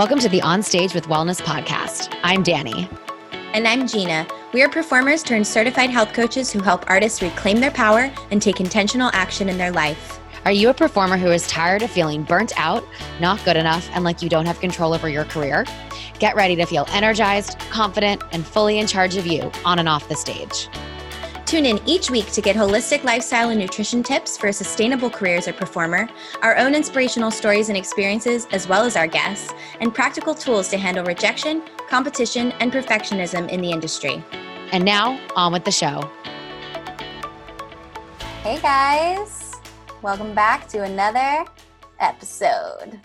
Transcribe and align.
Welcome 0.00 0.20
to 0.20 0.30
the 0.30 0.40
On 0.40 0.62
Stage 0.62 0.94
with 0.94 1.08
Wellness 1.08 1.42
podcast. 1.42 2.18
I'm 2.22 2.42
Dani. 2.42 2.88
And 3.52 3.68
I'm 3.68 3.86
Jeanna. 3.86 4.26
We 4.54 4.62
are 4.62 4.68
performers 4.70 5.22
turned 5.22 5.46
certified 5.46 5.90
health 5.90 6.14
coaches 6.14 6.50
who 6.50 6.62
help 6.62 6.88
artists 6.88 7.20
reclaim 7.20 7.60
their 7.60 7.70
power 7.70 8.10
and 8.30 8.40
take 8.40 8.60
intentional 8.60 9.10
action 9.12 9.50
in 9.50 9.58
their 9.58 9.70
life. 9.70 10.18
Are 10.46 10.52
you 10.52 10.70
a 10.70 10.74
performer 10.74 11.18
who 11.18 11.30
is 11.30 11.46
tired 11.48 11.82
of 11.82 11.90
feeling 11.90 12.22
burnt 12.22 12.58
out, 12.58 12.82
not 13.20 13.44
good 13.44 13.58
enough, 13.58 13.90
and 13.92 14.02
like 14.02 14.22
you 14.22 14.30
don't 14.30 14.46
have 14.46 14.58
control 14.58 14.94
over 14.94 15.10
your 15.10 15.26
career? 15.26 15.66
Get 16.18 16.34
ready 16.34 16.56
to 16.56 16.64
feel 16.64 16.86
energized, 16.92 17.58
confident, 17.68 18.22
and 18.32 18.46
fully 18.46 18.78
in 18.78 18.86
charge 18.86 19.16
of 19.16 19.26
you 19.26 19.52
on 19.66 19.78
and 19.78 19.86
off 19.86 20.08
the 20.08 20.16
stage. 20.16 20.70
Tune 21.50 21.66
in 21.66 21.80
each 21.84 22.12
week 22.12 22.30
to 22.30 22.40
get 22.40 22.54
holistic 22.54 23.02
lifestyle 23.02 23.50
and 23.50 23.58
nutrition 23.58 24.04
tips 24.04 24.38
for 24.38 24.46
a 24.46 24.52
sustainable 24.52 25.10
career 25.10 25.34
as 25.34 25.48
a 25.48 25.52
performer, 25.52 26.08
our 26.42 26.56
own 26.56 26.76
inspirational 26.76 27.32
stories 27.32 27.68
and 27.70 27.76
experiences, 27.76 28.46
as 28.52 28.68
well 28.68 28.84
as 28.84 28.94
our 28.94 29.08
guests, 29.08 29.52
and 29.80 29.92
practical 29.92 30.32
tools 30.32 30.68
to 30.68 30.78
handle 30.78 31.04
rejection, 31.04 31.64
competition, 31.88 32.52
and 32.60 32.70
perfectionism 32.70 33.48
in 33.48 33.60
the 33.60 33.72
industry. 33.72 34.24
And 34.70 34.84
now, 34.84 35.18
on 35.34 35.52
with 35.52 35.64
the 35.64 35.72
show. 35.72 36.08
Hey 38.44 38.60
guys, 38.62 39.56
welcome 40.02 40.32
back 40.32 40.68
to 40.68 40.84
another 40.84 41.44
episode. 41.98 43.00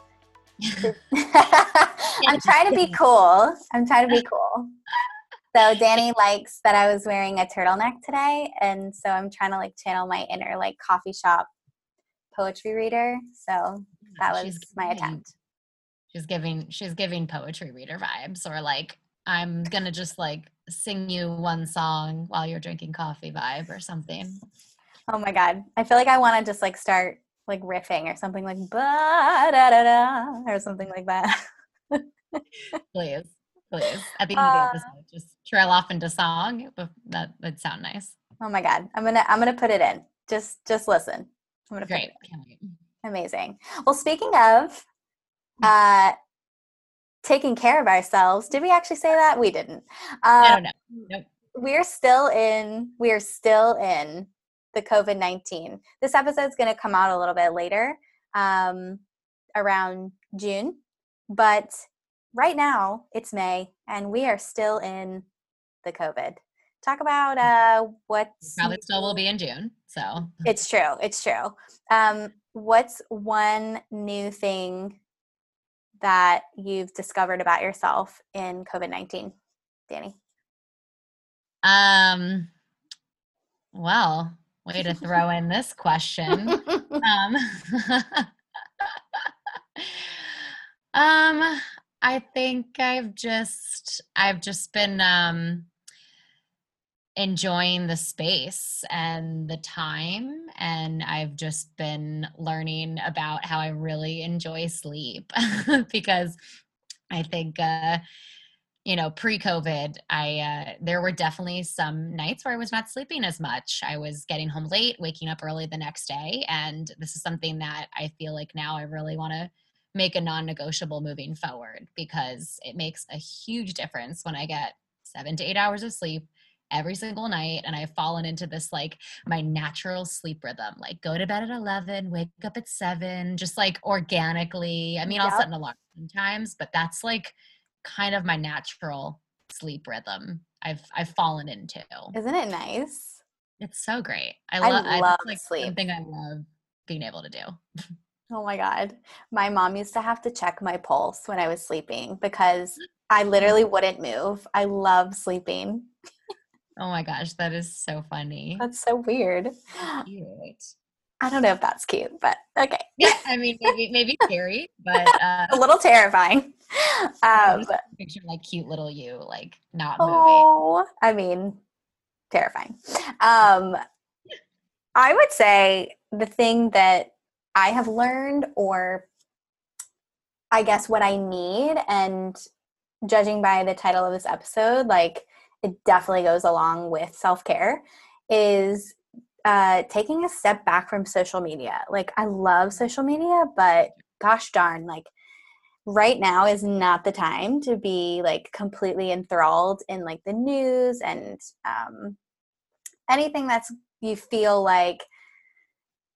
I'm 2.28 2.40
trying 2.42 2.70
to 2.70 2.76
be 2.76 2.92
cool. 2.92 3.56
I'm 3.74 3.88
trying 3.88 4.08
to 4.08 4.16
be 4.16 4.22
cool. 4.22 4.70
So 5.56 5.74
Dani 5.74 6.14
likes 6.18 6.60
that 6.66 6.76
I 6.76 6.94
was 6.94 7.06
wearing 7.06 7.40
a 7.40 7.46
turtleneck 7.46 8.02
today, 8.04 8.52
and 8.60 8.94
so 8.94 9.10
I'm 9.10 9.30
trying 9.30 9.52
to 9.52 9.58
like 9.58 9.74
channel 9.78 10.06
my 10.06 10.26
inner 10.30 10.58
like 10.58 10.76
coffee 10.86 11.14
shop 11.14 11.48
poetry 12.36 12.74
reader. 12.74 13.18
So 13.32 13.86
that 14.20 14.34
was 14.34 14.44
she's 14.44 14.60
my 14.76 14.90
giving, 14.90 14.98
attempt. 14.98 15.34
She's 16.08 16.26
giving 16.26 16.70
she's 16.70 16.94
giving 16.94 17.26
poetry 17.26 17.72
reader 17.72 17.98
vibes, 17.98 18.46
or 18.46 18.60
like 18.60 18.98
I'm 19.26 19.64
gonna 19.64 19.94
just 19.94 20.20
like 20.20 20.44
sing 20.68 21.10
you 21.10 21.32
one 21.32 21.66
song 21.66 22.26
while 22.28 22.46
you're 22.46 22.60
drinking 22.60 22.92
coffee 22.92 23.32
vibe 23.32 23.70
or 23.70 23.80
something. 23.80 24.38
Oh 25.10 25.20
my 25.20 25.32
god, 25.32 25.64
I 25.78 25.86
feel 25.86 25.98
like 25.98 26.10
I 26.10 26.18
want 26.18 26.38
to 26.38 26.52
just 26.52 26.62
like 26.62 26.76
start 26.76 27.20
like 27.48 27.62
riffing 27.62 28.14
or 28.14 28.18
something 28.18 28.44
like 28.44 28.58
ba 28.58 29.52
da 29.52 29.70
da 29.70 29.84
da 29.84 30.54
or 30.54 30.60
something 30.60 30.90
like 30.90 31.06
that. 31.06 31.46
Please 32.94 33.35
please. 33.80 34.04
At 34.20 34.28
the 34.28 34.34
end 34.34 34.40
uh, 34.40 34.50
of 34.50 34.54
the 34.54 34.78
episode, 34.78 35.06
just 35.14 35.28
trail 35.46 35.70
off 35.70 35.92
into 35.92 36.10
song. 36.10 36.72
That 37.08 37.34
would 37.42 37.60
sound 37.60 37.82
nice. 37.82 38.16
Oh 38.42 38.50
my 38.50 38.62
god, 38.62 38.90
I'm 38.96 39.04
gonna 39.04 39.24
I'm 39.28 39.40
gonna 39.40 39.54
put 39.54 39.72
it 39.72 39.82
in. 39.82 40.04
Just 40.30 40.66
just 40.68 40.88
listen. 40.88 41.26
I'm 41.70 41.76
gonna 41.76 41.86
great. 41.86 42.12
Amazing. 43.04 43.58
Well, 43.86 43.96
speaking 43.96 44.32
of 44.36 44.86
uh 45.64 46.14
taking 47.24 47.56
care 47.56 47.82
of 47.82 47.88
ourselves, 47.88 48.50
did 48.50 48.62
we 48.62 48.72
actually 48.72 48.98
say 48.98 49.10
that? 49.10 49.40
We 49.40 49.52
didn't. 49.52 49.84
I 50.22 50.54
don't 50.54 50.64
know. 50.64 50.72
Nope. 51.10 51.26
We're 51.56 51.84
still 51.84 52.28
in. 52.28 52.92
We 53.00 53.12
are 53.12 53.20
still 53.20 53.78
in 53.78 54.28
the 54.74 54.82
COVID 54.82 55.18
nineteen. 55.18 55.80
This 56.02 56.14
episode's 56.14 56.56
going 56.56 56.74
to 56.74 56.80
come 56.80 56.94
out 56.94 57.16
a 57.16 57.18
little 57.18 57.34
bit 57.34 57.54
later, 57.54 57.98
um, 58.34 59.00
around 59.56 60.12
June, 60.36 60.76
but 61.30 61.74
right 62.36 62.56
now 62.56 63.06
it's 63.14 63.34
May 63.34 63.72
and 63.88 64.12
we 64.12 64.26
are 64.26 64.38
still 64.38 64.78
in 64.80 65.24
the 65.86 65.92
COVID. 65.92 66.36
Talk 66.84 67.00
about 67.02 67.38
uh 67.38 67.88
what's 68.08 68.56
probably 68.56 68.78
still 68.82 69.02
will 69.02 69.16
be 69.16 69.28
in 69.28 69.38
June. 69.38 69.72
So 69.88 70.30
it's 70.46 70.70
true. 70.70 70.96
It's 71.02 71.24
true. 71.24 71.56
Um, 71.90 72.34
what's 72.54 73.02
one 73.10 73.82
new 73.90 74.30
thing 74.30 75.00
that 76.02 76.44
you've 76.56 76.94
discovered 76.94 77.42
about 77.42 77.62
yourself 77.62 78.22
in 78.34 78.66
COVID 78.66 78.90
nineteen, 78.90 79.32
Dani? 79.90 80.14
Um 81.64 82.50
well, 83.74 84.38
way 84.66 84.84
to 84.84 84.94
throw 84.94 85.30
in 85.30 85.48
this 85.48 85.74
question. 85.74 86.50
um, 86.92 87.36
um 90.94 91.60
I 92.06 92.20
think 92.20 92.80
I've 92.80 93.16
just 93.16 94.00
I've 94.16 94.40
just 94.40 94.72
been 94.74 95.02
um 95.02 95.66
enjoying 97.16 97.88
the 97.88 97.98
space 97.98 98.84
and 98.92 99.50
the 99.50 99.58
time 99.58 100.46
and 100.60 101.02
I've 101.02 101.36
just 101.36 101.76
been 101.78 102.28
learning 102.38 103.00
about 103.04 103.44
how 103.44 103.58
I 103.58 103.70
really 103.70 104.22
enjoy 104.22 104.68
sleep 104.68 105.34
because 105.92 106.38
I 107.10 107.24
think 107.24 107.60
uh 107.60 107.98
you 108.84 108.96
know 108.96 109.10
pre-covid 109.10 109.96
i 110.12 110.40
uh, 110.40 110.74
there 110.80 111.02
were 111.02 111.12
definitely 111.12 111.64
some 111.64 112.16
nights 112.16 112.46
where 112.46 112.54
i 112.54 112.58
was 112.58 112.72
not 112.72 112.88
sleeping 112.88 113.24
as 113.24 113.40
much. 113.40 113.82
I 113.84 113.98
was 113.98 114.26
getting 114.26 114.48
home 114.48 114.68
late 114.68 114.98
waking 115.00 115.28
up 115.28 115.40
early 115.42 115.66
the 115.66 115.78
next 115.78 116.08
day 116.08 116.46
and 116.48 116.92
this 117.00 117.16
is 117.16 117.24
something 117.24 117.58
that 117.60 117.88
i 117.96 118.12
feel 118.20 118.36
like 118.36 118.52
now 118.54 118.78
i 118.78 118.84
really 118.84 119.18
want 119.18 119.34
to 119.34 119.50
make 119.96 120.16
a 120.16 120.22
non-negotiable 120.22 121.02
moving 121.02 121.36
forward 121.36 121.88
because 121.96 122.60
it 122.64 122.76
makes 122.76 123.06
a 123.12 123.18
huge 123.18 123.74
difference 123.74 124.24
when 124.24 124.36
I 124.36 124.46
get 124.46 124.74
7 125.04 125.36
to 125.38 125.44
8 125.44 125.58
hours 125.58 125.84
of 125.84 125.94
sleep 125.94 126.28
every 126.72 126.96
single 126.96 127.30
night 127.30 127.62
and 127.64 127.76
I've 127.76 127.92
fallen 127.92 128.26
into 128.26 128.48
this 128.48 128.74
like 128.74 128.98
my 129.28 129.40
natural 129.40 130.04
sleep 130.04 130.44
rhythm 130.44 130.76
like 130.80 131.00
go 131.02 131.18
to 131.18 131.28
bed 131.28 131.44
at 131.44 131.50
11 131.50 132.10
wake 132.10 132.30
up 132.44 132.58
at 132.58 132.68
7 132.68 133.38
just 133.38 133.58
like 133.58 133.80
organically 133.84 134.98
I 135.00 135.06
mean 135.06 135.18
yep. 135.18 135.32
I'll 135.32 135.38
set 135.38 135.48
an 135.48 135.54
alarm 135.54 135.76
sometimes 135.96 136.56
but 136.58 136.70
that's 136.74 137.04
like 137.04 137.34
kind 137.84 138.16
of 138.16 138.26
my 138.26 138.36
natural 138.36 139.22
sleep 139.52 139.88
rhythm 139.88 140.42
I've 140.66 140.82
I've 140.96 141.10
fallen 141.10 141.48
into 141.48 141.84
Isn't 142.16 142.36
it 142.36 142.50
nice? 142.50 143.22
It's 143.60 143.86
so 143.86 144.02
great. 144.02 144.36
I, 144.52 144.60
lo- 144.60 144.82
I 144.84 145.00
love 145.00 145.18
I, 145.26 145.30
like 145.30 145.40
sleep. 145.40 145.66
Something 145.66 145.92
I 145.92 146.00
love 146.06 146.44
being 146.88 147.04
able 147.04 147.24
to 147.24 147.30
do. 147.30 147.84
Oh 148.32 148.44
my 148.44 148.58
God. 148.58 148.96
My 149.32 149.50
mom 149.50 149.76
used 149.76 149.94
to 149.94 150.02
have 150.02 150.22
to 150.24 150.32
check 150.32 150.62
my 150.62 150.78
pulse 150.78 151.24
when 151.28 151.40
I 151.40 151.48
was 151.48 151.66
sleeping 151.66 152.18
because 152.22 152.80
I 153.10 153.24
literally 153.24 153.64
wouldn't 153.64 154.02
move. 154.02 154.48
I 154.54 154.66
love 154.66 155.14
sleeping. 155.14 155.84
Oh 156.80 156.90
my 156.90 157.04
gosh, 157.04 157.34
that 157.34 157.54
is 157.54 157.78
so 157.78 158.04
funny. 158.10 158.58
That's 158.60 158.82
so 158.82 158.96
weird. 158.96 159.52
Cute. 160.06 160.64
I 161.22 161.30
don't 161.30 161.42
know 161.44 161.54
if 161.54 161.62
that's 161.62 161.86
cute, 161.86 162.20
but 162.20 162.38
okay. 162.58 162.80
Yeah, 162.98 163.14
I 163.26 163.38
mean, 163.38 163.58
maybe 163.62 163.90
maybe 163.92 164.18
scary, 164.24 164.70
but 164.84 165.10
uh, 165.22 165.48
a 165.52 165.58
little 165.58 165.78
terrifying. 165.78 166.54
Um, 167.24 167.66
picture 167.98 168.22
like 168.26 168.42
cute 168.42 168.68
little 168.68 168.90
you, 168.90 169.22
like 169.26 169.56
not 169.74 170.00
moving. 170.00 170.46
Oh, 170.48 170.86
I 171.02 171.14
mean, 171.14 171.58
terrifying. 172.32 172.78
Um, 173.20 173.76
I 174.96 175.14
would 175.14 175.32
say 175.32 175.98
the 176.12 176.26
thing 176.26 176.70
that 176.72 177.15
I 177.56 177.70
have 177.70 177.88
learned 177.88 178.48
or 178.56 179.06
I 180.52 180.64
guess 180.64 180.88
what 180.88 181.02
I 181.02 181.18
need 181.18 181.78
and 181.88 182.36
judging 183.06 183.42
by 183.42 183.64
the 183.64 183.74
title 183.74 184.06
of 184.06 184.14
this 184.14 184.26
episode 184.26 184.88
like 184.88 185.24
it 185.64 185.84
definitely 185.86 186.24
goes 186.24 186.44
along 186.44 186.92
with 186.92 187.14
self-care 187.16 187.84
is 188.30 188.94
uh, 189.46 189.84
taking 189.90 190.26
a 190.26 190.30
step 190.30 190.66
back 190.66 190.90
from 190.90 191.06
social 191.06 191.40
media. 191.40 191.82
Like 191.90 192.12
I 192.18 192.26
love 192.26 192.74
social 192.74 193.04
media, 193.04 193.46
but 193.56 193.92
gosh 194.20 194.52
darn, 194.52 194.86
like 194.88 195.06
right 195.86 196.20
now 196.20 196.48
is 196.48 196.64
not 196.64 197.04
the 197.04 197.12
time 197.12 197.62
to 197.62 197.78
be 197.78 198.22
like 198.24 198.50
completely 198.52 199.12
enthralled 199.12 199.84
in 199.88 200.04
like 200.04 200.22
the 200.26 200.34
news 200.34 201.00
and 201.02 201.40
um, 201.64 202.18
anything 203.10 203.46
that's 203.48 203.72
you 204.02 204.16
feel 204.16 204.64
like 204.64 204.98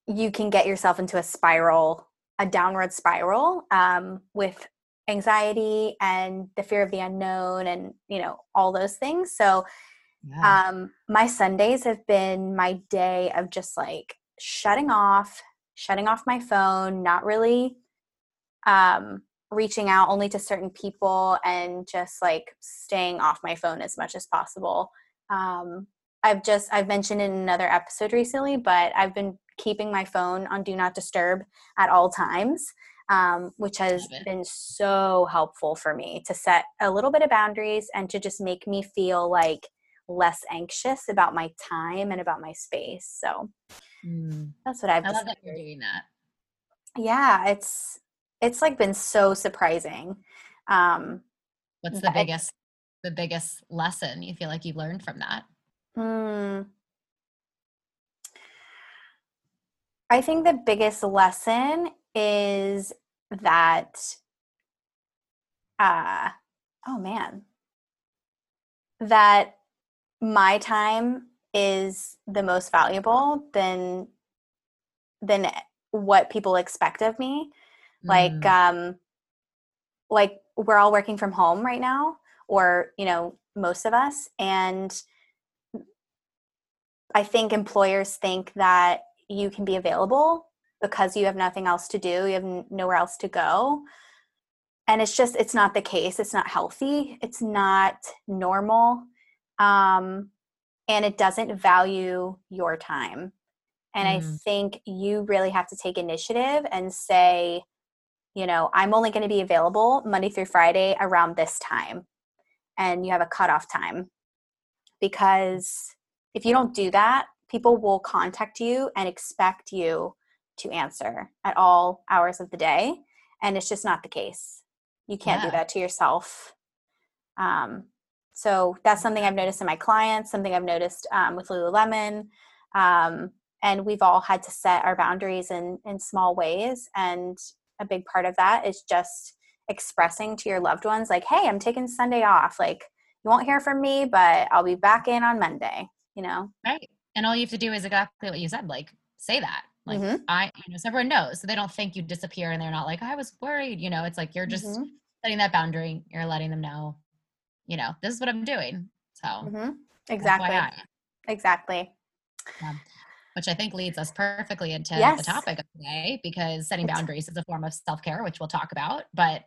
you 0.10 0.32
can 0.32 0.50
get 0.50 0.66
yourself 0.66 1.00
into 1.00 1.18
a 1.18 1.24
spiral, 1.24 2.08
a 2.40 2.46
downward 2.46 2.92
spiral 2.92 3.66
um, 3.72 4.22
with 4.34 4.68
anxiety 5.08 5.96
and 6.02 6.48
the 6.56 6.64
fear 6.64 6.82
of 6.82 6.92
the 6.92 7.00
unknown 7.00 7.68
and, 7.68 7.94
you 8.08 8.20
know, 8.20 8.38
all 8.56 8.72
those 8.72 8.96
things. 8.98 9.34
So, 9.36 9.66
yeah. 10.28 10.70
um, 10.70 10.92
my 11.08 11.28
Sundays 11.28 11.84
have 11.84 12.06
been 12.08 12.56
my 12.56 12.82
day 12.90 13.32
of 13.36 13.50
just 13.50 13.78
like 13.78 14.16
shutting 14.40 14.90
off, 14.90 15.42
shutting 15.76 16.08
off 16.08 16.24
my 16.26 16.40
phone, 16.40 17.04
not 17.04 17.24
really 17.24 17.78
um, 18.66 19.22
reaching 19.52 19.90
out 19.90 20.10
only 20.10 20.30
to 20.30 20.40
certain 20.40 20.70
people 20.70 21.38
and 21.46 21.88
just 21.88 22.22
like 22.22 22.56
staying 22.60 23.20
off 23.20 23.40
my 23.44 23.56
phone 23.56 23.82
as 23.82 23.98
much 23.98 24.16
as 24.16 24.28
possible. 24.28 24.92
Um, 25.30 25.88
I've 26.24 26.44
just 26.44 26.68
I've 26.74 26.88
mentioned 26.88 27.22
in 27.22 27.32
another 27.32 27.72
episode 27.72 28.12
recently, 28.12 28.58
but 28.58 28.92
I've 28.96 29.16
been 29.16 29.38
keeping 29.60 29.92
my 29.92 30.06
phone 30.06 30.48
on 30.48 30.64
do 30.64 30.76
not 30.76 30.96
disturb 30.96 31.44
at 31.78 31.90
all 31.90 32.10
times, 32.10 32.74
um, 33.10 33.52
which 33.58 33.78
has 33.78 34.08
been 34.26 34.44
so 34.44 35.28
helpful 35.32 35.76
for 35.76 35.94
me 35.94 36.24
to 36.26 36.34
set 36.34 36.66
a 36.82 36.90
little 36.90 37.12
bit 37.12 37.22
of 37.22 37.30
boundaries 37.30 37.88
and 37.94 38.10
to 38.10 38.20
just 38.20 38.42
make 38.42 38.66
me 38.66 38.82
feel 38.82 39.30
like 39.30 39.68
less 40.08 40.42
anxious 40.52 41.10
about 41.10 41.36
my 41.36 41.52
time 41.70 42.12
and 42.12 42.20
about 42.20 42.42
my 42.42 42.54
space. 42.54 43.20
So 43.20 43.50
mm. 44.06 44.52
that's 44.66 44.82
what 44.82 44.90
I've. 44.90 45.06
I 45.06 45.12
love 45.12 45.26
that 45.26 45.38
you're 45.44 45.56
doing 45.56 45.80
that. 45.80 46.04
Yeah, 46.98 47.50
it's 47.50 48.00
it's 48.42 48.62
like 48.62 48.78
been 48.78 48.94
so 48.94 49.34
surprising. 49.34 50.16
Um, 50.68 51.22
What's 51.82 52.02
the 52.02 52.12
biggest 52.14 52.52
the 53.04 53.12
biggest 53.12 53.64
lesson 53.70 54.22
you 54.22 54.36
feel 54.36 54.50
like 54.50 54.66
you've 54.66 54.76
learned 54.76 55.04
from 55.04 55.20
that? 55.20 55.44
Hmm. 55.96 56.62
I 60.10 60.22
think 60.22 60.46
the 60.46 60.54
biggest 60.54 61.04
lesson 61.04 61.90
is 62.16 62.94
that 63.32 64.16
uh 65.78 66.30
oh 66.88 66.98
man. 67.00 67.44
That 69.00 69.58
my 70.22 70.58
time 70.58 71.28
is 71.54 72.18
the 72.28 72.44
most 72.44 72.72
valuable 72.72 73.46
than 73.54 74.08
than 75.22 75.52
what 75.92 76.30
people 76.30 76.56
expect 76.56 77.02
of 77.02 77.18
me. 77.20 77.52
Like 78.08 78.44
Mm, 78.44 78.46
um 78.46 79.00
like 80.10 80.42
we're 80.56 80.78
all 80.78 80.92
working 80.92 81.18
from 81.18 81.32
home 81.32 81.66
right 81.66 81.80
now 81.82 82.18
or 82.48 82.92
you 82.98 83.06
know 83.06 83.36
most 83.56 83.86
of 83.86 83.94
us 83.94 84.30
and 84.40 85.04
i 87.14 87.24
think 87.24 87.54
employers 87.54 88.16
think 88.16 88.52
that 88.56 89.02
you 89.30 89.50
can 89.50 89.66
be 89.66 89.76
available 89.76 90.48
because 90.82 91.16
you 91.16 91.26
have 91.26 91.36
nothing 91.36 91.68
else 91.68 91.88
to 91.90 91.98
do 91.98 92.28
you 92.28 92.34
have 92.34 92.66
nowhere 92.70 92.98
else 92.98 93.18
to 93.18 93.28
go. 93.28 93.82
And 94.88 95.02
it's 95.02 95.16
just 95.16 95.36
it's 95.36 95.54
not 95.54 95.74
the 95.74 95.82
case 95.82 96.20
it's 96.20 96.34
not 96.34 96.48
healthy 96.48 97.18
it's 97.22 97.42
not 97.42 97.98
normal 98.28 99.04
um, 99.60 100.30
and 100.88 101.06
it 101.06 101.18
doesn't 101.18 101.56
value 101.56 102.36
your 102.50 102.78
time. 102.78 103.34
And 103.96 104.08
i 104.08 104.20
mm, 104.20 104.42
think 104.44 104.82
you 104.86 105.22
really 105.28 105.50
have 105.50 105.68
to 105.70 105.76
take 105.76 105.98
initiative 105.98 106.66
and 106.72 106.94
say 106.94 107.64
you 108.36 108.46
know 108.46 108.70
i'm 108.74 108.94
only 108.94 109.10
going 109.10 109.24
to 109.24 109.30
be 109.30 109.42
available 109.42 110.04
monday 110.06 110.30
through 110.30 110.46
friday 110.46 110.96
around 111.00 111.36
this 111.36 111.58
time 111.60 112.06
and 112.80 113.06
you 113.06 113.12
have 113.12 113.22
a 113.22 113.28
cutoff 113.28 113.72
time. 113.72 114.10
Because 115.00 115.96
if 116.34 116.46
you 116.46 116.54
don't 116.54 116.74
do 116.74 116.90
that 116.92 117.28
people 117.50 117.78
will 117.78 118.00
contact 118.00 118.60
you 118.60 118.92
and 118.96 119.08
expect 119.08 119.72
you 119.72 120.16
to 120.58 120.70
answer 120.72 121.32
at 121.44 121.58
all 121.58 122.04
hours 122.10 122.40
of 122.40 122.50
the 122.52 122.58
day 122.58 122.96
and 123.42 123.56
it's 123.58 123.70
just 123.70 123.86
not 123.86 124.04
the 124.04 124.10
case. 124.10 124.64
You 125.08 125.18
can't 125.18 125.42
do 125.42 125.50
that 125.52 125.70
to 125.70 125.80
yourself. 125.80 126.54
Um, 127.38 127.86
so 128.34 128.78
that's 128.86 129.02
something 129.02 129.24
i've 129.24 129.36
noticed 129.36 129.60
in 129.60 129.68
my 129.68 129.76
clients 129.76 130.32
something 130.32 130.54
i've 130.54 130.64
noticed 130.64 131.08
um, 131.12 131.36
with 131.36 131.48
lululemon 131.48 132.28
um, 132.76 133.32
and 133.64 133.86
we've 133.86 134.02
all 134.02 134.22
had 134.22 134.42
to 134.44 134.52
set 134.52 134.86
our 134.86 134.96
boundaries 134.96 135.52
in 135.52 135.78
in 135.86 136.00
small 136.00 136.36
ways 136.36 136.90
and 136.96 137.38
a 137.82 137.86
big 137.86 138.06
part 138.06 138.26
of 138.26 138.36
that 138.38 138.66
is 138.66 138.84
just 138.84 139.34
expressing 139.68 140.38
to 140.38 140.48
your 140.48 140.60
loved 140.62 140.86
ones 140.86 141.10
like 141.10 141.26
hey 141.26 141.48
i'm 141.48 141.60
taking 141.60 141.88
sunday 141.88 142.24
off 142.24 142.58
like 142.60 142.86
you 143.26 143.30
won't 143.30 143.46
hear 143.46 143.60
from 143.60 143.82
me 143.82 144.06
but 144.06 144.48
i'll 144.52 144.64
be 144.64 144.76
back 144.76 145.08
in 145.08 145.24
on 145.24 145.38
monday 145.38 145.90
you 146.20 146.24
know? 146.24 146.52
Right. 146.66 146.90
And 147.16 147.26
all 147.26 147.36
you 147.36 147.42
have 147.42 147.50
to 147.52 147.58
do 147.58 147.74
is 147.74 147.86
exactly 147.86 148.30
what 148.30 148.40
you 148.40 148.48
said, 148.50 148.68
like 148.68 148.92
say 149.18 149.40
that. 149.40 149.64
Like 149.86 150.00
hmm 150.00 150.16
I 150.28 150.52
you 150.56 150.72
know, 150.74 150.78
so 150.78 150.90
everyone 150.90 151.10
knows. 151.10 151.42
So 151.42 151.48
they 151.48 151.56
don't 151.56 151.72
think 151.72 151.96
you 151.96 152.02
disappear 152.02 152.52
and 152.52 152.62
they're 152.62 152.72
not 152.72 152.86
like, 152.86 153.02
I 153.02 153.16
was 153.16 153.36
worried, 153.42 153.80
you 153.80 153.90
know, 153.90 154.04
it's 154.06 154.18
like 154.18 154.36
you're 154.36 154.46
just 154.46 154.66
hmm 154.66 154.84
setting 155.24 155.38
that 155.40 155.52
boundary, 155.52 156.04
you're 156.10 156.26
letting 156.26 156.50
them 156.52 156.62
know, 156.62 156.98
you 157.68 157.78
know, 157.78 157.92
this 158.02 158.14
is 158.14 158.20
what 158.20 158.30
I'm 158.30 158.44
doing. 158.46 158.90
So 159.14 159.50
hmm 159.50 159.72
exactly 160.10 160.56
FYI. 160.56 160.72
exactly 161.28 161.94
Yeah. 162.62 162.74
Which 163.36 163.48
I 163.48 163.54
think 163.54 163.74
leads 163.74 163.98
us 163.98 164.12
perfectly 164.12 164.74
into 164.74 165.14
the 165.16 165.24
topic 165.24 165.60
of 165.60 165.66
today 165.78 166.20
because 166.24 166.68
setting 166.68 166.88
boundaries 166.88 167.30
is 167.30 167.38
a 167.38 167.44
form 167.44 167.64
of 167.64 167.74
self 167.74 168.02
care, 168.02 168.24
which 168.24 168.40
we'll 168.40 168.50
talk 168.50 168.72
about. 168.72 169.04
But 169.14 169.44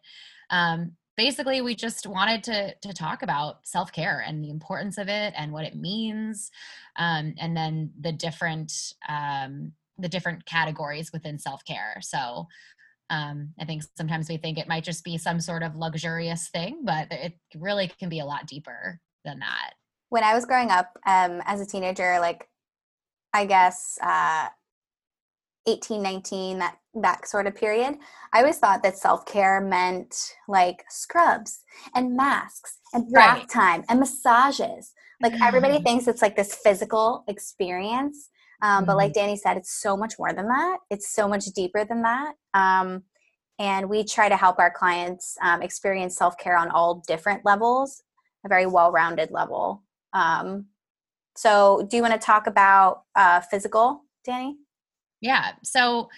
um, 0.51 0.97
basically, 1.17 1.61
we 1.61 1.75
just 1.75 2.07
wanted 2.07 2.45
to 2.45 2.75
to 2.83 2.93
talk 2.93 3.23
about 3.23 3.67
self 3.67 3.93
care 3.93 4.23
and 4.27 4.43
the 4.43 4.51
importance 4.51 4.99
of 4.99 5.09
it 5.09 5.35
and 5.37 5.53
what 5.53 5.65
it 5.65 5.77
means, 5.77 6.51
um, 6.97 7.35
and 7.39 7.57
then 7.57 7.93
the 8.01 8.13
different 8.13 8.73
um, 9.09 9.73
the 9.99 10.09
different 10.09 10.45
categories 10.47 11.13
within 11.13 11.39
self 11.39 11.65
care. 11.65 11.99
So. 12.01 12.49
Um, 13.11 13.53
I 13.61 13.67
think 13.67 13.83
sometimes 13.95 14.31
we 14.31 14.39
think 14.39 14.57
it 14.57 14.69
might 14.69 14.85
just 14.85 15.05
be 15.05 15.19
some 15.19 15.39
sort 15.39 15.63
of 15.63 15.77
luxurious 15.77 16.49
thing, 16.49 16.81
but 16.83 17.09
it 17.13 17.35
really 17.55 17.89
can 17.99 18.09
be 18.09 18.21
a 18.21 18.25
lot 18.25 18.47
deeper 18.47 19.01
than 19.23 19.41
that. 19.41 19.75
when 20.09 20.25
i 20.25 20.35
was 20.35 20.45
growing 20.45 20.71
up 20.71 20.99
um, 21.07 21.43
as 21.47 21.61
a 21.61 21.67
teenager 21.67 22.19
like 22.21 22.49
i 23.33 23.47
guess 23.47 23.99
uh, 24.03 24.49
18 25.67 26.03
19 26.03 26.59
that 26.59 26.77
that 26.95 27.27
sort 27.27 27.47
of 27.47 27.55
period 27.55 27.95
i 28.35 28.41
always 28.41 28.59
thought 28.59 28.83
that 28.83 28.99
self-care 28.99 29.61
meant 29.61 30.35
like 30.49 30.85
scrubs 30.91 31.61
and 31.95 32.15
masks 32.17 32.79
and 32.93 33.11
bath 33.13 33.39
Right. 33.39 33.49
time 33.49 33.85
and 33.89 33.99
massages. 34.01 34.93
Like 35.23 35.33
everybody 35.43 35.79
thinks 35.81 36.07
it's 36.09 36.21
like 36.21 36.37
this 36.37 36.55
physical 36.55 37.25
experience 37.29 38.29
um, 38.61 38.85
but 38.85 38.93
Mhm. 38.93 38.97
like 38.97 39.13
dani 39.13 39.39
said 39.39 39.57
it's 39.57 39.73
so 39.73 39.97
much 39.97 40.15
more 40.19 40.33
than 40.33 40.47
that. 40.49 40.79
It's 40.91 41.09
so 41.13 41.27
much 41.29 41.45
deeper 41.47 41.85
than 41.85 42.03
that 42.03 42.35
um, 42.55 43.05
and 43.59 43.89
we 43.89 44.05
try 44.05 44.29
to 44.29 44.37
help 44.37 44.59
our 44.59 44.71
clients 44.71 45.37
um, 45.43 45.63
experience 45.63 46.17
self-care 46.17 46.57
on 46.57 46.71
all 46.71 47.03
different 47.07 47.45
levels 47.45 48.03
a 48.45 48.49
very 48.49 48.67
well-rounded 48.67 49.31
level. 49.31 49.83
Um, 50.13 50.67
so 51.37 51.87
do 51.89 51.97
you 51.97 52.03
want 52.03 52.13
to 52.15 52.19
talk 52.27 52.47
about 52.47 53.05
uh, 53.15 53.41
physical 53.41 54.05
dani 54.29 54.55
Yeah. 55.23 55.53
So 55.65 56.11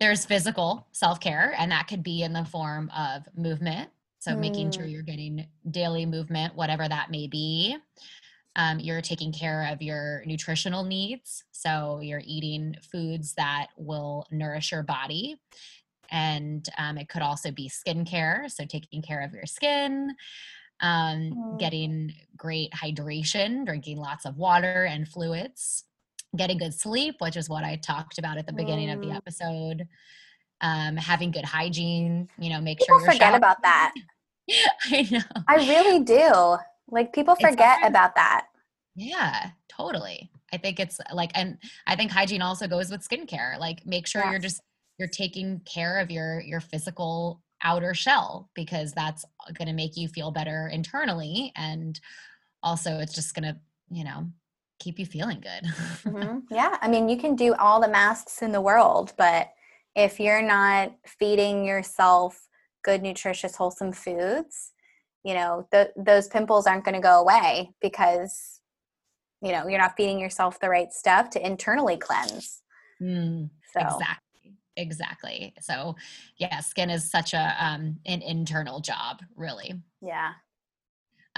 there's 0.00 0.26
physical 0.26 0.88
self 0.92 1.20
care, 1.20 1.54
and 1.58 1.72
that 1.72 1.88
could 1.88 2.04
be 2.04 2.22
in 2.24 2.34
the 2.34 2.46
form 2.46 2.90
of 2.96 3.28
movement. 3.36 3.90
So 4.20 4.36
making 4.36 4.72
sure 4.72 4.86
Mm, 4.86 4.88
you're 4.88 5.02
getting 5.04 5.48
daily 5.70 6.06
movement, 6.06 6.56
whatever 6.56 6.88
that 6.88 7.10
may 7.10 7.28
be. 7.28 7.76
Um, 8.56 8.80
you're 8.80 9.02
taking 9.02 9.32
care 9.32 9.68
of 9.72 9.82
your 9.82 10.24
nutritional 10.26 10.84
needs. 10.84 11.44
So 11.52 12.00
you're 12.00 12.22
eating 12.24 12.76
foods 12.92 13.34
that 13.34 13.68
will 13.76 14.26
nourish 14.30 14.72
your 14.72 14.82
body. 14.84 15.40
And 16.10 16.66
um, 16.78 16.98
it 16.98 17.08
could 17.08 17.22
also 17.22 17.50
be 17.52 17.70
skincare. 17.70 18.50
So 18.50 18.64
taking 18.66 19.02
care 19.02 19.22
of 19.22 19.32
your 19.34 19.46
skin, 19.46 20.14
um, 20.80 21.36
mm, 21.36 21.56
getting 21.56 22.12
great 22.36 22.72
hydration, 22.72 23.66
drinking 23.66 23.98
lots 23.98 24.26
of 24.26 24.38
water 24.38 24.84
and 24.84 25.08
fluids, 25.08 25.84
getting 26.36 26.58
good 26.58 26.74
sleep, 26.74 27.16
which 27.18 27.36
is 27.36 27.48
what 27.48 27.64
I 27.64 27.76
talked 27.76 28.18
about 28.18 28.38
at 28.38 28.46
the 28.46 28.52
beginning 28.52 28.90
of 28.90 29.00
the 29.00 29.08
mm. 29.08 29.16
episode, 29.16 29.86
um, 30.60 30.96
having 30.96 31.30
good 31.30 31.44
hygiene, 31.44 32.28
you 32.38 32.50
know, 32.50 32.60
make 32.60 32.78
sure 32.84 33.00
you're 33.00 33.06
forget 33.12 33.20
showering. 33.20 33.36
about 33.36 33.62
that. 33.62 33.92
I 34.84 35.08
know. 35.10 35.42
I 35.46 35.56
really 35.56 36.00
do. 36.04 36.56
Like 36.90 37.12
people 37.12 37.34
forget 37.36 37.78
about 37.84 38.14
that. 38.16 38.46
yeah, 38.96 39.50
totally. 39.68 40.30
I 40.52 40.56
think 40.56 40.80
it's 40.80 40.98
like, 41.12 41.30
and 41.34 41.58
I 41.86 41.96
think 41.96 42.10
hygiene 42.10 42.42
also 42.42 42.66
goes 42.66 42.90
with 42.90 43.06
skincare. 43.06 43.58
Like, 43.58 43.84
make 43.84 44.06
sure 44.06 44.24
you're 44.30 44.38
just 44.38 44.62
you're 44.98 45.08
taking 45.08 45.60
care 45.60 45.98
of 45.98 46.10
your 46.10 46.40
your 46.40 46.60
physical 46.60 47.42
outer 47.62 47.94
shell 47.94 48.50
because 48.54 48.92
that's 48.92 49.24
going 49.56 49.68
to 49.68 49.74
make 49.74 49.96
you 49.96 50.08
feel 50.08 50.30
better 50.30 50.68
internally 50.72 51.52
and 51.56 52.00
also 52.62 52.98
it's 52.98 53.14
just 53.14 53.34
gonna 53.34 53.56
you 53.90 54.04
know 54.04 54.28
keep 54.78 54.98
you 54.98 55.06
feeling 55.06 55.40
good 55.40 55.66
hmm 56.04 56.38
Yeah. 56.50 56.76
I 56.80 56.88
mean, 56.88 57.08
you 57.08 57.16
can 57.16 57.36
do 57.36 57.54
all 57.54 57.80
the 57.80 57.88
masks 57.88 58.42
in 58.42 58.52
the 58.52 58.60
world, 58.60 59.12
but 59.16 59.50
if 59.94 60.20
you're 60.20 60.42
not 60.42 60.92
feeding 61.06 61.64
yourself 61.64 62.48
good, 62.84 63.02
nutritious, 63.02 63.56
wholesome 63.56 63.92
foods, 63.92 64.72
you 65.24 65.34
know, 65.34 65.66
th- 65.72 65.90
those 65.96 66.28
pimples 66.28 66.66
aren't 66.66 66.84
going 66.84 66.94
to 66.94 67.00
go 67.00 67.20
away 67.20 67.74
because, 67.82 68.60
you 69.42 69.52
know, 69.52 69.66
you're 69.66 69.80
not 69.80 69.96
feeding 69.96 70.18
yourself 70.18 70.60
the 70.60 70.68
right 70.68 70.92
stuff 70.92 71.30
to 71.30 71.44
internally 71.44 71.96
cleanse. 71.96 72.62
Mm, 73.02 73.50
So, 73.72 73.80
exactly 73.80 74.22
exactly 74.76 75.52
so 75.60 75.96
yeah 76.36 76.60
skin 76.60 76.88
is 76.88 77.10
such 77.10 77.34
a 77.34 77.56
um 77.58 77.98
an 78.06 78.22
internal 78.22 78.78
job 78.78 79.20
really 79.34 79.74
yeah. 80.00 80.32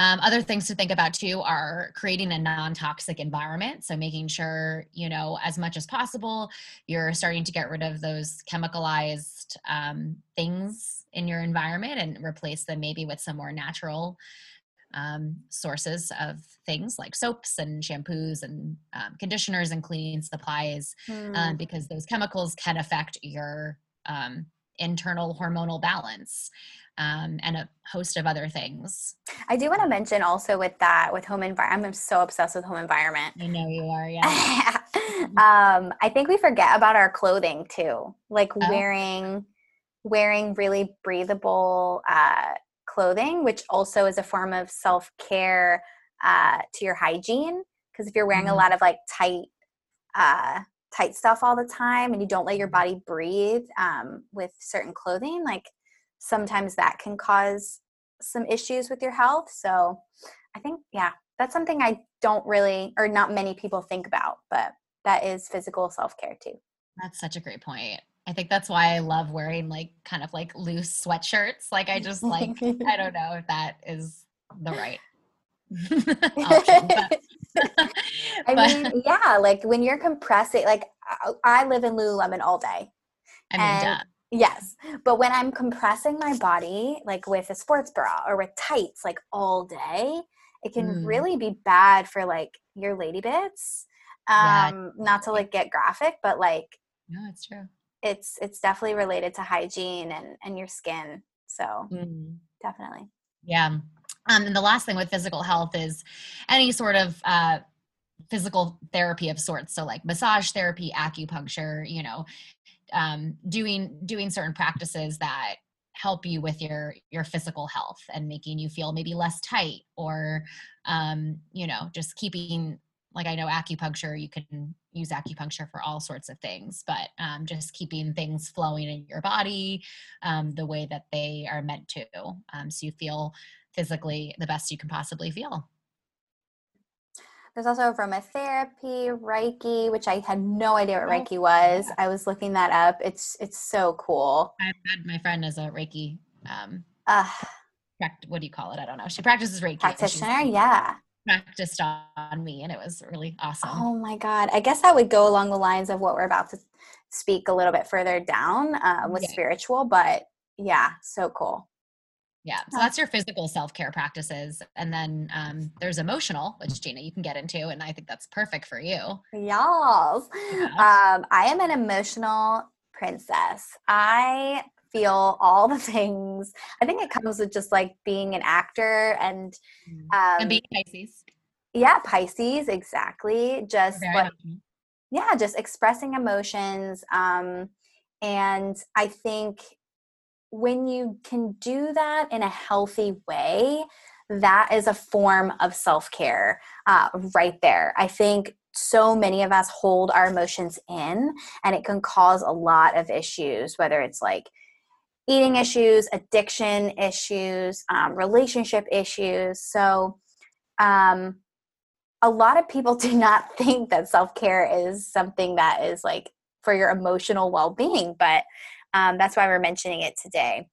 Um, 0.00 0.18
other 0.20 0.40
things 0.40 0.66
to 0.68 0.74
think 0.74 0.90
about 0.90 1.12
too 1.12 1.42
are 1.42 1.92
creating 1.94 2.32
a 2.32 2.38
non-toxic 2.38 3.20
environment. 3.20 3.84
So 3.84 3.96
making 3.96 4.28
sure, 4.28 4.86
you 4.94 5.10
know, 5.10 5.38
as 5.44 5.58
much 5.58 5.76
as 5.76 5.86
possible, 5.86 6.48
you're 6.86 7.12
starting 7.12 7.44
to 7.44 7.52
get 7.52 7.68
rid 7.68 7.82
of 7.82 8.00
those 8.00 8.42
chemicalized 8.50 9.56
um, 9.68 10.16
things 10.36 11.04
in 11.12 11.28
your 11.28 11.40
environment 11.40 12.00
and 12.00 12.24
replace 12.24 12.64
them 12.64 12.80
maybe 12.80 13.04
with 13.04 13.20
some 13.20 13.36
more 13.36 13.52
natural 13.52 14.16
um, 14.94 15.36
sources 15.50 16.10
of 16.18 16.40
things 16.64 16.98
like 16.98 17.14
soaps 17.14 17.58
and 17.58 17.82
shampoos 17.82 18.42
and 18.42 18.76
um, 18.94 19.16
conditioners 19.18 19.70
and 19.70 19.82
cleaning 19.82 20.22
supplies, 20.22 20.94
um, 21.10 21.54
Mm. 21.54 21.58
because 21.58 21.88
those 21.88 22.06
chemicals 22.06 22.54
can 22.54 22.76
affect 22.78 23.18
your 23.22 23.76
um, 24.06 24.46
internal 24.80 25.36
hormonal 25.40 25.80
balance 25.80 26.50
um, 26.98 27.40
and 27.42 27.56
a 27.56 27.68
host 27.90 28.16
of 28.16 28.26
other 28.26 28.48
things. 28.48 29.16
I 29.48 29.56
do 29.56 29.70
want 29.70 29.80
to 29.82 29.88
mention 29.88 30.22
also 30.22 30.58
with 30.58 30.78
that, 30.80 31.10
with 31.12 31.24
home 31.24 31.42
environment, 31.42 31.86
I'm 31.86 31.92
so 31.94 32.20
obsessed 32.20 32.54
with 32.54 32.64
home 32.64 32.76
environment. 32.76 33.34
I 33.40 33.46
know 33.46 33.68
you 33.68 33.84
are, 33.84 34.08
yeah. 34.10 34.22
um, 35.38 35.94
I 36.02 36.10
think 36.12 36.28
we 36.28 36.36
forget 36.36 36.76
about 36.76 36.96
our 36.96 37.10
clothing 37.10 37.66
too, 37.68 38.14
like 38.28 38.52
Oh, 38.56 38.68
wearing 38.68 39.46
wearing 40.02 40.54
really 40.54 40.96
breathable 41.04 42.02
uh, 42.08 42.54
clothing, 42.86 43.44
which 43.44 43.62
also 43.68 44.06
is 44.06 44.18
a 44.18 44.22
form 44.22 44.52
of 44.52 44.70
self 44.70 45.10
care 45.18 45.82
uh, 46.24 46.58
to 46.74 46.84
your 46.84 46.94
hygiene. 46.94 47.62
Because 47.92 48.06
if 48.08 48.14
you're 48.14 48.26
wearing 48.26 48.44
mm-hmm. 48.44 48.54
a 48.54 48.56
lot 48.56 48.74
of 48.74 48.80
like 48.80 48.98
tight, 49.08 49.46
uh, 50.14 50.60
tight 50.94 51.14
stuff 51.14 51.40
all 51.42 51.56
the 51.56 51.64
time 51.64 52.12
and 52.12 52.20
you 52.20 52.28
don't 52.28 52.46
let 52.46 52.58
your 52.58 52.68
body 52.68 53.00
breathe 53.06 53.66
um, 53.78 54.24
with 54.32 54.52
certain 54.58 54.92
clothing, 54.92 55.44
like 55.44 55.68
sometimes 56.18 56.74
that 56.74 56.98
can 56.98 57.16
cause 57.16 57.80
some 58.20 58.44
issues 58.46 58.90
with 58.90 59.00
your 59.02 59.12
health. 59.12 59.50
So 59.50 59.98
I 60.54 60.60
think, 60.60 60.80
yeah, 60.92 61.10
that's 61.38 61.52
something 61.52 61.80
I 61.80 62.00
don't 62.20 62.46
really, 62.46 62.92
or 62.98 63.08
not 63.08 63.32
many 63.32 63.54
people 63.54 63.82
think 63.82 64.06
about, 64.06 64.38
but 64.50 64.72
that 65.04 65.24
is 65.24 65.48
physical 65.48 65.90
self 65.90 66.16
care 66.16 66.36
too. 66.40 66.58
That's 67.00 67.18
such 67.18 67.36
a 67.36 67.40
great 67.40 67.62
point. 67.62 68.00
I 68.26 68.32
think 68.32 68.50
that's 68.50 68.68
why 68.68 68.94
I 68.94 68.98
love 68.98 69.30
wearing 69.30 69.68
like 69.68 69.90
kind 70.04 70.22
of 70.22 70.32
like 70.32 70.54
loose 70.54 71.02
sweatshirts. 71.02 71.72
Like 71.72 71.88
I 71.88 71.98
just 71.98 72.22
like 72.22 72.58
I 72.62 72.96
don't 72.96 73.14
know 73.14 73.34
if 73.34 73.46
that 73.48 73.76
is 73.86 74.24
the 74.60 74.72
right 74.72 74.98
option, 75.90 76.88
but, 76.88 77.20
I 78.46 78.54
mean, 78.54 79.02
yeah, 79.04 79.38
like 79.38 79.62
when 79.64 79.82
you're 79.82 79.98
compressing, 79.98 80.64
like 80.64 80.84
I 81.44 81.66
live 81.66 81.84
in 81.84 81.94
Lululemon 81.94 82.40
all 82.40 82.58
day. 82.58 82.90
I 83.52 83.56
mean, 83.56 83.86
and, 83.86 84.04
yes, 84.30 84.76
but 85.04 85.18
when 85.18 85.32
I'm 85.32 85.50
compressing 85.50 86.18
my 86.18 86.36
body, 86.38 87.00
like 87.04 87.26
with 87.26 87.50
a 87.50 87.54
sports 87.54 87.90
bra 87.90 88.22
or 88.26 88.36
with 88.36 88.50
tights, 88.56 89.04
like 89.04 89.18
all 89.32 89.64
day, 89.64 90.20
it 90.62 90.72
can 90.72 90.86
mm. 90.86 91.06
really 91.06 91.36
be 91.36 91.56
bad 91.64 92.08
for 92.08 92.24
like 92.24 92.58
your 92.74 92.96
lady 92.96 93.20
bits. 93.20 93.86
Um, 94.28 94.36
yeah. 94.36 94.90
not 94.96 95.22
to 95.24 95.32
like 95.32 95.50
get 95.50 95.70
graphic, 95.70 96.16
but 96.22 96.38
like 96.38 96.78
no, 97.08 97.20
it's 97.28 97.46
true. 97.46 97.66
It's 98.02 98.38
it's 98.40 98.60
definitely 98.60 98.94
related 98.96 99.34
to 99.34 99.42
hygiene 99.42 100.12
and 100.12 100.36
and 100.44 100.56
your 100.56 100.68
skin. 100.68 101.22
So 101.46 101.88
mm. 101.92 102.36
definitely. 102.62 103.08
Yeah. 103.42 103.78
Um, 104.28 104.44
and 104.44 104.54
the 104.54 104.60
last 104.60 104.86
thing 104.86 104.96
with 104.96 105.10
physical 105.10 105.42
health 105.42 105.74
is 105.74 106.04
any 106.48 106.72
sort 106.72 106.96
of 106.96 107.20
uh, 107.24 107.60
physical 108.28 108.78
therapy 108.92 109.28
of 109.28 109.38
sorts. 109.38 109.74
So 109.74 109.84
like 109.84 110.04
massage 110.04 110.50
therapy, 110.50 110.92
acupuncture, 110.94 111.88
you 111.88 112.02
know, 112.02 112.26
um, 112.92 113.36
doing 113.48 113.98
doing 114.04 114.30
certain 114.30 114.52
practices 114.52 115.18
that 115.18 115.56
help 115.92 116.24
you 116.24 116.40
with 116.40 116.62
your 116.62 116.94
your 117.10 117.24
physical 117.24 117.66
health 117.66 118.00
and 118.12 118.28
making 118.28 118.58
you 118.58 118.68
feel 118.68 118.92
maybe 118.92 119.14
less 119.14 119.40
tight 119.40 119.82
or 119.96 120.44
um, 120.86 121.38
you 121.52 121.66
know 121.66 121.90
just 121.92 122.16
keeping 122.16 122.78
like 123.14 123.26
i 123.26 123.34
know 123.34 123.46
acupuncture 123.46 124.20
you 124.20 124.28
can 124.28 124.74
use 124.92 125.10
acupuncture 125.10 125.68
for 125.70 125.82
all 125.82 126.00
sorts 126.00 126.28
of 126.28 126.38
things 126.38 126.84
but 126.86 127.08
um, 127.18 127.44
just 127.44 127.72
keeping 127.74 128.14
things 128.14 128.48
flowing 128.48 128.88
in 128.88 129.06
your 129.08 129.20
body 129.20 129.82
um, 130.22 130.52
the 130.52 130.66
way 130.66 130.86
that 130.88 131.04
they 131.12 131.46
are 131.50 131.62
meant 131.62 131.86
to 131.88 132.04
um, 132.52 132.70
so 132.70 132.86
you 132.86 132.92
feel 132.92 133.32
physically 133.72 134.34
the 134.38 134.46
best 134.46 134.70
you 134.70 134.78
can 134.78 134.88
possibly 134.88 135.30
feel 135.30 135.68
there's 137.54 137.66
also 137.66 137.92
aromatherapy, 137.92 139.18
Reiki, 139.18 139.90
which 139.90 140.06
I 140.06 140.20
had 140.20 140.40
no 140.40 140.76
idea 140.76 141.00
what 141.00 141.08
oh, 141.08 141.10
Reiki 141.10 141.38
was. 141.38 141.90
I 141.98 142.08
was 142.08 142.26
looking 142.26 142.52
that 142.52 142.70
up. 142.70 142.98
It's 143.04 143.36
it's 143.40 143.58
so 143.58 143.94
cool. 143.94 144.54
I've 144.60 144.74
had 144.88 145.04
my 145.04 145.18
friend 145.18 145.44
as 145.44 145.58
a 145.58 145.62
Reiki. 145.62 146.18
Um, 146.48 146.84
uh, 147.06 147.28
what 148.28 148.40
do 148.40 148.46
you 148.46 148.52
call 148.52 148.72
it? 148.72 148.78
I 148.78 148.86
don't 148.86 148.98
know. 148.98 149.08
She 149.08 149.22
practices 149.22 149.60
Reiki. 149.60 149.80
Practitioner, 149.80 150.40
yeah. 150.42 150.94
Practiced 151.26 151.80
on 151.82 152.42
me, 152.42 152.62
and 152.62 152.72
it 152.72 152.78
was 152.78 153.02
really 153.10 153.36
awesome. 153.40 153.70
Oh 153.72 153.94
my 153.94 154.16
god! 154.16 154.48
I 154.52 154.60
guess 154.60 154.80
that 154.82 154.94
would 154.94 155.10
go 155.10 155.28
along 155.28 155.50
the 155.50 155.58
lines 155.58 155.90
of 155.90 156.00
what 156.00 156.14
we're 156.14 156.24
about 156.24 156.50
to 156.50 156.58
speak 157.10 157.48
a 157.48 157.52
little 157.52 157.72
bit 157.72 157.86
further 157.86 158.20
down 158.20 158.76
uh, 158.76 159.06
with 159.08 159.22
yeah. 159.22 159.28
spiritual, 159.30 159.84
but 159.84 160.28
yeah, 160.56 160.92
so 161.02 161.28
cool. 161.30 161.68
Yeah. 162.44 162.60
So 162.70 162.78
that's 162.78 162.96
your 162.96 163.06
physical 163.06 163.48
self 163.48 163.74
care 163.74 163.90
practices. 163.92 164.62
And 164.76 164.92
then 164.92 165.28
um, 165.34 165.72
there's 165.80 165.98
emotional, 165.98 166.56
which 166.60 166.80
Jeanna, 166.80 167.00
you 167.00 167.12
can 167.12 167.22
get 167.22 167.36
into. 167.36 167.68
And 167.68 167.82
I 167.82 167.92
think 167.92 168.08
that's 168.08 168.26
perfect 168.28 168.66
for 168.66 168.80
you. 168.80 169.20
Yes. 169.32 170.28
Yeah. 170.52 170.64
Um, 170.64 171.26
I 171.30 171.46
am 171.50 171.60
an 171.60 171.70
emotional 171.70 172.64
princess. 172.94 173.68
I 173.86 174.64
feel 174.92 175.36
all 175.40 175.68
the 175.68 175.78
things. 175.92 176.52
I 176.80 176.86
think 176.86 177.02
it 177.02 177.10
comes 177.10 177.38
with 177.38 177.52
just 177.52 177.72
like 177.72 177.94
being 178.04 178.34
an 178.34 178.42
actor 178.42 179.16
and, 179.20 179.52
um, 180.14 180.36
and 180.40 180.48
being 180.48 180.62
Pisces. 180.72 181.24
Yeah, 181.72 181.98
Pisces, 181.98 182.68
exactly. 182.68 183.64
Just 183.68 184.02
yeah, 185.12 185.34
just 185.36 185.58
expressing 185.58 186.14
emotions. 186.14 187.04
Um, 187.12 187.70
and 188.22 188.76
I 188.96 189.08
think 189.08 189.62
when 190.50 190.86
you 190.86 191.18
can 191.22 191.52
do 191.52 191.92
that 191.92 192.28
in 192.30 192.42
a 192.42 192.48
healthy 192.48 193.16
way, 193.28 193.84
that 194.28 194.70
is 194.72 194.86
a 194.86 194.94
form 194.94 195.52
of 195.60 195.74
self 195.74 196.10
care 196.10 196.60
uh, 196.86 197.08
right 197.34 197.60
there. 197.62 197.94
I 197.96 198.06
think 198.06 198.56
so 198.72 199.16
many 199.16 199.42
of 199.42 199.52
us 199.52 199.68
hold 199.68 200.10
our 200.12 200.28
emotions 200.28 200.78
in, 200.88 201.34
and 201.64 201.74
it 201.74 201.84
can 201.84 202.00
cause 202.00 202.42
a 202.42 202.52
lot 202.52 202.96
of 202.96 203.10
issues, 203.10 203.76
whether 203.76 204.00
it's 204.00 204.22
like 204.22 204.48
eating 205.28 205.56
issues, 205.56 206.08
addiction 206.12 206.90
issues, 206.98 207.84
um, 207.88 208.14
relationship 208.14 208.86
issues. 208.90 209.60
So, 209.60 210.18
um, 210.78 211.36
a 212.22 212.30
lot 212.30 212.58
of 212.58 212.68
people 212.68 212.94
do 212.96 213.16
not 213.16 213.56
think 213.56 213.90
that 213.90 214.08
self 214.08 214.34
care 214.34 214.68
is 214.88 215.06
something 215.06 215.56
that 215.56 215.84
is 215.84 216.04
like 216.04 216.30
for 216.62 216.74
your 216.74 216.90
emotional 216.90 217.50
well 217.50 217.70
being, 217.70 218.14
but 218.18 218.44
um, 218.94 219.18
that's 219.18 219.36
why 219.36 219.46
we're 219.46 219.58
mentioning 219.58 220.00
it 220.02 220.14
today. 220.20 220.68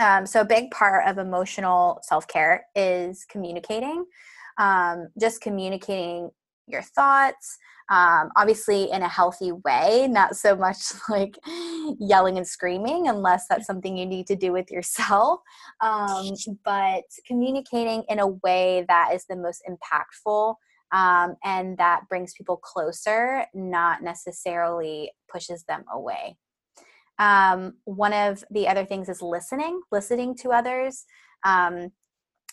Um, 0.00 0.26
so, 0.26 0.40
a 0.40 0.44
big 0.44 0.70
part 0.70 1.06
of 1.06 1.18
emotional 1.18 2.00
self 2.02 2.26
care 2.26 2.64
is 2.74 3.26
communicating, 3.30 4.04
um, 4.58 5.08
just 5.20 5.40
communicating 5.40 6.30
your 6.66 6.82
thoughts, 6.82 7.58
um, 7.90 8.30
obviously 8.36 8.90
in 8.90 9.02
a 9.02 9.08
healthy 9.08 9.52
way, 9.52 10.08
not 10.08 10.36
so 10.36 10.56
much 10.56 10.78
like 11.08 11.38
yelling 11.98 12.38
and 12.38 12.46
screaming, 12.46 13.08
unless 13.08 13.46
that's 13.48 13.66
something 13.66 13.96
you 13.96 14.06
need 14.06 14.26
to 14.28 14.36
do 14.36 14.52
with 14.52 14.70
yourself, 14.70 15.40
um, 15.80 16.32
but 16.64 17.02
communicating 17.26 18.04
in 18.08 18.18
a 18.18 18.28
way 18.28 18.84
that 18.88 19.10
is 19.14 19.24
the 19.28 19.36
most 19.36 19.62
impactful. 19.68 20.54
Um, 20.92 21.36
and 21.42 21.78
that 21.78 22.02
brings 22.10 22.34
people 22.34 22.58
closer, 22.58 23.46
not 23.54 24.02
necessarily 24.02 25.10
pushes 25.30 25.64
them 25.64 25.84
away. 25.90 26.36
Um, 27.22 27.74
one 27.84 28.12
of 28.12 28.42
the 28.50 28.66
other 28.66 28.84
things 28.84 29.08
is 29.08 29.22
listening, 29.22 29.80
listening 29.92 30.34
to 30.38 30.50
others. 30.50 31.04
Um, 31.44 31.92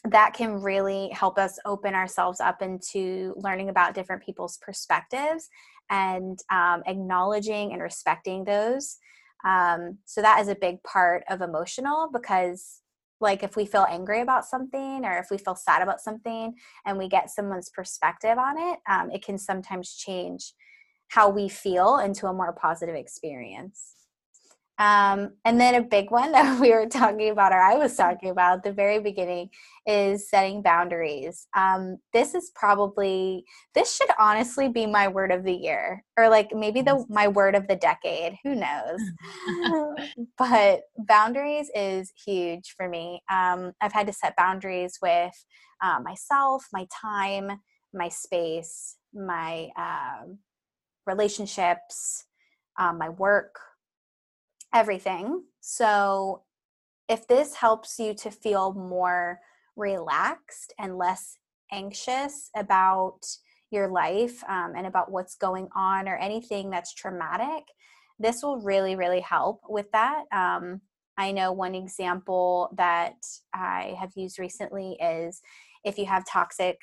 that 0.05 0.33
can 0.33 0.61
really 0.61 1.09
help 1.09 1.37
us 1.37 1.59
open 1.65 1.93
ourselves 1.93 2.39
up 2.39 2.61
into 2.61 3.33
learning 3.35 3.69
about 3.69 3.93
different 3.93 4.23
people's 4.23 4.57
perspectives 4.61 5.49
and 5.89 6.39
um, 6.51 6.83
acknowledging 6.85 7.73
and 7.73 7.81
respecting 7.81 8.45
those. 8.45 8.97
Um, 9.45 9.97
so, 10.05 10.21
that 10.21 10.39
is 10.39 10.47
a 10.49 10.55
big 10.55 10.83
part 10.83 11.23
of 11.29 11.41
emotional 11.41 12.09
because, 12.13 12.81
like, 13.19 13.41
if 13.43 13.55
we 13.55 13.65
feel 13.65 13.87
angry 13.89 14.21
about 14.21 14.45
something 14.45 15.03
or 15.03 15.17
if 15.17 15.31
we 15.31 15.37
feel 15.37 15.55
sad 15.55 15.81
about 15.81 15.99
something 15.99 16.53
and 16.85 16.97
we 16.97 17.09
get 17.09 17.31
someone's 17.31 17.69
perspective 17.69 18.37
on 18.37 18.57
it, 18.57 18.79
um, 18.87 19.09
it 19.11 19.25
can 19.25 19.37
sometimes 19.37 19.95
change 19.95 20.53
how 21.09 21.27
we 21.27 21.49
feel 21.49 21.97
into 21.97 22.27
a 22.27 22.33
more 22.33 22.53
positive 22.53 22.95
experience. 22.95 23.98
Um, 24.79 25.33
and 25.43 25.59
then 25.59 25.75
a 25.75 25.81
big 25.81 26.09
one 26.09 26.31
that 26.31 26.59
we 26.61 26.71
were 26.71 26.87
talking 26.87 27.29
about, 27.29 27.51
or 27.51 27.59
I 27.59 27.75
was 27.75 27.95
talking 27.95 28.29
about 28.29 28.59
at 28.59 28.63
the 28.63 28.71
very 28.71 28.99
beginning, 28.99 29.49
is 29.85 30.29
setting 30.29 30.61
boundaries. 30.61 31.47
Um, 31.55 31.97
this 32.13 32.33
is 32.33 32.51
probably 32.55 33.43
this 33.75 33.95
should 33.95 34.09
honestly 34.17 34.69
be 34.69 34.85
my 34.85 35.09
word 35.09 35.31
of 35.31 35.43
the 35.43 35.53
year, 35.53 36.03
or 36.17 36.29
like 36.29 36.51
maybe 36.53 36.81
the 36.81 37.05
my 37.09 37.27
word 37.27 37.55
of 37.55 37.67
the 37.67 37.75
decade. 37.75 38.37
Who 38.43 38.55
knows? 38.55 39.01
but 40.37 40.81
boundaries 40.97 41.69
is 41.75 42.11
huge 42.25 42.73
for 42.77 42.87
me. 42.87 43.21
Um, 43.29 43.73
I've 43.81 43.93
had 43.93 44.07
to 44.07 44.13
set 44.13 44.35
boundaries 44.37 44.97
with 45.01 45.33
uh, 45.83 45.99
myself, 46.01 46.65
my 46.71 46.87
time, 47.01 47.59
my 47.93 48.09
space, 48.09 48.97
my 49.13 49.69
um, 49.77 50.39
relationships, 51.05 52.25
um, 52.77 52.97
my 52.97 53.09
work 53.09 53.55
everything. 54.73 55.43
So, 55.61 56.43
if 57.07 57.27
this 57.27 57.55
helps 57.55 57.97
you 57.97 58.13
to 58.13 58.29
feel 58.29 58.73
more 58.73 59.39
relaxed 59.75 60.73
and 60.77 60.97
less 60.97 61.37
anxious 61.71 62.51
about 62.55 63.21
your 63.71 63.87
life 63.87 64.43
um, 64.47 64.73
and 64.75 64.85
about 64.85 65.11
what's 65.11 65.35
going 65.35 65.69
on 65.75 66.07
or 66.07 66.17
anything 66.17 66.69
that's 66.69 66.93
traumatic, 66.93 67.63
this 68.19 68.43
will 68.43 68.59
really, 68.61 68.95
really 68.95 69.21
help 69.21 69.61
with 69.67 69.91
that. 69.91 70.25
Um, 70.31 70.81
I 71.17 71.31
know 71.31 71.51
one 71.51 71.75
example 71.75 72.73
that 72.77 73.15
I 73.53 73.95
have 73.99 74.11
used 74.15 74.39
recently 74.39 74.97
is 75.01 75.41
if 75.83 75.97
you 75.97 76.05
have 76.05 76.25
toxic 76.27 76.79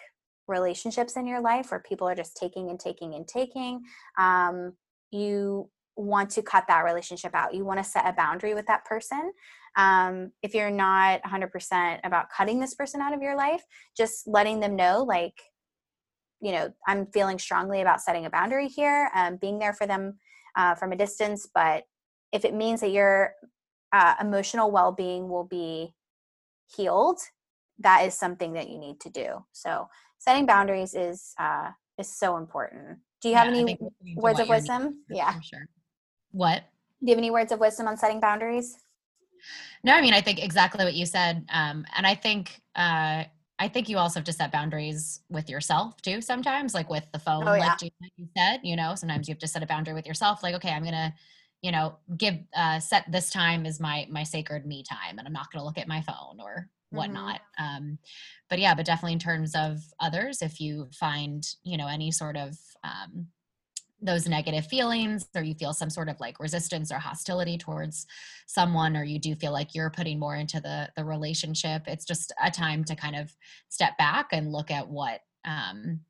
relationships 0.48 1.16
in 1.16 1.26
your 1.26 1.40
life 1.40 1.70
where 1.70 1.80
people 1.80 2.08
are 2.08 2.14
just 2.14 2.36
taking 2.36 2.70
and 2.70 2.78
taking 2.78 3.14
and 3.14 3.26
taking, 3.26 3.82
um, 4.18 4.72
you 5.10 5.68
want 5.96 6.30
to 6.30 6.42
cut 6.42 6.66
that 6.68 6.84
relationship 6.84 7.34
out. 7.34 7.54
You 7.54 7.64
want 7.64 7.78
to 7.78 7.84
set 7.84 8.06
a 8.06 8.12
boundary 8.12 8.54
with 8.54 8.66
that 8.66 8.84
person. 8.84 9.32
Um, 9.76 10.32
if 10.42 10.54
you're 10.54 10.70
not 10.70 11.22
100% 11.22 12.00
about 12.04 12.30
cutting 12.30 12.60
this 12.60 12.74
person 12.74 13.00
out 13.00 13.14
of 13.14 13.22
your 13.22 13.36
life, 13.36 13.62
just 13.96 14.26
letting 14.26 14.60
them 14.60 14.76
know, 14.76 15.02
like, 15.02 15.34
you 16.40 16.52
know, 16.52 16.70
I'm 16.86 17.06
feeling 17.06 17.38
strongly 17.38 17.80
about 17.80 18.00
setting 18.00 18.26
a 18.26 18.30
boundary 18.30 18.68
here, 18.68 19.10
um, 19.14 19.36
being 19.36 19.58
there 19.58 19.72
for 19.72 19.86
them 19.86 20.18
uh, 20.56 20.74
from 20.74 20.92
a 20.92 20.96
distance. 20.96 21.48
But 21.52 21.84
if 22.32 22.44
it 22.44 22.54
means 22.54 22.80
that 22.80 22.90
your 22.90 23.32
uh, 23.92 24.14
emotional 24.20 24.70
well 24.70 24.92
being 24.92 25.28
will 25.28 25.44
be 25.44 25.94
healed, 26.74 27.18
that 27.78 28.04
is 28.06 28.14
something 28.14 28.54
that 28.54 28.68
you 28.68 28.78
need 28.78 29.00
to 29.00 29.10
do. 29.10 29.44
So, 29.52 29.88
setting 30.18 30.46
boundaries 30.46 30.94
is 30.94 31.34
uh, 31.38 31.70
is 31.98 32.14
so 32.14 32.36
important. 32.36 32.98
Do 33.22 33.28
you 33.28 33.34
have 33.34 33.48
yeah, 33.48 33.60
any 33.60 33.78
words 34.16 34.40
of 34.40 34.48
wisdom? 34.48 35.04
Yeah, 35.10 35.40
sure. 35.40 35.68
What? 36.36 36.64
Do 37.00 37.06
you 37.06 37.12
have 37.12 37.18
any 37.18 37.30
words 37.30 37.50
of 37.50 37.60
wisdom 37.60 37.88
on 37.88 37.96
setting 37.96 38.20
boundaries? 38.20 38.76
No, 39.82 39.94
I 39.94 40.02
mean 40.02 40.12
I 40.12 40.20
think 40.20 40.42
exactly 40.42 40.84
what 40.84 40.94
you 40.94 41.06
said, 41.06 41.46
um, 41.50 41.86
and 41.96 42.06
I 42.06 42.14
think 42.14 42.60
uh, 42.74 43.24
I 43.58 43.68
think 43.68 43.88
you 43.88 43.96
also 43.96 44.18
have 44.18 44.24
to 44.26 44.32
set 44.34 44.52
boundaries 44.52 45.20
with 45.30 45.48
yourself 45.48 46.02
too. 46.02 46.20
Sometimes, 46.20 46.74
like 46.74 46.90
with 46.90 47.06
the 47.12 47.18
phone, 47.18 47.48
oh, 47.48 47.54
yeah. 47.54 47.74
like 47.80 47.92
you 48.16 48.28
said, 48.36 48.60
you 48.62 48.76
know, 48.76 48.94
sometimes 48.94 49.28
you 49.28 49.32
have 49.32 49.38
to 49.40 49.48
set 49.48 49.62
a 49.62 49.66
boundary 49.66 49.94
with 49.94 50.06
yourself. 50.06 50.42
Like, 50.42 50.54
okay, 50.56 50.72
I'm 50.72 50.84
gonna, 50.84 51.14
you 51.62 51.72
know, 51.72 51.96
give 52.18 52.34
uh, 52.54 52.80
set 52.80 53.10
this 53.10 53.30
time 53.30 53.64
is 53.64 53.80
my 53.80 54.06
my 54.10 54.22
sacred 54.22 54.66
me 54.66 54.82
time, 54.82 55.18
and 55.18 55.26
I'm 55.26 55.32
not 55.32 55.50
gonna 55.50 55.64
look 55.64 55.78
at 55.78 55.88
my 55.88 56.02
phone 56.02 56.38
or 56.38 56.68
whatnot. 56.90 57.40
Mm-hmm. 57.58 57.76
Um, 57.76 57.98
but 58.50 58.58
yeah, 58.58 58.74
but 58.74 58.84
definitely 58.84 59.14
in 59.14 59.20
terms 59.20 59.54
of 59.54 59.78
others, 60.00 60.42
if 60.42 60.60
you 60.60 60.88
find 60.92 61.46
you 61.62 61.78
know 61.78 61.88
any 61.88 62.10
sort 62.10 62.36
of 62.36 62.58
um, 62.84 63.28
those 64.00 64.28
negative 64.28 64.66
feelings 64.66 65.26
or 65.34 65.42
you 65.42 65.54
feel 65.54 65.72
some 65.72 65.88
sort 65.88 66.08
of 66.08 66.20
like 66.20 66.38
resistance 66.38 66.92
or 66.92 66.98
hostility 66.98 67.56
towards 67.56 68.06
someone 68.46 68.96
or 68.96 69.04
you 69.04 69.18
do 69.18 69.34
feel 69.34 69.52
like 69.52 69.74
you're 69.74 69.90
putting 69.90 70.18
more 70.18 70.36
into 70.36 70.60
the 70.60 70.88
the 70.96 71.04
relationship 71.04 71.82
it's 71.86 72.04
just 72.04 72.32
a 72.44 72.50
time 72.50 72.84
to 72.84 72.94
kind 72.94 73.16
of 73.16 73.34
step 73.68 73.96
back 73.96 74.28
and 74.32 74.52
look 74.52 74.70
at 74.70 74.86
what 74.88 75.20
um 75.46 76.00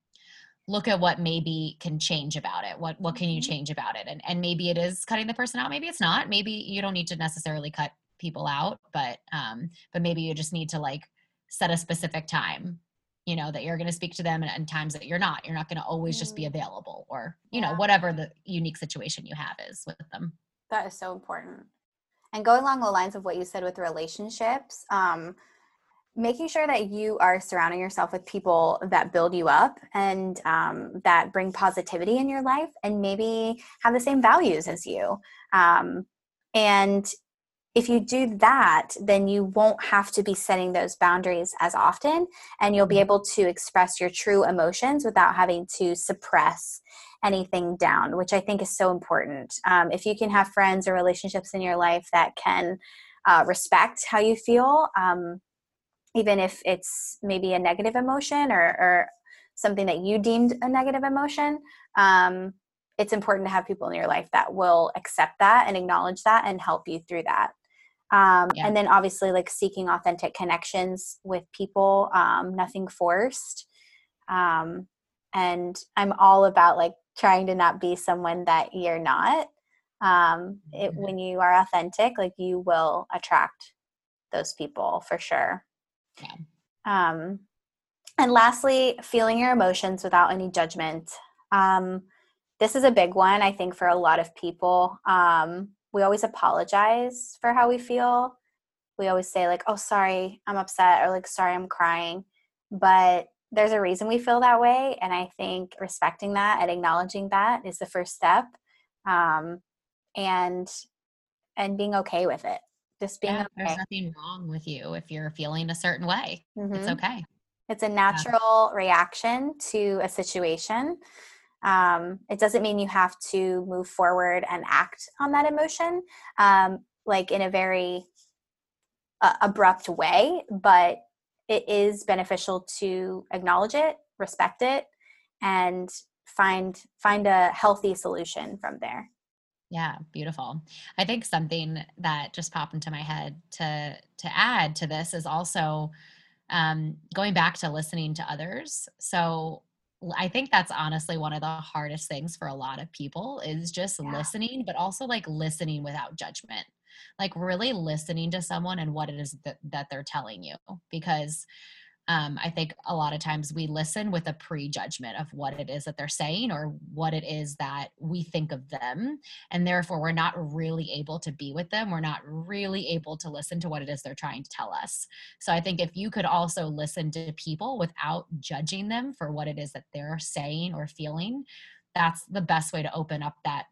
look 0.69 0.88
at 0.88 0.99
what 0.99 1.21
maybe 1.21 1.76
can 1.78 1.97
change 1.97 2.35
about 2.35 2.64
it. 2.64 2.76
What 2.76 3.00
what 3.00 3.14
can 3.14 3.28
you 3.28 3.40
mm-hmm. 3.40 3.50
change 3.50 3.71
about 3.71 3.97
it? 3.97 4.07
And 4.09 4.21
and 4.26 4.40
maybe 4.40 4.69
it 4.69 4.76
is 4.76 5.05
cutting 5.05 5.28
the 5.28 5.35
person 5.35 5.61
out 5.61 5.71
maybe 5.71 5.87
it's 5.87 6.00
not. 6.00 6.28
Maybe 6.28 6.50
you 6.50 6.83
don't 6.83 6.93
need 6.93 7.07
to 7.09 7.16
necessarily 7.16 7.71
cut 7.71 7.93
people 8.19 8.47
out 8.47 8.81
but 8.93 9.19
um 9.33 9.71
but 9.93 10.02
maybe 10.02 10.23
you 10.23 10.35
just 10.35 10.52
need 10.52 10.71
to 10.71 10.78
like 10.78 11.02
set 11.49 11.71
a 11.71 11.76
specific 11.76 12.26
time 12.26 12.78
you 13.26 13.37
know 13.37 13.50
that 13.50 13.64
you're 13.64 13.76
going 13.76 13.88
to 13.88 13.92
speak 13.92 14.14
to 14.14 14.23
them 14.23 14.42
and, 14.42 14.50
and, 14.54 14.68
times 14.68 14.92
that 14.95 15.04
you're 15.04 15.18
not 15.18 15.45
you're 15.45 15.54
not 15.54 15.68
going 15.68 15.76
to 15.76 15.85
always 15.85 16.18
just 16.18 16.35
be 16.35 16.45
mm. 16.45 16.47
available 16.47 17.06
or 17.09 17.37
you 17.50 17.61
yeah. 17.61 17.71
know 17.71 17.76
whatever 17.76 18.12
the 18.12 18.30
unique 18.45 18.76
situation 18.76 19.26
you 19.26 19.35
have 19.35 19.56
is 19.68 19.85
with 19.87 19.97
them 20.12 20.33
that 20.71 20.87
is 20.87 20.99
so 20.99 21.12
important 21.12 21.64
and 22.33 22.45
going 22.45 22.62
along 22.62 22.80
the 22.80 22.90
lines 22.90 23.14
of 23.14 23.25
what 23.25 23.37
you 23.37 23.45
said 23.45 23.62
with 23.62 23.78
relationships 23.78 24.85
um, 24.90 25.35
making 26.16 26.49
sure 26.49 26.66
that 26.66 26.90
you 26.90 27.18
are 27.18 27.38
surrounding 27.40 27.78
yourself 27.78 28.11
with 28.12 28.25
people 28.25 28.80
that 28.90 29.12
build 29.12 29.35
you 29.35 29.49
up 29.49 29.78
and 29.92 30.40
um, 30.47 30.92
that 31.04 31.33
bring 31.33 31.52
positivity 31.52 32.16
in 32.16 32.28
your 32.28 32.42
life 32.42 32.71
and 32.83 33.02
maybe 33.02 33.62
have 33.80 33.92
the 33.92 34.00
same 34.00 34.23
values 34.23 34.66
as 34.66 34.87
you 34.87 35.18
um, 35.52 36.06
and 36.54 37.12
if 37.76 37.90
you 37.90 38.00
do 38.00 38.38
that, 38.38 38.92
then 38.99 39.28
you 39.28 39.45
won't 39.45 39.85
have 39.85 40.11
to 40.12 40.23
be 40.23 40.33
setting 40.33 40.73
those 40.73 40.97
boundaries 40.97 41.54
as 41.61 41.75
often, 41.75 42.26
and 42.59 42.75
you'll 42.75 42.87
be 42.87 42.95
mm-hmm. 42.95 43.02
able 43.02 43.21
to 43.21 43.47
express 43.47 44.00
your 44.00 44.09
true 44.09 44.49
emotions 44.49 45.04
without 45.04 45.37
having 45.37 45.66
to 45.76 45.95
suppress 45.95 46.80
anything 47.23 47.76
down, 47.76 48.16
which 48.16 48.33
I 48.33 48.40
think 48.40 48.62
is 48.62 48.75
so 48.75 48.90
important. 48.90 49.52
Um, 49.66 49.92
if 49.92 50.06
you 50.06 50.16
can 50.16 50.30
have 50.30 50.49
friends 50.49 50.88
or 50.88 50.95
relationships 50.95 51.52
in 51.52 51.61
your 51.61 51.76
life 51.76 52.08
that 52.15 52.34
can 52.43 52.78
uh, 53.28 53.45
respect 53.47 54.06
how 54.10 54.21
you 54.21 54.36
feel, 54.36 54.89
um, 54.99 55.43
even 56.15 56.39
if 56.39 56.62
it's 56.65 57.19
maybe 57.23 57.52
a 57.52 57.58
negative 57.58 57.95
emotion 57.95 58.50
or, 58.50 58.75
or, 58.80 59.06
something 59.58 59.86
that 59.86 60.00
you 60.00 60.19
deemed 60.19 60.52
a 60.60 60.69
negative 60.69 61.02
emotion, 61.02 61.58
um, 61.97 62.52
it's 62.99 63.15
important 63.15 63.47
to 63.47 63.50
have 63.50 63.67
people 63.67 63.89
in 63.89 63.95
your 63.95 64.06
life 64.06 64.28
that 64.34 64.52
will 64.52 64.93
accept 64.97 65.32
that 65.39 65.65
and 65.67 65.78
acknowledge 65.78 66.23
that 66.25 66.45
and 66.47 66.60
help 66.60 66.82
you 66.86 67.00
through 67.08 67.23
that 67.23 67.52
um, 68.12 68.50
yeah. 68.54 68.66
and 68.66 68.76
then 68.76 68.86
obviously 68.86 69.32
like 69.32 69.50
seeking 69.50 69.88
authentic 69.88 70.34
connections 70.34 71.19
with 71.25 71.42
people 71.52 72.10
um, 72.14 72.54
nothing 72.54 72.86
forced 72.88 73.66
um, 74.28 74.86
and 75.34 75.80
i'm 75.97 76.12
all 76.12 76.45
about 76.45 76.76
like 76.76 76.95
trying 77.19 77.47
to 77.47 77.54
not 77.54 77.80
be 77.80 77.97
someone 77.97 78.45
that 78.45 78.71
you're 78.73 78.99
not 78.99 79.49
um, 80.02 80.60
it, 80.73 80.92
mm-hmm. 80.92 81.02
when 81.02 81.19
you 81.19 81.40
are 81.40 81.60
authentic 81.60 82.14
like 82.19 82.34
you 82.38 82.60
will 82.60 83.06
attract 83.14 83.73
those 84.32 84.54
people 84.54 85.02
for 85.08 85.19
sure 85.19 85.64
yeah. 86.23 86.36
um, 86.84 87.40
and 88.19 88.32
lastly 88.32 88.99
feeling 89.02 89.38
your 89.38 89.52
emotions 89.52 90.04
without 90.04 90.32
any 90.32 90.50
judgment 90.50 91.10
um, 91.52 92.02
this 92.60 92.76
is 92.76 92.84
a 92.84 92.90
big 92.90 93.14
one 93.14 93.42
i 93.42 93.50
think 93.50 93.75
for 93.75 93.88
a 93.88 93.97
lot 93.97 94.21
of 94.21 94.34
people 94.36 94.99
um, 95.06 95.69
we 95.97 96.02
always 96.02 96.25
apologize 96.25 97.39
for 97.41 97.54
how 97.54 97.71
we 97.71 97.78
feel. 97.78 98.37
We 98.99 99.09
always 99.09 99.32
say, 99.32 99.49
like, 99.49 99.63
oh, 99.67 99.76
sorry, 99.76 100.43
I'm 100.47 100.59
upset, 100.59 101.02
or 101.02 101.11
like, 101.11 101.26
sorry, 101.26 101.54
I'm 101.54 101.69
crying. 101.69 102.25
But 102.71 103.28
there's 103.50 103.73
a 103.73 103.80
reason 103.80 104.06
we 104.06 104.19
feel 104.19 104.41
that 104.41 104.61
way. 104.61 104.99
And 105.00 105.15
I 105.15 105.30
think 105.39 105.73
respecting 105.80 106.35
that 106.35 106.59
and 106.61 106.71
acknowledging 106.71 107.30
that 107.30 107.65
is 107.65 107.78
the 107.78 107.87
first 107.87 108.15
step. 108.15 108.45
Um, 109.09 109.63
and 110.15 110.69
and 111.56 111.78
being 111.78 111.95
okay 111.95 112.26
with 112.26 112.45
it. 112.45 112.61
Just 113.00 113.23
being 113.23 113.32
yeah, 113.32 113.41
okay. 113.41 113.49
There's 113.56 113.78
nothing 113.78 114.15
wrong 114.19 114.49
with 114.49 114.69
you 114.69 114.93
if 114.93 115.11
you're 115.11 115.30
feeling 115.30 115.71
a 115.71 115.75
certain 115.75 116.06
way. 116.06 116.45
Mm-hmm. 116.59 116.75
It's 116.75 116.89
okay. 116.89 117.25
It's 117.71 117.82
a 117.82 117.89
natural 117.89 118.71
yeah. 118.71 118.76
reaction 118.76 119.54
to 119.71 120.00
a 120.02 120.11
situation. 120.11 120.99
Um, 121.67 122.21
it 122.31 122.39
doesn't 122.39 122.63
mean 122.63 122.79
you 122.79 122.87
have 122.87 123.19
to 123.33 123.67
move 123.67 123.89
forward 123.89 124.45
and 124.49 124.65
act 124.69 125.11
on 125.21 125.33
that 125.33 125.50
emotion, 125.50 126.02
um, 126.39 126.85
like 127.05 127.33
in 127.33 127.43
a 127.43 127.50
very 127.50 128.05
uh, 129.21 129.35
abrupt 129.43 129.89
way, 129.89 130.45
but 130.49 130.99
it 131.49 131.69
is 131.69 132.05
beneficial 132.05 132.67
to 132.79 133.26
acknowledge 133.33 133.75
it, 133.75 133.97
respect 134.19 134.63
it, 134.63 134.87
and 135.43 135.89
find 136.25 136.81
find 136.99 137.26
a 137.26 137.49
healthy 137.49 137.95
solution 137.95 138.57
from 138.59 138.79
there. 138.81 139.11
Yeah, 139.71 139.97
beautiful. 140.13 140.63
I 140.97 141.05
think 141.05 141.25
something 141.25 141.85
that 141.99 142.33
just 142.33 142.52
popped 142.52 142.75
into 142.75 142.93
my 142.93 143.02
head 143.02 143.43
to 143.52 143.97
to 144.19 144.37
add 144.37 144.76
to 144.76 144.87
this 144.87 145.15
is 145.15 145.26
also 145.26 145.91
um, 146.49 146.99
going 147.13 147.35
back 147.35 147.55
to 147.59 147.71
listening 147.71 148.15
to 148.15 148.31
others. 148.31 148.89
So 149.00 149.63
I 150.17 150.28
think 150.28 150.50
that's 150.50 150.71
honestly 150.71 151.17
one 151.17 151.32
of 151.32 151.41
the 151.41 151.47
hardest 151.47 152.09
things 152.09 152.37
for 152.37 152.49
a 152.49 152.54
lot 152.54 152.80
of 152.80 152.93
people 152.93 153.41
is 153.45 153.71
just 153.71 153.99
yeah. 154.02 154.17
listening, 154.17 154.65
but 154.67 154.76
also 154.76 155.04
like 155.06 155.26
listening 155.26 155.82
without 155.82 156.17
judgment. 156.17 156.67
Like 157.19 157.32
really 157.37 157.73
listening 157.73 158.30
to 158.32 158.43
someone 158.43 158.78
and 158.78 158.95
what 158.95 159.09
it 159.09 159.19
is 159.19 159.37
that, 159.45 159.59
that 159.71 159.87
they're 159.91 160.04
telling 160.06 160.43
you. 160.43 160.54
Because 160.91 161.47
um, 162.08 162.38
I 162.42 162.50
think 162.50 162.73
a 162.86 162.95
lot 162.95 163.12
of 163.12 163.21
times 163.21 163.52
we 163.52 163.66
listen 163.66 164.10
with 164.10 164.28
a 164.28 164.32
prejudgment 164.32 165.19
of 165.19 165.26
what 165.32 165.58
it 165.58 165.69
is 165.69 165.84
that 165.84 165.97
they're 165.97 166.08
saying 166.08 166.52
or 166.52 166.73
what 166.95 167.14
it 167.14 167.25
is 167.25 167.56
that 167.56 167.88
we 167.99 168.23
think 168.23 168.52
of 168.52 168.69
them. 168.71 169.19
And 169.50 169.66
therefore, 169.66 170.00
we're 170.00 170.12
not 170.12 170.34
really 170.54 170.90
able 170.92 171.19
to 171.21 171.32
be 171.32 171.52
with 171.52 171.69
them. 171.71 171.90
We're 171.90 172.00
not 172.00 172.21
really 172.25 172.88
able 172.88 173.16
to 173.19 173.30
listen 173.30 173.58
to 173.60 173.69
what 173.69 173.82
it 173.82 173.88
is 173.88 174.02
they're 174.02 174.14
trying 174.14 174.45
to 174.45 174.50
tell 174.50 174.73
us. 174.73 175.06
So 175.40 175.52
I 175.52 175.60
think 175.60 175.80
if 175.80 175.97
you 175.97 176.10
could 176.10 176.26
also 176.26 176.66
listen 176.66 177.10
to 177.12 177.32
people 177.36 177.78
without 177.78 178.26
judging 178.38 178.88
them 178.88 179.12
for 179.12 179.32
what 179.32 179.49
it 179.49 179.58
is 179.58 179.73
that 179.73 179.84
they're 179.92 180.19
saying 180.19 180.75
or 180.75 180.86
feeling, 180.86 181.45
that's 181.95 182.25
the 182.26 182.40
best 182.40 182.73
way 182.73 182.82
to 182.82 182.95
open 182.95 183.23
up 183.23 183.34
that 183.45 183.64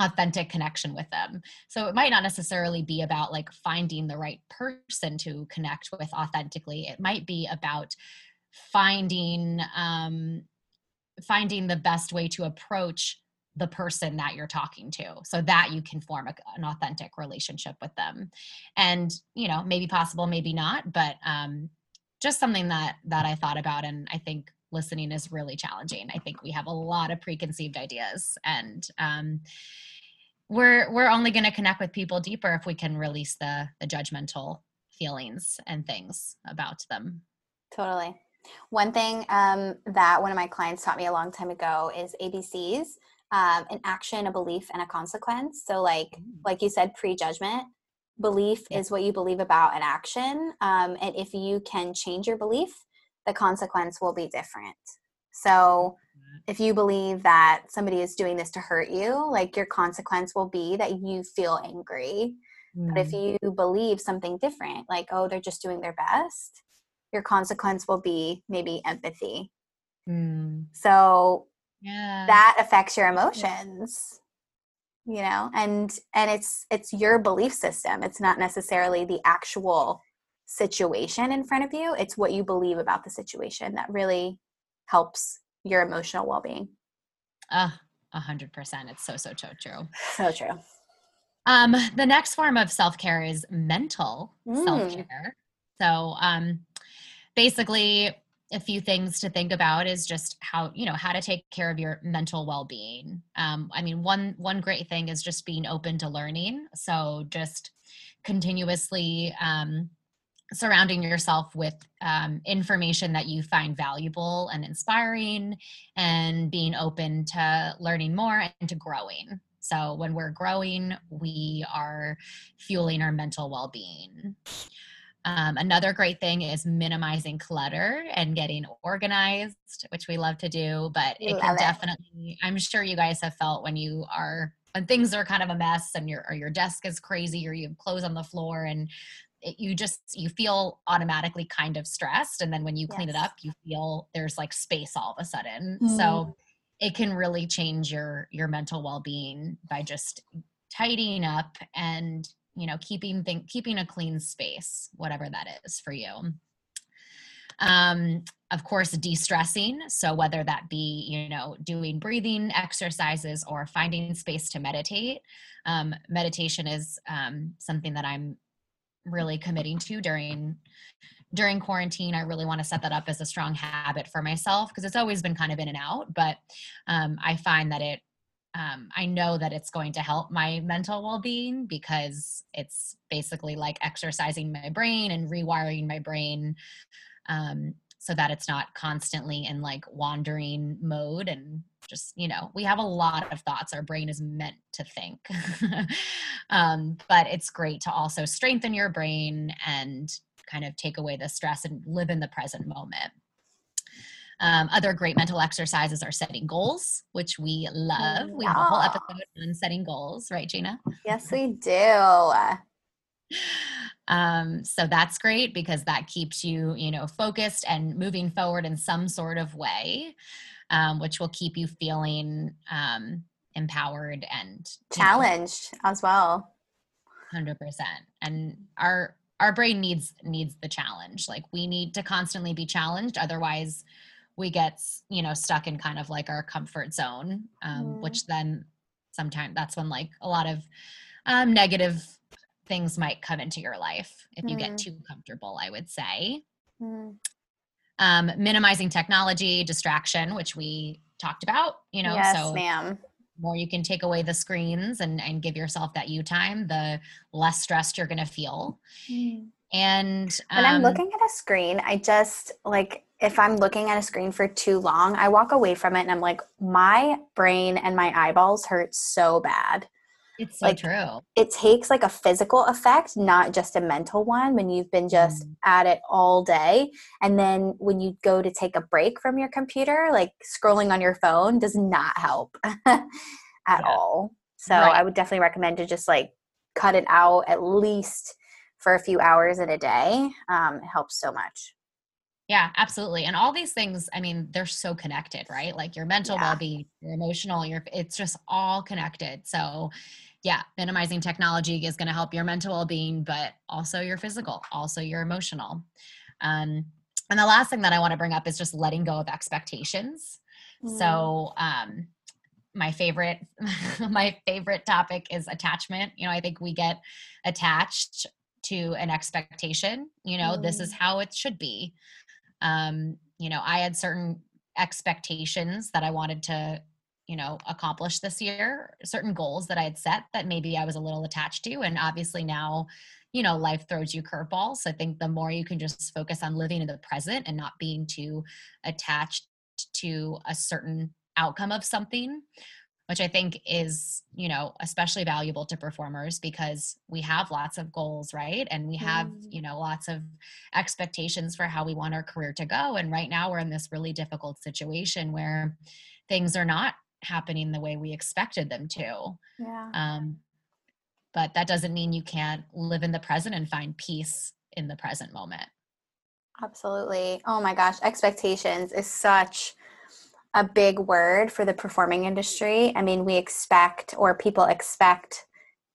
authentic 0.00 0.48
connection 0.48 0.94
with 0.94 1.08
them. 1.10 1.42
So 1.68 1.86
it 1.86 1.94
might 1.94 2.10
not 2.10 2.22
necessarily 2.22 2.82
be 2.82 3.02
about 3.02 3.32
like 3.32 3.52
finding 3.52 4.06
the 4.06 4.16
right 4.16 4.40
person 4.48 5.18
to 5.18 5.46
connect 5.50 5.90
with 5.98 6.12
authentically. 6.12 6.86
It 6.88 6.98
might 7.00 7.26
be 7.26 7.48
about 7.50 7.94
finding 8.72 9.60
um 9.76 10.42
finding 11.26 11.66
the 11.66 11.76
best 11.76 12.12
way 12.12 12.28
to 12.28 12.44
approach 12.44 13.20
the 13.56 13.66
person 13.66 14.16
that 14.16 14.34
you're 14.34 14.46
talking 14.46 14.90
to 14.90 15.16
so 15.24 15.42
that 15.42 15.70
you 15.72 15.82
can 15.82 16.00
form 16.00 16.28
a, 16.28 16.34
an 16.56 16.64
authentic 16.64 17.18
relationship 17.18 17.74
with 17.82 17.94
them 17.96 18.30
and 18.76 19.10
you 19.34 19.48
know 19.48 19.62
maybe 19.64 19.86
possible 19.86 20.26
maybe 20.26 20.52
not 20.52 20.92
but 20.92 21.16
um 21.26 21.68
just 22.22 22.38
something 22.40 22.68
that 22.68 22.96
that 23.04 23.26
i 23.26 23.34
thought 23.34 23.58
about 23.58 23.84
and 23.84 24.08
i 24.12 24.18
think 24.18 24.50
listening 24.72 25.10
is 25.10 25.32
really 25.32 25.56
challenging 25.56 26.08
i 26.14 26.18
think 26.18 26.42
we 26.42 26.50
have 26.50 26.66
a 26.66 26.70
lot 26.70 27.10
of 27.10 27.20
preconceived 27.20 27.76
ideas 27.76 28.38
and 28.44 28.88
um 28.98 29.40
we're 30.50 30.92
we're 30.92 31.08
only 31.08 31.30
going 31.30 31.44
to 31.44 31.50
connect 31.50 31.80
with 31.80 31.92
people 31.92 32.20
deeper 32.20 32.54
if 32.54 32.66
we 32.66 32.74
can 32.74 32.96
release 32.96 33.36
the 33.36 33.68
the 33.80 33.86
judgmental 33.86 34.60
feelings 34.90 35.58
and 35.66 35.86
things 35.86 36.36
about 36.46 36.84
them 36.90 37.22
totally 37.74 38.14
one 38.70 38.90
thing 38.90 39.24
um, 39.28 39.74
that 39.86 40.20
one 40.20 40.30
of 40.30 40.36
my 40.36 40.46
clients 40.46 40.82
taught 40.82 40.96
me 40.96 41.06
a 41.06 41.12
long 41.12 41.30
time 41.30 41.50
ago 41.50 41.90
is 41.96 42.14
abcs 42.22 42.88
um, 43.32 43.64
an 43.70 43.80
action, 43.84 44.26
a 44.26 44.32
belief, 44.32 44.68
and 44.72 44.82
a 44.82 44.86
consequence. 44.86 45.62
So, 45.66 45.82
like 45.82 46.18
like 46.44 46.62
you 46.62 46.68
said, 46.68 46.94
prejudgment. 46.94 47.64
Belief 48.20 48.64
Yeah. 48.70 48.80
is 48.80 48.90
what 48.90 49.02
you 49.02 49.12
believe 49.12 49.40
about 49.40 49.74
an 49.74 49.82
action, 49.82 50.52
um, 50.60 50.96
and 51.00 51.16
if 51.16 51.32
you 51.32 51.60
can 51.60 51.94
change 51.94 52.26
your 52.26 52.36
belief, 52.36 52.84
the 53.26 53.32
consequence 53.32 54.00
will 54.00 54.12
be 54.12 54.28
different. 54.28 54.76
So, 55.32 55.96
if 56.46 56.60
you 56.60 56.74
believe 56.74 57.22
that 57.22 57.64
somebody 57.68 58.00
is 58.00 58.14
doing 58.14 58.36
this 58.36 58.50
to 58.52 58.60
hurt 58.60 58.90
you, 58.90 59.30
like 59.30 59.56
your 59.56 59.66
consequence 59.66 60.34
will 60.34 60.48
be 60.48 60.76
that 60.76 61.00
you 61.00 61.22
feel 61.22 61.60
angry. 61.64 62.34
But 62.88 63.06
if 63.06 63.12
Mm, 63.12 63.14
you 63.14 63.38
believe 63.52 64.00
something 64.00 64.38
different, 64.38 64.86
like, 64.88 65.08
oh, 65.12 65.28
they're 65.28 65.40
just 65.40 65.62
doing 65.62 65.80
their 65.80 65.94
best, 65.94 66.62
your 67.12 67.22
consequence 67.22 67.86
will 67.86 68.00
be 68.00 68.42
maybe 68.48 68.80
empathy. 68.86 69.50
mm, 70.08 70.66
So 70.72 71.46
yeah. 71.80 72.26
that 72.26 72.56
affects 72.58 72.96
your 72.96 73.08
emotions 73.08 74.20
you 75.06 75.22
know 75.22 75.50
and 75.54 75.98
and 76.14 76.30
it's 76.30 76.66
it's 76.70 76.92
your 76.92 77.18
belief 77.18 77.52
system 77.52 78.02
it's 78.02 78.20
not 78.20 78.38
necessarily 78.38 79.04
the 79.04 79.20
actual 79.24 80.00
situation 80.46 81.32
in 81.32 81.44
front 81.44 81.64
of 81.64 81.72
you 81.72 81.94
it's 81.98 82.18
what 82.18 82.32
you 82.32 82.44
believe 82.44 82.78
about 82.78 83.04
the 83.04 83.10
situation 83.10 83.74
that 83.74 83.88
really 83.90 84.38
helps 84.86 85.40
your 85.64 85.82
emotional 85.82 86.26
well-being 86.26 86.68
Ah, 87.50 87.80
a 88.12 88.20
hundred 88.20 88.52
percent. 88.52 88.90
It's 88.90 89.04
so 89.04 89.16
so 89.16 89.32
so 89.36 89.48
true. 89.60 89.88
so 90.16 90.30
true 90.32 90.58
Um, 91.46 91.74
the 91.96 92.06
next 92.06 92.34
form 92.34 92.56
of 92.56 92.70
self 92.70 92.96
care 92.98 93.22
is 93.22 93.44
mental 93.50 94.34
Mm. 94.46 94.64
self 94.64 94.96
care. 94.96 95.36
So, 95.80 96.14
um, 96.20 96.60
basically, 97.36 98.10
a 98.52 98.58
few 98.60 98.80
things 98.80 99.20
to 99.20 99.30
think 99.30 99.52
about 99.52 99.86
is 99.86 100.06
just 100.06 100.36
how 100.40 100.72
you 100.74 100.86
know 100.86 100.92
how 100.94 101.12
to 101.12 101.22
take 101.22 101.48
care 101.50 101.70
of 101.70 101.78
your 101.78 102.00
mental 102.02 102.46
well 102.46 102.64
being. 102.64 103.22
Um, 103.36 103.70
I 103.72 103.82
mean, 103.82 104.02
one 104.02 104.34
one 104.38 104.60
great 104.60 104.88
thing 104.88 105.08
is 105.08 105.22
just 105.22 105.46
being 105.46 105.66
open 105.66 105.98
to 105.98 106.08
learning. 106.08 106.66
So, 106.74 107.24
just 107.28 107.70
continuously 108.24 109.34
um, 109.40 109.90
surrounding 110.52 111.02
yourself 111.02 111.54
with 111.54 111.74
um, 112.00 112.40
information 112.44 113.12
that 113.12 113.26
you 113.26 113.42
find 113.42 113.76
valuable 113.76 114.48
and 114.52 114.64
inspiring 114.64 115.56
and 115.96 116.50
being 116.50 116.74
open 116.74 117.24
to 117.24 117.74
learning 117.78 118.14
more 118.14 118.42
and 118.60 118.68
to 118.68 118.74
growing 118.74 119.40
so 119.60 119.94
when 119.94 120.14
we're 120.14 120.30
growing 120.30 120.92
we 121.10 121.64
are 121.72 122.16
fueling 122.58 123.02
our 123.02 123.12
mental 123.12 123.50
well-being 123.50 124.34
um, 125.26 125.58
another 125.58 125.92
great 125.92 126.18
thing 126.18 126.42
is 126.42 126.64
minimizing 126.64 127.38
clutter 127.38 128.04
and 128.14 128.34
getting 128.34 128.64
organized 128.82 129.86
which 129.90 130.08
we 130.08 130.16
love 130.16 130.38
to 130.38 130.48
do 130.48 130.90
but 130.94 131.16
it 131.20 131.32
love 131.32 131.42
can 131.42 131.54
it. 131.54 131.58
definitely 131.58 132.38
i'm 132.42 132.58
sure 132.58 132.82
you 132.82 132.96
guys 132.96 133.20
have 133.20 133.34
felt 133.36 133.62
when 133.62 133.76
you 133.76 134.04
are 134.14 134.52
when 134.74 134.86
things 134.86 135.12
are 135.14 135.24
kind 135.24 135.42
of 135.42 135.50
a 135.50 135.54
mess 135.54 135.90
and 135.94 136.08
your 136.08 136.24
or 136.28 136.34
your 136.34 136.50
desk 136.50 136.86
is 136.86 136.98
crazy 136.98 137.46
or 137.46 137.52
you 137.52 137.68
have 137.68 137.78
clothes 137.78 138.04
on 138.04 138.14
the 138.14 138.22
floor 138.22 138.64
and 138.64 138.88
it, 139.42 139.58
you 139.58 139.74
just 139.74 140.00
you 140.14 140.28
feel 140.28 140.80
automatically 140.86 141.44
kind 141.44 141.76
of 141.76 141.86
stressed 141.86 142.42
and 142.42 142.52
then 142.52 142.64
when 142.64 142.76
you 142.76 142.86
clean 142.86 143.08
it 143.08 143.16
up 143.16 143.32
you 143.42 143.52
feel 143.64 144.08
there's 144.14 144.38
like 144.38 144.52
space 144.52 144.92
all 144.96 145.14
of 145.16 145.22
a 145.22 145.24
sudden. 145.24 145.78
Mm. 145.82 145.96
so 145.96 146.36
it 146.80 146.94
can 146.94 147.12
really 147.12 147.46
change 147.46 147.92
your 147.92 148.28
your 148.30 148.48
mental 148.48 148.82
well-being 148.82 149.56
by 149.68 149.82
just 149.82 150.22
tidying 150.74 151.24
up 151.24 151.56
and 151.74 152.28
you 152.56 152.66
know 152.66 152.76
keeping 152.80 153.22
thing 153.22 153.44
keeping 153.48 153.78
a 153.78 153.86
clean 153.86 154.18
space 154.20 154.90
whatever 154.94 155.28
that 155.30 155.46
is 155.64 155.80
for 155.80 155.92
you. 155.92 156.32
Um 157.58 158.24
of 158.52 158.64
course 158.64 158.90
de-stressing. 158.90 159.78
So 159.88 160.12
whether 160.12 160.42
that 160.42 160.68
be 160.68 161.06
you 161.08 161.28
know 161.28 161.56
doing 161.62 161.98
breathing 161.98 162.50
exercises 162.52 163.44
or 163.46 163.66
finding 163.66 164.14
space 164.14 164.48
to 164.50 164.58
meditate 164.58 165.20
um, 165.66 165.94
meditation 166.08 166.66
is 166.66 166.98
um, 167.08 167.54
something 167.58 167.94
that 167.94 168.04
i'm 168.04 168.36
really 169.06 169.38
committing 169.38 169.78
to 169.78 170.00
during 170.00 170.56
during 171.34 171.60
quarantine 171.60 172.14
i 172.14 172.20
really 172.20 172.44
want 172.44 172.58
to 172.58 172.64
set 172.64 172.82
that 172.82 172.92
up 172.92 173.04
as 173.06 173.20
a 173.20 173.26
strong 173.26 173.54
habit 173.54 174.08
for 174.08 174.22
myself 174.22 174.68
because 174.68 174.84
it's 174.84 174.96
always 174.96 175.22
been 175.22 175.34
kind 175.34 175.52
of 175.52 175.58
in 175.58 175.68
and 175.68 175.78
out 175.80 176.12
but 176.14 176.36
um, 176.86 177.16
i 177.24 177.36
find 177.36 177.70
that 177.70 177.82
it 177.82 178.00
um, 178.54 178.88
i 178.96 179.06
know 179.06 179.38
that 179.38 179.52
it's 179.52 179.70
going 179.70 179.92
to 179.92 180.00
help 180.00 180.30
my 180.30 180.60
mental 180.60 181.02
well-being 181.02 181.66
because 181.66 182.42
it's 182.52 182.96
basically 183.10 183.56
like 183.56 183.78
exercising 183.80 184.52
my 184.52 184.70
brain 184.70 185.10
and 185.12 185.30
rewiring 185.30 185.86
my 185.86 185.98
brain 185.98 186.54
um, 187.28 187.74
so 188.00 188.14
that 188.14 188.30
it's 188.30 188.48
not 188.48 188.74
constantly 188.74 189.44
in 189.44 189.60
like 189.60 189.84
wandering 189.92 190.78
mode 190.80 191.28
and 191.28 191.62
just 191.86 192.14
you 192.16 192.28
know 192.28 192.50
we 192.54 192.64
have 192.64 192.78
a 192.78 192.82
lot 192.82 193.30
of 193.32 193.40
thoughts. 193.42 193.72
Our 193.72 193.82
brain 193.82 194.08
is 194.08 194.20
meant 194.20 194.56
to 194.72 194.84
think. 194.84 195.20
Um, 196.52 196.98
but 197.08 197.28
it's 197.28 197.48
great 197.48 197.80
to 197.82 197.92
also 197.92 198.24
strengthen 198.24 198.74
your 198.74 198.88
brain 198.88 199.54
and 199.64 200.12
kind 200.50 200.64
of 200.64 200.74
take 200.74 200.98
away 200.98 201.16
the 201.16 201.28
stress 201.28 201.64
and 201.64 201.80
live 201.86 202.10
in 202.10 202.18
the 202.18 202.26
present 202.26 202.66
moment. 202.66 203.12
Um, 204.40 204.68
other 204.72 204.92
great 204.92 205.16
mental 205.16 205.40
exercises 205.40 206.02
are 206.02 206.10
setting 206.10 206.48
goals 206.48 207.04
which 207.12 207.38
we 207.38 207.68
love. 207.72 208.30
We 208.30 208.46
have 208.46 208.56
a 208.56 208.64
whole 208.64 208.82
episode 208.82 209.22
on 209.40 209.54
setting 209.54 209.84
goals 209.84 210.28
right 210.32 210.48
jeanna? 210.48 210.80
Yes 211.06 211.30
we 211.30 211.52
do 211.52 212.32
um, 214.08 214.64
so 214.64 214.86
that's 214.86 215.18
great 215.18 215.54
because 215.54 215.84
that 215.84 216.06
keeps 216.06 216.42
you 216.44 216.74
you 216.76 216.90
know 216.90 217.06
focused 217.06 217.64
and 217.68 217.96
moving 217.96 218.30
forward 218.30 218.66
in 218.66 218.76
some 218.76 219.08
sort 219.08 219.38
of 219.38 219.54
way 219.54 220.14
um, 220.70 221.00
which 221.00 221.18
will 221.18 221.28
keep 221.30 221.56
you 221.56 221.66
feeling 221.66 222.54
um, 222.70 223.24
empowered 223.54 224.24
and 224.32 224.68
you 224.96 225.02
know, 225.02 225.08
challenged 225.08 225.70
as 225.84 226.02
well. 226.02 226.54
100% 227.34 227.56
and 228.22 228.56
our 228.78 229.16
our 229.38 229.52
brain 229.54 229.80
needs 229.80 230.12
needs 230.22 230.54
the 230.60 230.68
challenge. 230.68 231.26
Like 231.28 231.44
we 231.52 231.66
need 231.66 231.94
to 231.94 232.02
constantly 232.02 232.52
be 232.52 232.66
challenged 232.66 233.16
otherwise 233.16 233.84
we 234.36 234.50
get 234.50 234.80
you 235.08 235.22
know 235.22 235.34
stuck 235.34 235.66
in 235.66 235.76
kind 235.78 235.98
of 235.98 236.08
like 236.10 236.28
our 236.28 236.42
comfort 236.42 236.92
zone 236.94 237.44
um, 237.62 237.84
Mhm. 237.84 238.00
which 238.02 238.26
then 238.26 238.64
sometimes 239.12 239.54
that's 239.54 239.76
when 239.76 239.88
like 239.88 240.10
a 240.20 240.28
lot 240.28 240.46
of 240.46 240.58
um, 241.26 241.52
negative 241.52 242.02
things 242.70 242.96
might 242.96 243.20
come 243.20 243.40
into 243.40 243.60
your 243.60 243.76
life 243.76 244.12
if 244.36 244.48
you 244.48 244.56
get 244.56 244.70
Mhm. 244.70 244.76
too 244.84 244.96
comfortable 245.06 245.58
i 245.60 245.68
would 245.68 245.90
say 245.90 246.42
Mm. 246.80 247.16
um, 247.98 248.30
minimizing 248.38 248.88
technology 248.88 249.62
distraction 249.64 250.34
which 250.34 250.56
we 250.56 251.02
talked 251.18 251.42
about 251.42 251.74
you 251.92 252.02
know 252.02 252.14
yes 252.14 252.34
so 252.34 252.54
ma'am 252.54 252.98
more 253.38 253.56
you 253.56 253.68
can 253.68 253.82
take 253.82 254.02
away 254.02 254.22
the 254.22 254.32
screens 254.34 255.00
and, 255.00 255.20
and 255.20 255.42
give 255.42 255.56
yourself 255.56 255.92
that 255.94 256.08
you 256.08 256.22
time 256.22 256.66
the 256.68 257.00
less 257.32 257.60
stressed 257.62 257.98
you're 257.98 258.06
going 258.06 258.18
to 258.18 258.24
feel 258.24 258.78
and 259.72 260.40
When 260.54 260.64
I'm 260.64 260.76
um, 260.76 260.82
looking 260.82 261.10
at 261.14 261.24
a 261.24 261.28
screen, 261.28 261.80
I 261.84 261.96
just 261.96 262.52
like 262.64 263.04
if 263.20 263.38
I'm 263.38 263.56
looking 263.56 263.88
at 263.90 263.98
a 263.98 264.02
screen 264.02 264.32
for 264.32 264.48
too 264.48 264.78
long, 264.78 265.14
I 265.14 265.28
walk 265.28 265.52
away 265.52 265.74
from 265.74 265.94
it 265.94 266.00
and 266.00 266.10
I'm 266.10 266.20
like, 266.20 266.40
my 266.60 267.18
brain 267.36 267.76
and 267.76 267.94
my 267.94 268.12
eyeballs 268.14 268.66
hurt 268.66 268.94
so 268.94 269.40
bad. 269.40 269.86
It's 270.40 270.58
so 270.58 270.66
like, 270.66 270.76
true 270.76 271.20
It 271.36 271.50
takes 271.50 271.90
like 271.90 272.02
a 272.02 272.08
physical 272.08 272.64
effect, 272.66 273.16
not 273.16 273.52
just 273.52 273.76
a 273.76 273.80
mental 273.80 274.24
one, 274.24 274.54
when 274.54 274.70
you've 274.70 274.90
been 274.90 275.08
just 275.08 275.46
Mm. 275.46 275.56
at 275.64 275.86
it 275.86 276.00
all 276.08 276.42
day. 276.44 276.90
And 277.22 277.38
then 277.38 277.74
when 277.78 278.00
you 278.00 278.16
go 278.22 278.42
to 278.42 278.50
take 278.52 278.76
a 278.76 278.80
break 278.80 279.20
from 279.20 279.38
your 279.38 279.48
computer, 279.48 280.08
like 280.12 280.32
scrolling 280.44 280.92
on 280.92 281.00
your 281.00 281.14
phone 281.14 281.58
does 281.58 281.76
not 281.76 282.18
help 282.18 282.56
at 282.86 283.04
Yeah. 283.68 283.84
all. 283.84 284.32
So 284.56 284.74
Right. 284.74 284.94
I 284.94 285.02
would 285.02 285.14
definitely 285.14 285.40
recommend 285.40 285.76
to 285.78 285.86
just 285.86 286.08
like 286.08 286.32
cut 286.74 286.94
it 286.94 287.04
out 287.08 287.44
at 287.48 287.62
least 287.62 288.34
for 288.78 288.94
a 288.94 288.98
few 289.02 289.20
hours 289.20 289.58
in 289.58 289.70
a 289.70 289.78
day. 289.78 290.30
Um, 290.48 290.76
it 290.76 290.86
helps 290.92 291.20
so 291.20 291.32
much. 291.32 291.74
yeah 292.48 292.70
absolutely 292.76 293.24
and 293.24 293.36
all 293.36 293.52
these 293.52 293.72
things 293.72 294.08
i 294.12 294.20
mean 294.20 294.48
they're 294.50 294.66
so 294.66 294.94
connected 294.94 295.46
right 295.50 295.76
like 295.76 295.94
your 295.96 296.04
mental 296.06 296.36
Yeah. 296.36 296.42
well-being 296.42 296.84
your 297.00 297.12
emotional 297.14 297.64
your 297.64 297.84
it's 297.92 298.16
just 298.16 298.36
all 298.48 298.82
connected 298.82 299.46
so 299.46 299.90
yeah 300.42 300.62
minimizing 300.78 301.20
technology 301.20 301.84
is 301.84 301.96
going 301.96 302.08
to 302.08 302.14
help 302.14 302.32
your 302.34 302.44
mental 302.44 302.72
well-being 302.72 303.22
but 303.24 303.52
also 303.68 304.00
your 304.00 304.16
physical 304.16 304.62
also 304.72 305.00
your 305.00 305.22
emotional 305.22 305.82
um, 306.40 306.84
and 307.28 307.38
the 307.38 307.46
last 307.46 307.70
thing 307.70 307.82
that 307.82 307.92
i 307.92 307.98
want 307.98 308.10
to 308.10 308.16
bring 308.16 308.32
up 308.32 308.46
is 308.46 308.58
just 308.58 308.74
letting 308.74 309.04
go 309.04 309.14
of 309.14 309.28
expectations 309.28 310.40
Mm. 310.84 310.98
So 310.98 311.52
um 311.56 312.08
my 312.74 312.92
favorite 312.92 313.38
my 314.10 314.36
favorite 314.46 314.86
topic 314.86 315.26
is 315.30 315.48
attachment. 315.48 316.12
You 316.16 316.26
know, 316.26 316.32
I 316.32 316.40
think 316.40 316.60
we 316.60 316.72
get 316.72 317.00
attached 317.44 318.26
to 318.62 318.94
an 318.94 319.10
expectation, 319.10 320.08
you 320.24 320.38
know, 320.38 320.56
this 320.56 320.80
is 320.80 320.92
Mm. 320.92 320.96
how 320.98 321.18
it 321.20 321.34
should 321.34 321.58
be. 321.58 321.94
Um, 322.62 323.16
you 323.38 323.48
know, 323.48 323.60
I 323.64 323.78
had 323.78 323.96
certain 323.96 324.40
expectations 324.78 325.90
that 325.92 326.02
I 326.04 326.10
wanted 326.10 326.42
to, 326.44 326.82
you 327.30 327.36
know, 327.36 327.58
accomplish 327.68 328.18
this 328.18 328.42
year, 328.42 328.92
certain 329.04 329.32
goals 329.32 329.68
that 329.68 329.78
I 329.78 329.84
had 329.84 329.96
set 329.96 330.24
that 330.32 330.48
maybe 330.48 330.76
I 330.76 330.84
was 330.84 330.96
a 330.96 331.00
little 331.00 331.22
attached 331.22 331.62
to 331.62 331.82
and 331.82 331.96
obviously 331.96 332.42
now 332.42 332.88
you 333.32 333.44
know 333.44 333.56
life 333.56 333.84
throws 333.88 334.12
you 334.12 334.24
curveballs 334.24 334.78
so 334.78 334.90
i 334.90 334.92
think 334.92 335.20
the 335.20 335.28
more 335.28 335.52
you 335.52 335.64
can 335.64 335.78
just 335.78 336.12
focus 336.12 336.42
on 336.42 336.56
living 336.56 336.80
in 336.80 336.88
the 336.88 336.98
present 336.98 337.46
and 337.46 337.56
not 337.56 337.74
being 337.78 338.04
too 338.04 338.42
attached 338.82 339.44
to 339.92 340.36
a 340.48 340.54
certain 340.54 341.14
outcome 341.36 341.70
of 341.70 341.84
something 341.84 342.42
which 343.10 343.20
I 343.20 343.26
think 343.26 343.60
is, 343.66 344.22
you 344.36 344.48
know, 344.48 344.72
especially 344.78 345.24
valuable 345.24 345.66
to 345.66 345.76
performers 345.76 346.38
because 346.38 346.96
we 347.08 347.20
have 347.22 347.50
lots 347.50 347.76
of 347.76 347.90
goals, 347.90 348.32
right? 348.32 348.68
And 348.70 348.86
we 348.86 348.94
have, 348.98 349.26
Mm. 349.26 349.52
you 349.52 349.62
know, 349.62 349.80
lots 349.80 350.06
of 350.06 350.22
expectations 350.76 351.56
for 351.56 351.64
how 351.64 351.84
we 351.84 351.92
want 351.92 352.14
our 352.14 352.22
career 352.22 352.52
to 352.52 352.64
go. 352.64 352.94
And 352.94 353.10
right 353.10 353.28
now 353.28 353.50
we're 353.50 353.58
in 353.58 353.68
this 353.68 353.90
really 353.90 354.12
difficult 354.12 354.62
situation 354.62 355.32
where 355.32 355.76
things 356.28 356.54
are 356.54 356.64
not 356.64 356.94
happening 357.22 357.72
the 357.72 357.80
way 357.80 357.96
we 357.96 358.12
expected 358.12 358.70
them 358.70 358.88
to. 358.88 359.38
Yeah. 359.58 359.90
Um, 359.94 360.38
but 361.32 361.54
that 361.54 361.68
doesn't 361.68 361.94
mean 361.94 362.12
you 362.12 362.22
can't 362.22 362.64
live 362.74 363.02
in 363.02 363.12
the 363.12 363.20
present 363.20 363.54
and 363.54 363.68
find 363.68 363.96
peace 363.96 364.52
in 364.76 364.88
the 364.88 364.96
present 364.96 365.32
moment. 365.32 365.68
Absolutely. 366.62 367.40
Oh 367.46 367.60
my 367.60 367.74
gosh, 367.74 367.96
expectations 368.02 368.92
is 368.92 369.06
such 369.06 369.74
a 370.54 370.64
big 370.64 370.98
word 370.98 371.52
for 371.52 371.64
the 371.64 371.72
performing 371.72 372.24
industry. 372.24 372.92
I 372.96 373.02
mean, 373.02 373.24
we 373.24 373.36
expect, 373.36 374.14
or 374.18 374.36
people 374.36 374.64
expect, 374.64 375.46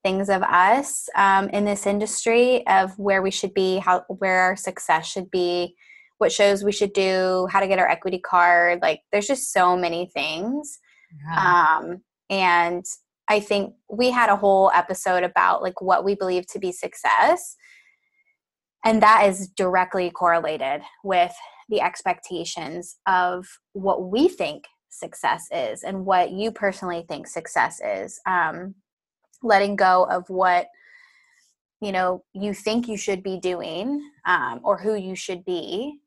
things 0.03 0.29
of 0.29 0.43
us 0.43 1.09
um, 1.15 1.49
in 1.49 1.65
this 1.65 1.87
industry 1.87 2.65
of 2.67 2.97
where 2.99 3.23
we 3.23 3.31
should 3.31 3.55
be, 3.55 3.79
how 3.79 4.03
where 4.07 4.41
our 4.41 4.55
success 4.55 5.07
should 5.07 5.31
be, 5.31 5.75
what 6.19 6.31
shows 6.31 6.63
we 6.63 6.71
should 6.71 6.93
do, 6.93 7.47
how 7.51 7.59
to 7.59 7.67
get 7.67 7.79
our 7.79 7.89
equity 7.89 8.19
card. 8.19 8.83
Like, 8.83 9.01
there's 9.11 9.25
just 9.25 9.51
so 9.51 9.75
many 9.75 10.05
things. 10.13 10.79
Um, 11.37 12.01
and 12.29 12.85
I 13.27 13.39
think 13.39 13.73
we 13.89 14.11
had 14.11 14.29
a 14.29 14.35
whole 14.35 14.71
episode 14.73 15.23
about 15.23 15.61
like 15.61 15.81
what 15.81 16.03
we 16.03 16.15
believe 16.15 16.47
to 16.47 16.59
be 16.59 16.71
success. 16.71 17.55
And 18.83 19.01
that 19.01 19.27
is 19.27 19.47
directly 19.47 20.11
correlated 20.11 20.81
with 21.03 21.33
the 21.69 21.81
expectations 21.81 22.97
of 23.07 23.47
what 23.73 24.11
we 24.11 24.27
think 24.27 24.65
success 24.89 25.47
is 25.51 25.83
and 25.83 26.05
what 26.05 26.31
you 26.31 26.51
personally 26.51 27.03
think 27.07 27.27
success 27.27 27.81
is. 27.83 28.19
Um, 28.27 28.75
letting 29.43 29.75
go 29.75 30.07
of 30.09 30.29
what 30.29 30.67
you 31.81 31.91
know 31.91 32.23
you 32.33 32.53
think 32.53 32.87
you 32.87 32.97
should 32.97 33.21
be 33.21 33.39
doing 33.39 34.01
um, 34.25 34.59
or 34.63 34.77
who 34.77 34.95
you 34.95 35.15
should 35.15 35.45
be 35.45 35.99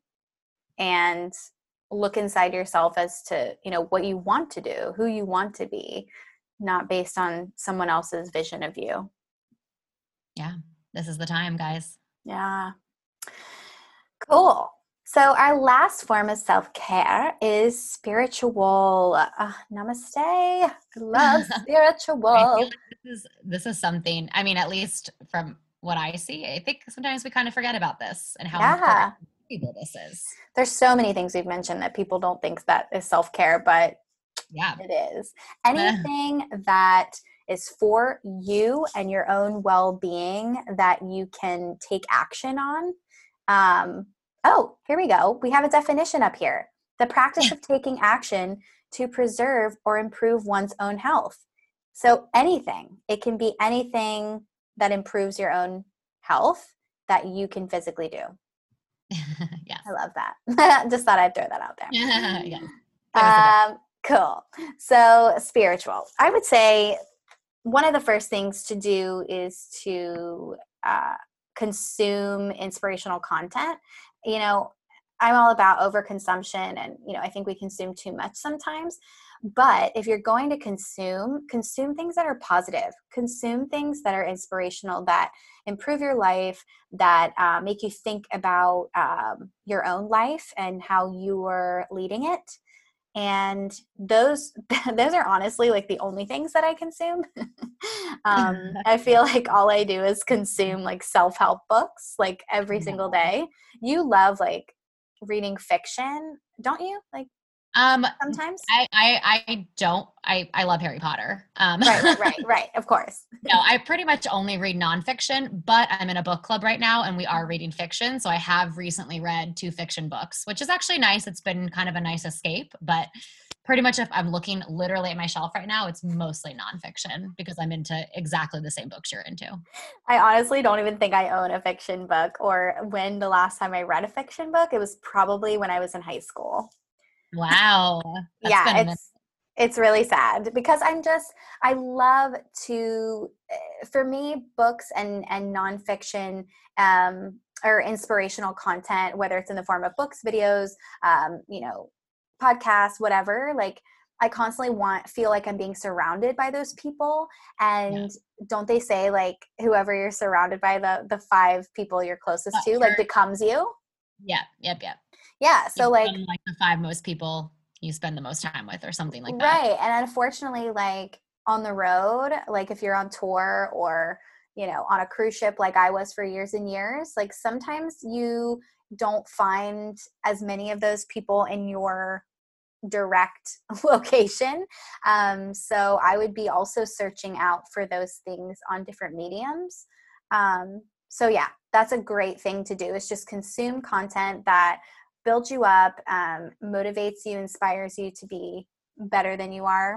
and 0.77 1.33
look 1.91 2.17
inside 2.17 2.53
yourself 2.53 2.97
as 2.97 3.23
to 3.23 3.55
you 3.63 3.71
know 3.71 3.85
what 3.85 4.03
you 4.05 4.17
want 4.17 4.49
to 4.51 4.61
do 4.61 4.93
who 4.95 5.05
you 5.05 5.25
want 5.25 5.55
to 5.55 5.65
be 5.65 6.07
not 6.59 6.89
based 6.89 7.17
on 7.17 7.51
someone 7.55 7.89
else's 7.89 8.29
vision 8.29 8.63
of 8.63 8.77
you 8.77 9.09
yeah, 10.35 10.53
this 10.93 11.07
is 11.09 11.17
the 11.17 11.25
time, 11.25 11.57
guys. 11.57 11.97
yeah 12.25 12.71
cool 14.29 14.71
so 15.05 15.21
our 15.21 15.59
last 15.59 16.03
form 16.05 16.29
of 16.29 16.37
self-care 16.37 17.33
is 17.41 17.91
spiritual 17.91 19.17
uh, 19.39 19.51
namaste 19.71 20.13
i 20.17 20.71
love 20.97 21.41
I 21.51 21.61
spiritual 21.61 22.21
feel 22.21 22.65
like 22.65 22.79
this 23.03 23.13
is 23.13 23.27
this 23.43 23.65
is 23.65 23.79
something. 23.79 24.29
I 24.33 24.43
mean, 24.43 24.57
at 24.57 24.69
least 24.69 25.09
from 25.29 25.57
what 25.81 25.97
I 25.97 26.15
see, 26.15 26.45
I 26.45 26.59
think 26.59 26.83
sometimes 26.89 27.23
we 27.23 27.29
kind 27.29 27.47
of 27.47 27.53
forget 27.53 27.75
about 27.75 27.99
this 27.99 28.35
and 28.39 28.47
how 28.47 28.59
Yeah. 28.59 28.73
important 28.73 29.15
people 29.49 29.73
this 29.77 29.95
is. 30.09 30.25
there's 30.55 30.71
so 30.71 30.95
many 30.95 31.11
things 31.11 31.33
we've 31.33 31.45
mentioned 31.45 31.81
that 31.81 31.95
people 31.95 32.19
don't 32.19 32.41
think 32.41 32.63
that 32.65 32.87
is 32.93 33.05
self-care 33.05 33.59
but 33.59 33.97
Yeah, 34.51 34.75
it 34.79 35.17
is. 35.17 35.33
Anything 35.65 36.47
that 36.65 37.11
is 37.47 37.69
for 37.79 38.21
you 38.23 38.85
and 38.95 39.09
your 39.09 39.29
own 39.29 39.63
well-being 39.63 40.63
that 40.77 41.01
you 41.01 41.27
can 41.27 41.77
take 41.87 42.03
action 42.09 42.57
on 42.57 42.93
um, 43.49 44.05
oh 44.45 44.77
here 44.87 44.97
we 44.97 45.07
go. 45.07 45.39
We 45.41 45.49
have 45.49 45.65
a 45.65 45.69
definition 45.69 46.23
up 46.23 46.35
here. 46.35 46.69
The 46.99 47.07
practice 47.07 47.51
of 47.51 47.61
taking 47.73 47.99
action 48.01 48.61
to 48.91 49.07
preserve 49.07 49.75
or 49.85 49.97
improve 49.97 50.45
one's 50.45 50.73
own 50.79 50.97
health. 50.97 51.37
So 51.93 52.27
anything. 52.33 52.97
It 53.07 53.21
can 53.21 53.37
be 53.37 53.55
anything 53.59 54.45
that 54.77 54.91
improves 54.91 55.37
your 55.37 55.51
own 55.51 55.83
health 56.21 56.73
that 57.07 57.27
you 57.27 57.47
can 57.47 57.67
physically 57.67 58.07
do 58.07 58.21
yes. 59.65 59.79
i 59.85 59.91
love 59.91 60.11
that 60.15 60.87
just 60.89 61.05
thought 61.05 61.19
i'd 61.19 61.33
throw 61.33 61.47
that 61.49 61.61
out 61.61 61.77
there 61.77 61.89
yeah. 61.91 62.59
Um, 63.13 63.77
cool. 64.03 64.43
So, 64.77 65.35
spiritual. 65.39 66.05
I 66.19 66.29
would 66.29 66.45
say 66.45 66.97
one 67.63 67.85
of 67.85 67.93
the 67.93 67.99
first 67.99 68.29
things 68.29 68.63
to 68.63 68.75
do 68.75 69.25
is 69.27 69.67
to 69.83 70.55
uh, 70.83 71.15
consume 71.55 72.51
inspirational 72.51 73.19
content. 73.19 73.77
You 74.25 74.39
know, 74.39 74.73
I'm 75.19 75.35
all 75.35 75.51
about 75.51 75.79
overconsumption, 75.79 76.77
and 76.77 76.97
you 77.05 77.13
know, 77.13 77.19
I 77.19 77.29
think 77.29 77.47
we 77.47 77.55
consume 77.55 77.93
too 77.93 78.11
much 78.11 78.35
sometimes. 78.35 78.99
But 79.43 79.93
if 79.95 80.05
you're 80.05 80.19
going 80.19 80.49
to 80.49 80.57
consume, 80.57 81.47
consume 81.49 81.95
things 81.95 82.15
that 82.15 82.25
are 82.25 82.39
positive. 82.39 82.93
Consume 83.13 83.69
things 83.69 84.01
that 84.03 84.13
are 84.13 84.25
inspirational, 84.25 85.05
that 85.05 85.31
improve 85.65 86.01
your 86.01 86.15
life, 86.15 86.63
that 86.91 87.33
uh, 87.37 87.61
make 87.61 87.81
you 87.81 87.89
think 87.89 88.25
about 88.33 88.89
um, 88.95 89.51
your 89.65 89.85
own 89.85 90.09
life 90.09 90.51
and 90.57 90.81
how 90.81 91.11
you 91.11 91.45
are 91.45 91.87
leading 91.89 92.25
it. 92.25 92.51
And 93.15 93.73
those 93.97 94.53
those 94.95 95.13
are 95.13 95.25
honestly 95.25 95.71
like 95.71 95.87
the 95.87 95.99
only 95.99 96.25
things 96.25 96.53
that 96.53 96.63
i 96.63 96.73
consume. 96.73 97.23
Um, 98.25 98.73
i 98.85 98.97
feel 98.97 99.21
like 99.21 99.49
all 99.49 99.71
i 99.71 99.83
do 99.85 100.03
is 100.03 100.23
consume 100.23 100.81
like 100.81 101.01
self-help 101.01 101.59
books 101.69 102.15
like 102.19 102.43
every 102.51 102.81
single 102.81 103.09
day. 103.09 103.47
You 103.81 104.07
love 104.07 104.39
like 104.39 104.73
reading 105.21 105.57
fiction 105.57 106.37
don't 106.61 106.81
you? 106.81 106.99
Like 107.13 107.27
Um, 107.75 108.05
sometimes 108.21 108.61
I, 108.69 108.87
I, 108.91 109.43
I 109.47 109.67
don't. 109.77 110.07
I, 110.23 110.49
I 110.53 110.63
love 110.63 110.81
Harry 110.81 110.99
Potter. 110.99 111.47
Um, 111.57 111.79
right 111.81 112.03
right 112.03 112.19
right 112.19 112.35
right 112.45 112.69
of 112.75 112.87
course 112.87 113.25
no, 113.43 113.53
I 113.53 113.77
pretty 113.77 114.03
much 114.03 114.27
only 114.31 114.57
read 114.57 114.75
nonfiction, 114.75 115.63
but 115.65 115.87
I'm 115.91 116.09
in 116.09 116.17
a 116.17 116.23
book 116.23 116.43
club 116.43 116.63
right 116.63 116.79
now 116.79 117.03
and 117.03 117.15
we 117.15 117.25
are 117.25 117.47
reading 117.47 117.71
fiction. 117.71 118.19
So 118.19 118.29
I 118.29 118.35
have 118.35 118.77
recently 118.77 119.19
read 119.19 119.55
two 119.55 119.71
fiction 119.71 120.09
books, 120.09 120.43
which 120.45 120.61
is 120.61 120.69
actually 120.69 120.99
nice. 120.99 121.27
It's 121.27 121.41
been 121.41 121.69
kind 121.69 121.87
of 121.87 121.95
a 121.95 122.01
nice 122.01 122.25
escape, 122.25 122.73
but 122.81 123.07
pretty 123.63 123.81
much 123.81 123.99
if 123.99 124.09
I'm 124.11 124.31
looking 124.31 124.63
literally 124.67 125.11
at 125.11 125.17
my 125.17 125.27
shelf 125.27 125.51
right 125.53 125.67
now, 125.67 125.87
it's 125.87 126.03
mostly 126.03 126.55
nonfiction 126.55 127.27
because 127.37 127.55
I'm 127.59 127.71
into 127.71 128.03
exactly 128.15 128.59
the 128.61 128.71
same 128.71 128.89
books 128.89 129.11
you're 129.11 129.21
into. 129.21 129.47
i 130.07 130.17
honestly 130.17 130.61
don't 130.61 130.79
even 130.79 130.97
think 130.97 131.13
i 131.13 131.29
own 131.29 131.51
a 131.51 131.61
fiction 131.61 132.07
book 132.07 132.35
or 132.39 132.75
when 132.89 133.19
the 133.19 133.29
last 133.29 133.59
time 133.59 133.73
i 133.73 133.83
read 133.83 134.03
a 134.03 134.07
fiction 134.07 134.51
book 134.51 134.69
it 134.73 134.79
was 134.79 134.95
probably 135.01 135.57
when 135.57 135.69
i 135.69 135.79
was 135.79 135.93
in 135.93 136.01
high 136.01 136.19
school 136.19 136.71
Wow. 137.33 138.01
That's 138.41 138.51
yeah 138.51 138.81
it's 138.81 139.11
it's 139.59 139.77
really 139.77 140.03
sad 140.03 140.51
because 140.53 140.79
i'm 140.83 141.03
just 141.03 141.33
i 141.61 141.73
love 141.73 142.33
to 142.65 143.29
eh, 143.51 143.85
for 143.91 144.03
me 144.03 144.45
books 144.57 144.87
and 144.95 145.25
and 145.29 145.53
nonfiction 145.53 146.45
um 146.77 147.37
or 147.63 147.81
inspirational 147.81 148.53
content 148.53 149.17
whether 149.17 149.37
it's 149.37 149.49
in 149.49 149.55
the 149.55 149.63
form 149.63 149.83
of 149.83 149.91
books 149.97 150.21
videos 150.25 150.69
um 151.03 151.41
you 151.47 151.61
know 151.61 151.91
podcasts 152.41 152.99
whatever 152.99 153.53
like 153.55 153.81
i 154.21 154.29
constantly 154.29 154.73
want 154.73 155.07
feel 155.09 155.29
like 155.29 155.45
i'm 155.45 155.57
being 155.57 155.75
surrounded 155.75 156.37
by 156.37 156.49
those 156.49 156.73
people 156.73 157.27
and 157.59 158.11
don't 158.47 158.67
they 158.67 158.79
say 158.79 159.09
like 159.11 159.45
whoever 159.59 159.93
you're 159.93 160.09
surrounded 160.09 160.61
by 160.61 160.79
the 160.79 161.05
the 161.09 161.19
five 161.29 161.67
people 161.73 162.01
you're 162.01 162.19
closest 162.23 162.55
to 162.65 162.79
like 162.79 162.95
becomes 162.97 163.41
you 163.41 163.69
Yeah. 164.23 164.41
Yep. 164.59 164.83
Yep. 164.83 164.97
Yeah 165.39 165.67
so 165.67 165.85
You 165.85 165.89
like 165.89 166.11
like 166.27 166.41
the 166.45 166.55
five 166.59 166.79
most 166.79 167.03
people 167.03 167.51
you 167.81 167.93
spend 167.93 168.17
the 168.17 168.21
most 168.21 168.41
time 168.41 168.67
with 168.67 168.83
or 168.83 168.91
something 168.91 169.23
like 169.23 169.37
that. 169.39 169.61
right 169.61 169.77
and 169.79 170.05
unfortunately 170.05 170.69
like 170.71 171.19
on 171.47 171.63
the 171.63 171.73
road 171.73 172.31
like 172.47 172.71
if 172.71 172.81
you're 172.81 172.95
on 172.95 173.09
tour 173.09 173.69
or 173.73 174.19
you 174.55 174.67
know 174.67 174.85
on 174.89 174.99
a 174.99 175.05
cruise 175.05 175.35
ship 175.35 175.55
like 175.57 175.77
i 175.77 175.89
was 175.89 176.13
for 176.13 176.23
years 176.23 176.53
and 176.53 176.69
years 176.69 177.13
like 177.15 177.33
sometimes 177.33 177.97
you 178.03 178.59
don't 178.95 179.27
find 179.27 179.97
as 180.25 180.41
many 180.41 180.71
of 180.71 180.79
those 180.79 181.05
people 181.05 181.45
in 181.45 181.67
your 181.67 182.23
direct 182.89 183.59
location 183.83 184.65
um, 185.05 185.53
so 185.53 185.99
i 186.03 186.17
would 186.17 186.33
be 186.33 186.49
also 186.49 186.83
searching 186.85 187.37
out 187.37 187.61
for 187.73 187.85
those 187.85 188.21
things 188.25 188.57
on 188.71 188.83
different 188.83 189.15
mediums 189.15 189.85
um, 190.31 190.81
so 191.07 191.27
yeah 191.27 191.47
that's 191.71 191.91
a 191.91 191.97
great 191.97 192.39
thing 192.39 192.63
to 192.63 192.75
do 192.75 192.95
is 192.95 193.07
just 193.07 193.27
consume 193.27 193.81
content 193.81 194.43
that 194.45 194.81
builds 195.29 195.49
you 195.55 195.61
up 195.63 195.95
um, 196.17 196.41
motivates 196.75 197.21
you 197.25 197.35
inspires 197.45 197.93
you 198.01 198.07
to 198.19 198.25
be 198.35 198.45
better 199.15 199.33
than 199.41 199.51
you 199.57 199.63
are 199.65 199.91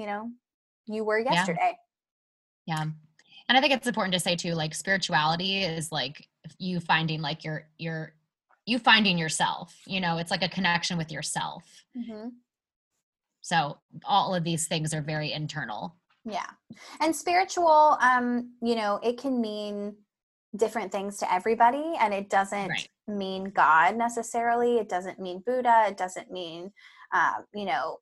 you 0.00 0.06
know 0.10 0.22
you 0.96 1.02
were 1.08 1.20
yesterday 1.30 1.72
Yeah. 2.66 2.84
And 3.48 3.58
I 3.58 3.60
think 3.60 3.72
it's 3.74 3.86
important 3.92 4.14
to 4.14 4.20
say 4.20 4.34
too, 4.36 4.54
like 4.62 4.74
spirituality 4.74 5.52
is 5.64 5.92
like 5.92 6.16
you 6.58 6.80
finding 6.80 7.20
like 7.28 7.40
your 7.46 7.58
your 7.86 8.14
you 8.70 8.78
finding 8.78 9.18
yourself. 9.18 9.68
You 9.94 10.00
know, 10.00 10.14
it's 10.20 10.30
like 10.34 10.42
a 10.42 10.48
connection 10.48 10.96
with 10.96 11.10
yourself. 11.12 11.64
Mhm. 11.94 12.30
So 13.42 13.76
all 14.14 14.34
of 14.34 14.44
these 14.44 14.66
things 14.66 14.94
are 14.94 15.02
very 15.14 15.30
internal. 15.40 15.82
yeah 16.38 16.50
and 17.02 17.14
spiritual 17.14 17.98
um 18.10 18.26
you 18.68 18.74
know 18.80 18.92
it 19.08 19.16
can 19.22 19.34
mean 19.48 19.94
different 20.56 20.92
things 20.92 21.18
to 21.18 21.32
everybody 21.32 21.94
and 22.00 22.14
it 22.14 22.30
doesn't 22.30 22.68
Right. 22.70 22.88
mean 23.08 23.44
god 23.44 23.96
necessarily 23.96 24.78
it 24.78 24.88
doesn't 24.88 25.18
mean 25.18 25.42
buddha 25.44 25.86
it 25.88 25.96
doesn't 25.96 26.30
mean 26.30 26.72
um, 27.12 27.44
you 27.54 27.64
know 27.64 27.98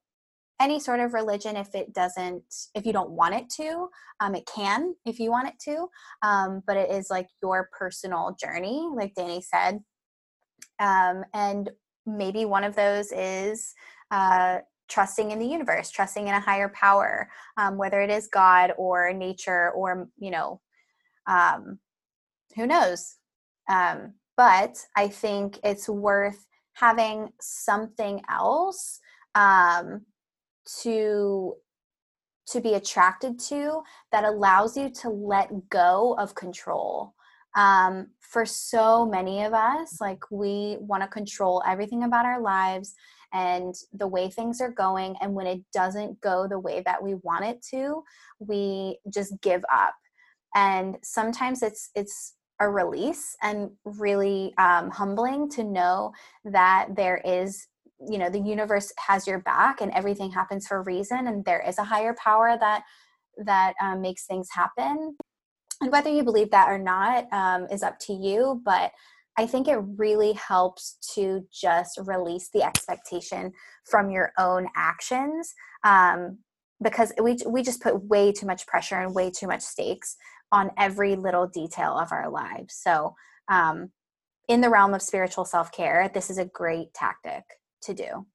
any 0.60 0.78
sort 0.78 1.00
of 1.00 1.12
religion 1.12 1.56
if 1.56 1.74
it 1.74 1.92
doesn't 1.92 2.42
if 2.74 2.86
you 2.86 2.92
don't 2.92 3.10
want 3.10 3.34
it 3.34 3.50
to 3.50 3.88
um, 4.20 4.34
it 4.34 4.46
can 4.46 4.94
if 5.04 5.18
you 5.18 5.30
want 5.30 5.48
it 5.48 5.54
to 5.58 5.88
um, 6.22 6.62
but 6.66 6.76
it 6.76 6.90
is 6.90 7.08
like 7.10 7.26
your 7.42 7.68
personal 7.76 8.36
journey 8.40 8.88
like 8.94 9.14
dani 9.14 9.42
said 9.42 9.80
um, 10.78 11.24
and 11.34 11.70
maybe 12.06 12.44
one 12.44 12.64
of 12.64 12.76
those 12.76 13.12
is 13.12 13.74
uh, 14.10 14.58
trusting 14.88 15.30
in 15.30 15.38
the 15.38 15.46
universe 15.46 15.90
trusting 15.90 16.28
in 16.28 16.34
a 16.34 16.40
higher 16.40 16.68
power 16.68 17.28
um, 17.56 17.76
whether 17.76 18.00
it 18.00 18.10
is 18.10 18.28
god 18.28 18.72
or 18.76 19.12
nature 19.12 19.70
or 19.72 20.08
you 20.18 20.30
know 20.30 20.60
um, 21.26 21.78
who 22.56 22.66
knows? 22.66 23.16
Um, 23.70 24.14
but 24.36 24.78
i 24.96 25.08
think 25.08 25.58
it's 25.62 25.88
worth 25.88 26.46
having 26.74 27.30
something 27.40 28.20
else 28.30 29.00
um, 29.34 30.02
to 30.82 31.54
to 32.46 32.60
be 32.60 32.74
attracted 32.74 33.38
to 33.38 33.82
that 34.10 34.24
allows 34.24 34.76
you 34.76 34.90
to 34.90 35.08
let 35.08 35.68
go 35.70 36.14
of 36.18 36.34
control. 36.34 37.14
Um, 37.54 38.08
for 38.20 38.44
so 38.44 39.06
many 39.06 39.42
of 39.42 39.52
us 39.52 40.00
like 40.00 40.22
we 40.30 40.78
want 40.80 41.02
to 41.02 41.08
control 41.08 41.62
everything 41.66 42.02
about 42.02 42.24
our 42.24 42.40
lives 42.40 42.94
and 43.34 43.74
the 43.92 44.06
way 44.08 44.30
things 44.30 44.58
are 44.62 44.70
going 44.70 45.16
and 45.20 45.34
when 45.34 45.46
it 45.46 45.60
doesn't 45.74 46.18
go 46.22 46.48
the 46.48 46.58
way 46.58 46.82
that 46.86 47.02
we 47.02 47.14
want 47.22 47.44
it 47.44 47.62
to 47.70 48.02
we 48.38 48.98
just 49.12 49.38
give 49.42 49.62
up. 49.70 49.94
And 50.54 50.96
sometimes 51.02 51.62
it's 51.62 51.90
it's 51.94 52.34
a 52.62 52.70
release 52.70 53.37
and 53.42 53.70
really 53.85 54.55
um, 54.59 54.90
humbling 54.90 55.51
to 55.51 55.64
know 55.64 56.12
that 56.44 56.88
there 56.96 57.20
is 57.25 57.66
you 58.09 58.18
know 58.18 58.29
the 58.31 58.40
universe 58.40 58.92
has 58.98 59.27
your 59.27 59.40
back 59.40 59.81
and 59.81 59.92
everything 59.92 60.31
happens 60.31 60.66
for 60.66 60.79
a 60.79 60.85
reason 60.85 61.27
and 61.29 61.44
there 61.44 61.64
is 61.66 61.79
a 61.79 61.85
higher 61.85 62.14
power 62.22 62.57
that 62.59 62.83
that 63.38 63.75
um, 63.81 64.03
makes 64.03 64.27
things 64.27 64.48
happen. 64.53 65.16
And 65.81 65.90
whether 65.90 66.11
you 66.11 66.22
believe 66.22 66.51
that 66.51 66.68
or 66.68 66.79
not 66.79 67.33
um, 67.33 67.66
is 67.70 67.83
up 67.83 67.98
to 68.07 68.12
you 68.12 68.61
but 68.64 68.92
i 69.38 69.46
think 69.46 69.66
it 69.66 69.79
really 69.96 70.33
helps 70.35 70.96
to 71.14 71.44
just 71.53 71.98
release 72.05 72.51
the 72.53 72.62
expectation 72.62 73.53
from 73.85 74.11
your 74.11 74.33
own 74.38 74.66
actions 74.77 75.55
um, 75.85 76.38
because 76.83 77.12
we, 77.22 77.37
we 77.46 77.62
just 77.62 77.83
put 77.83 78.05
way 78.05 78.33
too 78.33 78.46
much 78.46 78.66
pressure 78.66 79.01
and 79.01 79.14
way 79.14 79.31
too 79.31 79.46
much 79.46 79.62
stakes 79.62 80.16
on 80.52 80.70
every 80.78 81.16
little 81.16 81.48
detail 81.48 81.98
of 81.98 82.12
our 82.12 82.30
lives 82.30 82.74
so 82.74 83.14
um, 83.48 83.90
in 84.48 84.60
the 84.60 84.70
realm 84.70 84.94
of 84.94 85.02
spiritual 85.02 85.44
self-care 85.44 86.10
this 86.14 86.30
is 86.30 86.38
a 86.38 86.44
great 86.44 86.94
tactic 86.94 87.44
to 87.82 87.94
do. 87.94 88.26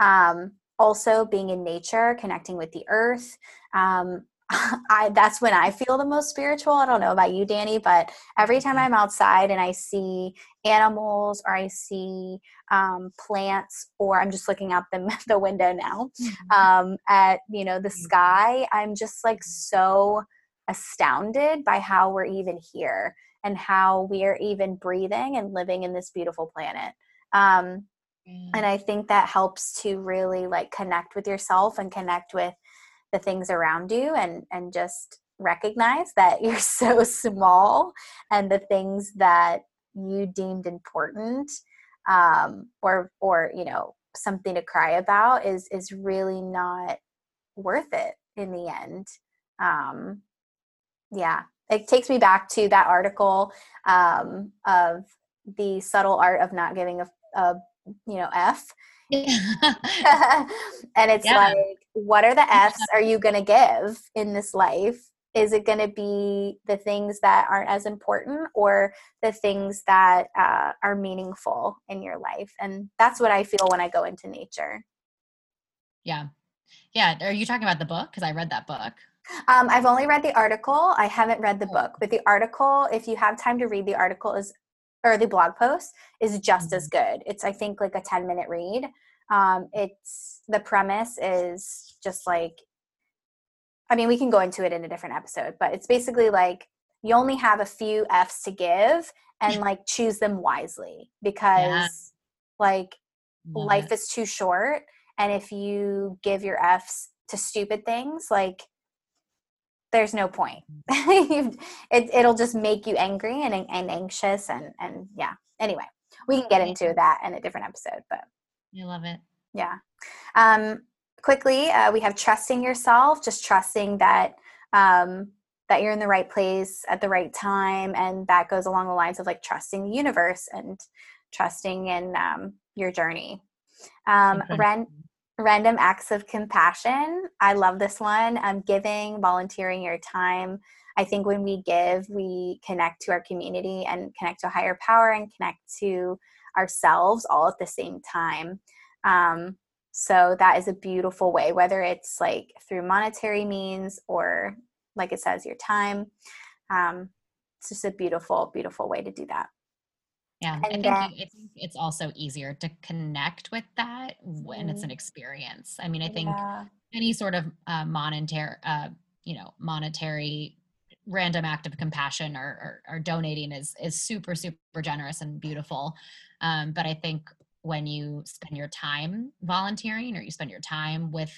Um, 0.00 0.52
also, 0.78 1.24
being 1.24 1.50
in 1.50 1.64
nature, 1.64 2.16
connecting 2.18 2.56
with 2.56 2.72
the 2.72 2.84
earth. 2.88 3.38
Um, 3.74 4.24
I 4.90 5.10
that's 5.12 5.42
when 5.42 5.52
I 5.52 5.70
feel 5.70 5.98
the 5.98 6.04
most 6.04 6.30
spiritual. 6.30 6.74
I 6.74 6.86
don't 6.86 7.00
know 7.00 7.12
about 7.12 7.32
you, 7.32 7.44
Dani, 7.44 7.82
but 7.82 8.12
every 8.38 8.60
time 8.60 8.76
I'm 8.76 8.94
outside 8.94 9.50
and 9.50 9.60
I 9.60 9.72
see 9.72 10.34
animals 10.64 11.42
or 11.46 11.56
I 11.56 11.66
see 11.66 12.38
um, 12.70 13.10
plants, 13.18 13.88
or 13.98 14.20
I'm 14.20 14.30
just 14.30 14.48
looking 14.48 14.72
out 14.72 14.84
the 14.92 15.12
the 15.26 15.38
window 15.38 15.72
now 15.72 16.10
mm-hmm. 16.20 16.50
um, 16.52 16.96
at 17.08 17.40
you 17.48 17.64
know 17.64 17.80
the 17.80 17.88
mm-hmm. 17.88 18.02
sky, 18.02 18.68
I'm 18.70 18.94
just 18.94 19.24
like 19.24 19.42
so 19.42 20.22
astounded 20.68 21.64
by 21.64 21.78
how 21.78 22.10
we're 22.10 22.24
even 22.24 22.58
here 22.72 23.14
and 23.44 23.56
how 23.56 24.08
we 24.10 24.24
are 24.24 24.36
even 24.40 24.76
breathing 24.76 25.36
and 25.36 25.54
living 25.54 25.84
in 25.84 25.92
this 25.92 26.10
beautiful 26.10 26.50
planet. 26.54 26.92
Um, 27.32 27.84
and 28.26 28.54
mm. 28.54 28.64
i 28.64 28.76
think 28.76 29.08
that 29.08 29.28
helps 29.28 29.80
to 29.82 29.98
really 29.98 30.46
like 30.46 30.70
connect 30.70 31.14
with 31.14 31.26
yourself 31.26 31.78
and 31.78 31.92
connect 31.92 32.34
with 32.34 32.54
the 33.12 33.18
things 33.18 33.50
around 33.50 33.90
you 33.90 34.14
and 34.14 34.44
and 34.52 34.72
just 34.72 35.20
recognize 35.38 36.12
that 36.16 36.42
you're 36.42 36.58
so 36.58 37.02
small 37.02 37.92
and 38.30 38.50
the 38.50 38.60
things 38.70 39.12
that 39.14 39.62
you 39.94 40.26
deemed 40.26 40.66
important 40.66 41.50
um, 42.08 42.68
or 42.82 43.10
or 43.20 43.50
you 43.54 43.64
know 43.64 43.94
something 44.16 44.54
to 44.54 44.62
cry 44.62 44.92
about 44.92 45.44
is 45.44 45.68
is 45.70 45.92
really 45.92 46.40
not 46.40 46.98
worth 47.56 47.92
it 47.92 48.14
in 48.36 48.52
the 48.52 48.68
end 48.68 49.06
um, 49.62 50.20
yeah 51.10 51.42
it 51.70 51.88
takes 51.88 52.08
me 52.08 52.18
back 52.18 52.48
to 52.50 52.68
that 52.68 52.86
article 52.86 53.52
um, 53.86 54.52
of 54.66 55.04
the 55.56 55.80
subtle 55.80 56.16
art 56.16 56.40
of 56.40 56.52
not 56.52 56.74
giving 56.74 57.00
a, 57.00 57.06
a 57.34 57.54
you 58.06 58.16
know 58.16 58.28
f. 58.32 58.66
And 59.12 61.10
it's 61.10 61.24
yeah. 61.24 61.52
like 61.52 61.78
what 61.92 62.24
are 62.24 62.34
the 62.34 62.52
f's 62.52 62.80
are 62.92 63.00
you 63.00 63.18
going 63.18 63.34
to 63.34 63.42
give 63.42 64.00
in 64.14 64.32
this 64.32 64.54
life? 64.54 65.10
Is 65.34 65.52
it 65.52 65.66
going 65.66 65.78
to 65.78 65.88
be 65.88 66.58
the 66.66 66.78
things 66.78 67.20
that 67.20 67.46
aren't 67.50 67.68
as 67.68 67.84
important 67.84 68.48
or 68.54 68.94
the 69.22 69.32
things 69.32 69.82
that 69.86 70.28
uh, 70.36 70.72
are 70.82 70.96
meaningful 70.96 71.76
in 71.88 72.02
your 72.02 72.18
life? 72.18 72.52
And 72.60 72.90
that's 72.98 73.20
what 73.20 73.30
i 73.30 73.44
feel 73.44 73.68
when 73.68 73.80
i 73.80 73.88
go 73.88 74.04
into 74.04 74.28
nature. 74.28 74.84
Yeah. 76.04 76.28
Yeah 76.92 77.16
are 77.20 77.32
you 77.32 77.46
talking 77.46 77.64
about 77.64 77.78
the 77.78 77.84
book? 77.84 78.10
Because 78.10 78.24
i 78.24 78.32
read 78.32 78.50
that 78.50 78.66
book 78.66 78.94
um, 79.48 79.68
i've 79.70 79.86
only 79.86 80.06
read 80.06 80.22
the 80.22 80.36
article 80.36 80.94
i 80.96 81.06
haven't 81.06 81.40
read 81.40 81.58
the 81.58 81.68
oh. 81.70 81.72
book 81.72 81.92
but 82.00 82.10
the 82.10 82.20
article 82.26 82.88
if 82.92 83.06
you 83.06 83.16
have 83.16 83.40
time 83.40 83.58
to 83.58 83.66
read 83.66 83.86
the 83.86 83.94
article 83.94 84.34
is 84.34 84.52
or 85.06 85.16
the 85.16 85.26
blog 85.26 85.56
post 85.56 85.94
is 86.20 86.38
just 86.40 86.72
as 86.72 86.88
mm-hmm. 86.88 87.14
good. 87.14 87.22
It's 87.26 87.44
I 87.44 87.52
think 87.52 87.80
like 87.80 87.94
a 87.94 88.00
10 88.00 88.26
minute 88.26 88.48
read. 88.48 88.88
Um, 89.30 89.68
it's 89.72 90.42
the 90.48 90.60
premise 90.60 91.18
is 91.20 91.96
just 92.02 92.26
like 92.26 92.58
I 93.88 93.94
mean, 93.94 94.08
we 94.08 94.18
can 94.18 94.30
go 94.30 94.40
into 94.40 94.64
it 94.64 94.72
in 94.72 94.84
a 94.84 94.88
different 94.88 95.14
episode, 95.14 95.54
but 95.60 95.72
it's 95.72 95.86
basically 95.86 96.28
like 96.28 96.66
you 97.04 97.14
only 97.14 97.36
have 97.36 97.60
a 97.60 97.64
few 97.66 98.04
F's 98.10 98.42
to 98.42 98.50
give 98.50 99.12
and 99.40 99.60
like 99.60 99.86
choose 99.86 100.18
them 100.18 100.42
wisely 100.42 101.10
because 101.22 101.62
yeah. 101.62 101.86
like 102.58 102.96
Love 103.54 103.66
life 103.66 103.92
is 103.92 104.08
too 104.08 104.26
short. 104.26 104.82
And 105.18 105.32
if 105.32 105.52
you 105.52 106.18
give 106.22 106.42
your 106.42 106.62
F's 106.62 107.10
to 107.28 107.36
stupid 107.36 107.86
things, 107.86 108.26
like 108.28 108.62
there's 109.96 110.14
no 110.14 110.28
point. 110.28 110.62
it, 110.88 111.58
it'll 111.90 112.34
just 112.34 112.54
make 112.54 112.86
you 112.86 112.94
angry 112.96 113.42
and, 113.42 113.54
and 113.54 113.90
anxious 113.90 114.50
and, 114.50 114.72
and 114.78 115.08
yeah. 115.16 115.32
Anyway, 115.58 115.84
we 116.28 116.40
can 116.40 116.48
get 116.50 116.66
into 116.68 116.92
that 116.94 117.20
in 117.24 117.34
a 117.34 117.40
different 117.40 117.66
episode, 117.66 118.02
but 118.10 118.20
you 118.72 118.84
love 118.84 119.04
it. 119.04 119.18
Yeah. 119.54 119.76
Um, 120.34 120.82
quickly, 121.22 121.70
uh, 121.70 121.90
we 121.90 122.00
have 122.00 122.14
trusting 122.14 122.62
yourself, 122.62 123.24
just 123.24 123.44
trusting 123.44 123.98
that 123.98 124.34
um, 124.72 125.28
that 125.68 125.82
you're 125.82 125.92
in 125.92 125.98
the 125.98 126.06
right 126.06 126.28
place 126.28 126.84
at 126.88 127.00
the 127.00 127.08
right 127.08 127.32
time, 127.32 127.94
and 127.96 128.26
that 128.26 128.48
goes 128.48 128.66
along 128.66 128.86
the 128.86 128.94
lines 128.94 129.18
of 129.18 129.26
like 129.26 129.42
trusting 129.42 129.84
the 129.84 129.96
universe 129.96 130.48
and 130.52 130.78
trusting 131.32 131.88
in 131.88 132.14
um, 132.16 132.52
your 132.74 132.92
journey. 132.92 133.40
Um, 134.06 134.42
Ren, 134.58 134.86
random 135.38 135.76
acts 135.78 136.10
of 136.10 136.26
compassion. 136.26 137.24
I 137.40 137.52
love 137.52 137.78
this 137.78 138.00
one. 138.00 138.38
Um, 138.42 138.60
giving, 138.60 139.20
volunteering 139.20 139.82
your 139.82 139.98
time. 139.98 140.60
I 140.96 141.04
think 141.04 141.26
when 141.26 141.42
we 141.42 141.62
give, 141.62 142.06
we 142.08 142.60
connect 142.64 143.02
to 143.02 143.12
our 143.12 143.20
community 143.20 143.84
and 143.86 144.14
connect 144.18 144.40
to 144.40 144.48
higher 144.48 144.78
power 144.80 145.10
and 145.10 145.30
connect 145.36 145.58
to 145.80 146.18
ourselves 146.56 147.26
all 147.28 147.48
at 147.48 147.58
the 147.58 147.66
same 147.66 148.00
time. 148.00 148.60
Um, 149.04 149.58
so 149.92 150.36
that 150.38 150.58
is 150.58 150.68
a 150.68 150.72
beautiful 150.72 151.32
way, 151.32 151.52
whether 151.52 151.82
it's 151.82 152.18
like 152.20 152.52
through 152.66 152.86
monetary 152.86 153.44
means 153.44 154.00
or, 154.08 154.56
like 154.94 155.12
it 155.12 155.20
says, 155.20 155.44
your 155.44 155.56
time. 155.56 156.06
Um, 156.70 157.10
it's 157.60 157.68
just 157.68 157.84
a 157.84 157.90
beautiful, 157.90 158.50
beautiful 158.52 158.88
way 158.88 159.02
to 159.02 159.10
do 159.10 159.26
that. 159.26 159.48
Yeah, 160.40 160.56
and 160.56 160.66
I 160.66 160.68
think, 160.70 160.86
I 160.86 161.28
it's 161.54 161.76
also 161.76 162.12
easier 162.14 162.52
to 162.54 162.70
connect 162.82 163.50
with 163.52 163.64
that 163.76 164.16
when 164.22 164.60
mm-hmm. 164.60 164.68
it's 164.68 164.82
an 164.82 164.90
experience. 164.90 165.76
I 165.80 165.88
mean, 165.88 166.02
I 166.02 166.08
think 166.08 166.28
yeah. 166.28 166.64
any 166.94 167.12
sort 167.14 167.34
of 167.34 167.46
uh, 167.66 167.86
monetary, 167.86 168.56
uh, 168.62 168.88
you 169.24 169.34
know, 169.34 169.54
monetary 169.58 170.58
random 171.06 171.44
act 171.44 171.66
of 171.66 171.76
compassion 171.78 172.36
or, 172.36 172.82
or, 172.88 172.96
or, 172.96 172.98
donating 172.98 173.52
is 173.52 173.74
is 173.82 174.02
super 174.02 174.34
super 174.34 174.82
generous 174.82 175.20
and 175.20 175.40
beautiful. 175.40 175.94
Um, 176.40 176.72
but 176.72 176.84
I 176.84 176.94
think 176.94 177.30
when 177.62 177.86
you 177.86 178.22
spend 178.26 178.56
your 178.56 178.68
time 178.68 179.32
volunteering 179.42 180.16
or 180.16 180.20
you 180.20 180.30
spend 180.30 180.50
your 180.50 180.60
time 180.60 181.12
with, 181.12 181.32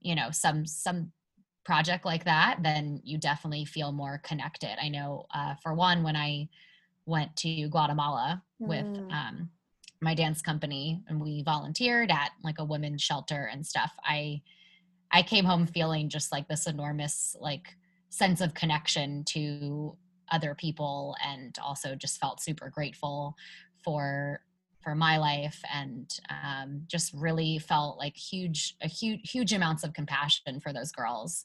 you 0.00 0.14
know, 0.14 0.30
some 0.30 0.64
some 0.64 1.12
project 1.64 2.04
like 2.04 2.24
that, 2.24 2.58
then 2.62 3.00
you 3.04 3.18
definitely 3.18 3.64
feel 3.64 3.92
more 3.92 4.20
connected. 4.24 4.76
I 4.82 4.88
know, 4.88 5.26
uh, 5.34 5.54
for 5.62 5.74
one, 5.74 6.02
when 6.02 6.16
I 6.16 6.48
went 7.06 7.34
to 7.36 7.68
Guatemala 7.68 8.42
mm. 8.60 8.68
with 8.68 8.86
um, 9.12 9.50
my 10.00 10.14
dance 10.14 10.42
company 10.42 11.02
and 11.08 11.20
we 11.20 11.42
volunteered 11.42 12.10
at 12.10 12.30
like 12.42 12.58
a 12.58 12.64
women's 12.64 13.02
shelter 13.02 13.48
and 13.52 13.66
stuff. 13.66 13.92
I 14.04 14.42
I 15.14 15.22
came 15.22 15.44
home 15.44 15.66
feeling 15.66 16.08
just 16.08 16.32
like 16.32 16.48
this 16.48 16.66
enormous 16.66 17.36
like 17.38 17.76
sense 18.08 18.40
of 18.40 18.54
connection 18.54 19.24
to 19.24 19.96
other 20.30 20.54
people 20.54 21.14
and 21.24 21.56
also 21.62 21.94
just 21.94 22.18
felt 22.18 22.40
super 22.40 22.70
grateful 22.70 23.36
for 23.84 24.40
for 24.82 24.94
my 24.96 25.16
life 25.16 25.62
and 25.72 26.18
um, 26.28 26.82
just 26.88 27.12
really 27.14 27.58
felt 27.58 27.98
like 27.98 28.16
huge 28.16 28.74
a 28.82 28.88
huge 28.88 29.30
huge 29.30 29.52
amounts 29.52 29.84
of 29.84 29.92
compassion 29.92 30.58
for 30.60 30.72
those 30.72 30.90
girls 30.90 31.44